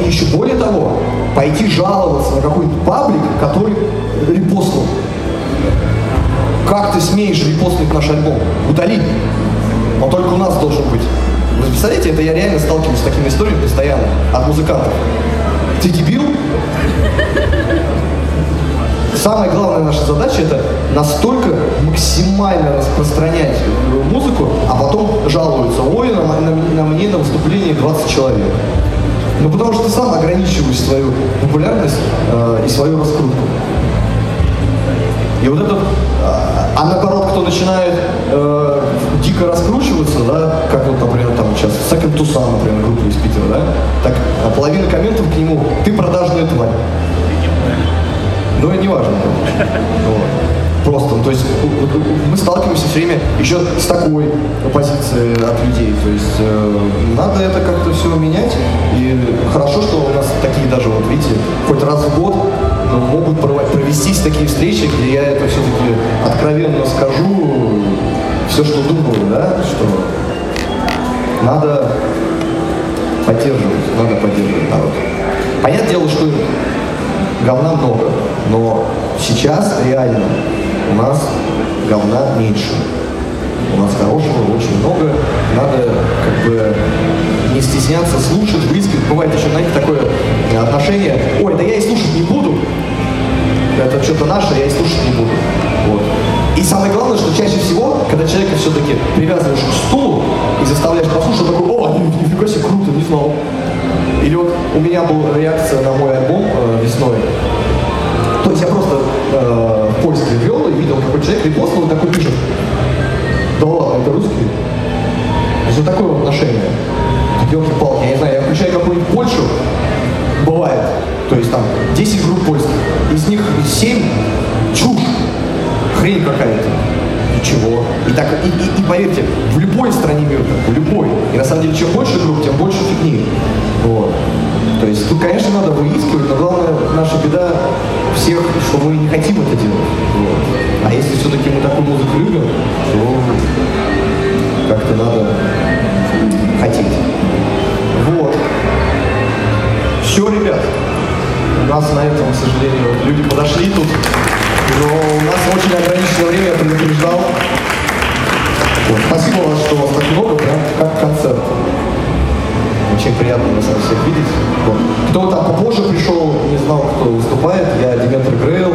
еще 0.08 0.26
более 0.36 0.56
того, 0.56 0.94
пойти 1.36 1.68
жаловаться 1.68 2.36
на 2.36 2.42
какой-нибудь 2.42 2.82
паблик, 2.84 3.22
который 3.40 3.76
репостнул. 4.28 4.86
Как 6.68 6.94
ты 6.94 7.02
смеешь 7.02 7.46
репостнуть 7.46 7.94
наш 7.94 8.10
альбом? 8.10 8.40
Удали. 8.70 9.00
Он 10.02 10.10
только 10.10 10.34
у 10.34 10.38
нас 10.38 10.58
должен 10.58 10.84
быть. 10.90 11.02
Вы 11.60 11.68
представляете, 11.68 12.10
это 12.10 12.24
я 12.24 12.34
реально 12.34 12.60
сталкиваюсь 12.60 13.00
с 13.00 13.04
такими 13.04 13.28
историями 13.28 13.62
постоянно 13.62 14.08
от 14.34 14.48
музыкантов. 14.48 14.94
Ты 15.82 15.90
дебил? 15.90 16.24
Самая 19.24 19.50
главная 19.52 19.86
наша 19.86 20.06
задача 20.06 20.42
это 20.42 20.62
настолько 20.94 21.48
максимально 21.84 22.76
распространять 22.76 23.58
музыку, 24.12 24.50
а 24.70 24.76
потом 24.76 25.30
жалуются, 25.30 25.82
ой, 25.82 26.10
на, 26.10 26.42
на, 26.42 26.54
на 26.54 26.84
мне 26.84 27.08
на 27.08 27.20
выступлении 27.20 27.72
20 27.72 28.10
человек. 28.10 28.52
Ну 29.40 29.50
потому 29.50 29.72
что 29.72 29.84
ты 29.84 29.90
сам 29.92 30.14
ограничиваешь 30.14 30.78
свою 30.78 31.14
популярность 31.42 31.96
э, 32.34 32.64
и 32.66 32.70
свою 32.70 33.00
раскрутку. 33.00 33.38
И 35.42 35.48
вот 35.48 35.62
этот, 35.62 35.80
а, 36.22 36.68
а 36.76 36.86
наоборот, 36.86 37.28
кто 37.32 37.44
начинает 37.44 37.94
э, 38.30 38.82
дико 39.24 39.48
раскручиваться, 39.48 40.20
да, 40.28 40.64
как 40.70 40.86
вот, 40.86 41.00
например, 41.00 41.32
там 41.38 41.46
сейчас 41.56 41.72
Second 41.90 42.18
to 42.18 42.58
например, 42.58 42.84
группа 42.84 43.08
из 43.08 43.16
Питера, 43.16 43.48
да, 43.48 43.62
так 44.04 44.18
а 44.46 44.50
половина 44.50 44.86
комментов 44.90 45.26
к 45.34 45.38
нему, 45.38 45.64
ты 45.86 45.94
продажная 45.94 46.46
тварь. 46.46 46.72
Ну, 48.62 48.72
это 48.72 48.82
не 48.82 48.88
важно. 48.88 49.14
Вот. 50.08 50.44
Просто, 50.86 51.16
то 51.24 51.30
есть 51.30 51.46
мы 52.30 52.36
сталкиваемся 52.36 52.86
все 52.88 53.00
время 53.00 53.20
еще 53.40 53.58
с 53.80 53.86
такой 53.86 54.26
позицией 54.74 55.34
от 55.36 55.66
людей. 55.66 55.94
То 56.04 56.10
есть 56.10 56.36
э, 56.40 56.80
надо 57.16 57.42
это 57.42 57.62
как-то 57.62 57.94
все 57.94 58.14
менять. 58.16 58.54
И 58.98 59.18
хорошо, 59.54 59.82
что 59.82 60.10
у 60.12 60.14
нас 60.14 60.28
такие 60.42 60.68
даже, 60.68 60.90
вот 60.90 61.06
видите, 61.10 61.36
хоть 61.70 61.82
раз 61.84 62.04
в 62.04 62.20
год 62.20 62.36
могут 63.12 63.40
провестись 63.40 64.20
такие 64.20 64.46
встречи, 64.46 64.90
где 64.98 65.14
я 65.14 65.24
это 65.24 65.48
все-таки 65.48 65.96
откровенно 66.26 66.86
скажу, 66.86 67.84
все, 68.50 68.64
что 68.64 68.84
думаю, 68.84 69.30
да, 69.30 69.64
что 69.64 69.86
надо 71.44 71.92
поддерживать, 73.26 73.98
надо 73.98 74.16
поддерживать 74.16 74.70
народ. 74.70 74.92
Понятное 75.62 75.90
дело, 75.90 76.10
что 76.10 76.26
говна 77.46 77.74
много, 77.74 78.10
но 78.50 78.86
сейчас 79.20 79.80
реально 79.86 80.26
у 80.92 80.96
нас 80.96 81.30
говна 81.90 82.36
меньше. 82.38 82.74
У 83.76 83.82
нас 83.82 83.92
хорошего 83.96 84.56
очень 84.56 84.78
много. 84.80 85.12
Надо 85.56 85.90
как 86.24 86.46
бы 86.46 86.76
не 87.54 87.62
стесняться 87.62 88.20
слушать 88.20 88.70
близких. 88.70 89.00
Бывает 89.10 89.34
еще, 89.34 89.50
знаете, 89.50 89.70
такое 89.74 90.00
отношение. 90.62 91.20
Ой, 91.42 91.56
да 91.56 91.64
я 91.64 91.76
и 91.76 91.82
слушать 91.82 92.14
не 92.16 92.22
буду. 92.22 92.56
Это 93.84 94.04
что-то 94.04 94.26
наше, 94.26 94.54
я 94.54 94.66
и 94.66 94.70
слушать 94.70 95.04
не 95.06 95.16
буду. 95.18 95.32
Вот. 95.88 96.02
И 96.56 96.64
самое 96.64 96.94
главное, 96.94 97.18
что 97.18 97.36
чаще 97.36 97.58
всего, 97.58 97.98
когда 98.10 98.28
человека 98.28 98.56
все-таки 98.56 98.96
привязываешь 99.16 99.60
к 99.60 99.88
стулу 99.88 100.24
и 100.62 100.66
заставляешь 100.66 101.08
послушать, 101.08 101.48
такой, 101.48 101.68
о, 101.68 101.98
нифига 102.22 102.48
себе, 102.48 102.62
круто, 102.62 102.92
не 102.92 103.04
знал. 103.04 103.34
Или 104.24 104.36
вот 104.36 104.54
у 104.74 104.80
меня 104.80 105.04
была 105.04 105.38
реакция 105.38 105.82
на 105.82 105.92
мой 105.92 106.18
альбом 106.18 106.46
э, 106.46 106.80
весной. 106.82 107.18
То 108.44 108.52
есть 108.52 108.62
я 108.62 108.68
просто 108.68 109.00
э, 109.34 109.90
в 109.98 110.04
поиске 110.04 110.36
ввел 110.42 110.70
и 110.70 110.74
видел, 110.74 110.96
какой 110.96 111.22
человек 111.22 111.46
репостнул, 111.46 111.88
такой 111.88 112.10
пишет, 112.10 112.32
да 113.60 113.66
ладно, 113.66 114.02
это 114.02 114.12
русский. 114.12 114.48
Вот 115.76 115.86
такое 115.86 116.08
вот 116.08 116.20
отношение. 116.20 116.62
Елки-палки, 117.52 118.04
я 118.06 118.12
не 118.12 118.18
знаю, 118.18 118.34
я 118.36 118.42
включаю 118.42 118.72
какую-нибудь 118.72 119.08
Польшу, 119.10 119.42
бывает, 120.46 120.80
то 121.30 121.36
есть 121.36 121.52
там 121.52 121.62
10 121.94 122.26
групп 122.26 122.46
польских, 122.46 122.72
из 123.12 123.28
них 123.28 123.42
7 123.68 124.04
чушь, 124.74 125.02
хрень 126.00 126.24
какая-то. 126.24 126.70
Ничего. 127.36 127.84
И 128.08 128.12
так, 128.12 128.28
и, 128.44 128.48
и, 128.48 128.82
и 128.82 128.84
поверьте, 128.84 129.24
в 129.54 129.60
любой 129.60 129.92
стране 129.92 130.26
мира, 130.26 130.42
в 130.68 130.74
любой. 130.74 131.08
И 131.34 131.38
на 131.38 131.44
самом 131.44 131.64
деле, 131.64 131.76
чем 131.76 131.92
больше 131.92 132.20
групп, 132.20 132.44
тем 132.44 132.56
больше 132.58 132.80
фигни. 132.90 133.26
Вот. 133.84 134.14
То 134.80 134.88
есть 134.88 135.08
тут, 135.10 135.22
конечно, 135.22 135.50
надо 135.52 135.72
выискивать, 135.72 136.30
но 136.30 136.36
главное, 136.36 136.74
наша 136.96 137.16
беда 137.24 137.52
всех, 138.16 138.40
что 138.68 138.78
мы 138.84 138.96
не 138.98 139.08
хотим 139.08 139.42
это 139.42 139.56
делать. 139.56 139.90
Вот. 140.18 140.38
А 140.86 140.94
если 140.94 141.16
все-таки 141.16 141.50
мы 141.50 141.62
такую 141.62 141.88
музыку 141.88 142.18
любим, 142.20 142.44
то 142.92 143.24
как-то 144.70 144.96
надо 144.96 145.28
хотеть. 146.60 146.94
Вот. 148.10 148.36
Все, 150.04 150.30
ребят. 150.30 150.60
У 151.64 151.74
нас 151.74 151.94
на 151.94 152.06
этом, 152.06 152.32
к 152.32 152.36
сожалению, 152.36 152.90
люди 153.06 153.24
подошли 153.24 153.70
тут. 153.70 153.88
Но 154.80 154.88
у 154.88 155.22
нас 155.22 155.42
очень 155.54 155.76
ограниченное 155.76 156.30
время, 156.30 156.48
я 156.48 156.54
предупреждал. 156.54 157.22
Вот. 158.90 159.00
Спасибо 159.08 159.42
вам, 159.42 159.58
что 159.58 159.76
вас 159.76 159.90
так 159.96 160.12
много, 160.12 160.36
прям 160.36 160.60
как 160.80 161.00
концерт. 161.00 161.40
Очень 162.96 163.16
приятно 163.16 163.46
нас 163.56 163.66
всех 163.66 164.06
видеть. 164.06 164.32
Вот. 164.66 164.78
Кто 165.10 165.32
там 165.32 165.46
попозже 165.46 165.84
пришел, 165.84 166.36
не 166.52 166.58
знал, 166.58 166.86
кто 167.00 167.10
выступает, 167.10 167.68
я 167.82 167.98
Диметр 167.98 168.32
Грейл 168.44 168.74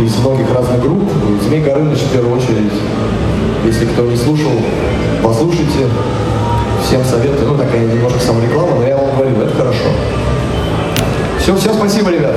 из 0.00 0.16
многих 0.18 0.54
разных 0.54 0.80
групп. 0.82 1.10
Змей 1.42 1.60
Горыныч 1.62 1.98
в 1.98 2.12
первую 2.12 2.36
очередь. 2.36 2.72
Если 3.64 3.86
кто 3.86 4.02
не 4.02 4.16
слушал, 4.16 4.52
послушайте. 5.22 5.88
Всем 6.86 7.02
советую. 7.04 7.48
Ну, 7.48 7.56
такая 7.56 7.80
немножко 7.80 8.18
самореклама, 8.20 8.76
но 8.76 8.86
я 8.86 8.96
вам 8.96 9.16
говорю, 9.16 9.40
это 9.40 9.56
хорошо. 9.56 9.88
Все, 11.40 11.56
всем 11.56 11.74
спасибо, 11.74 12.10
ребят. 12.10 12.36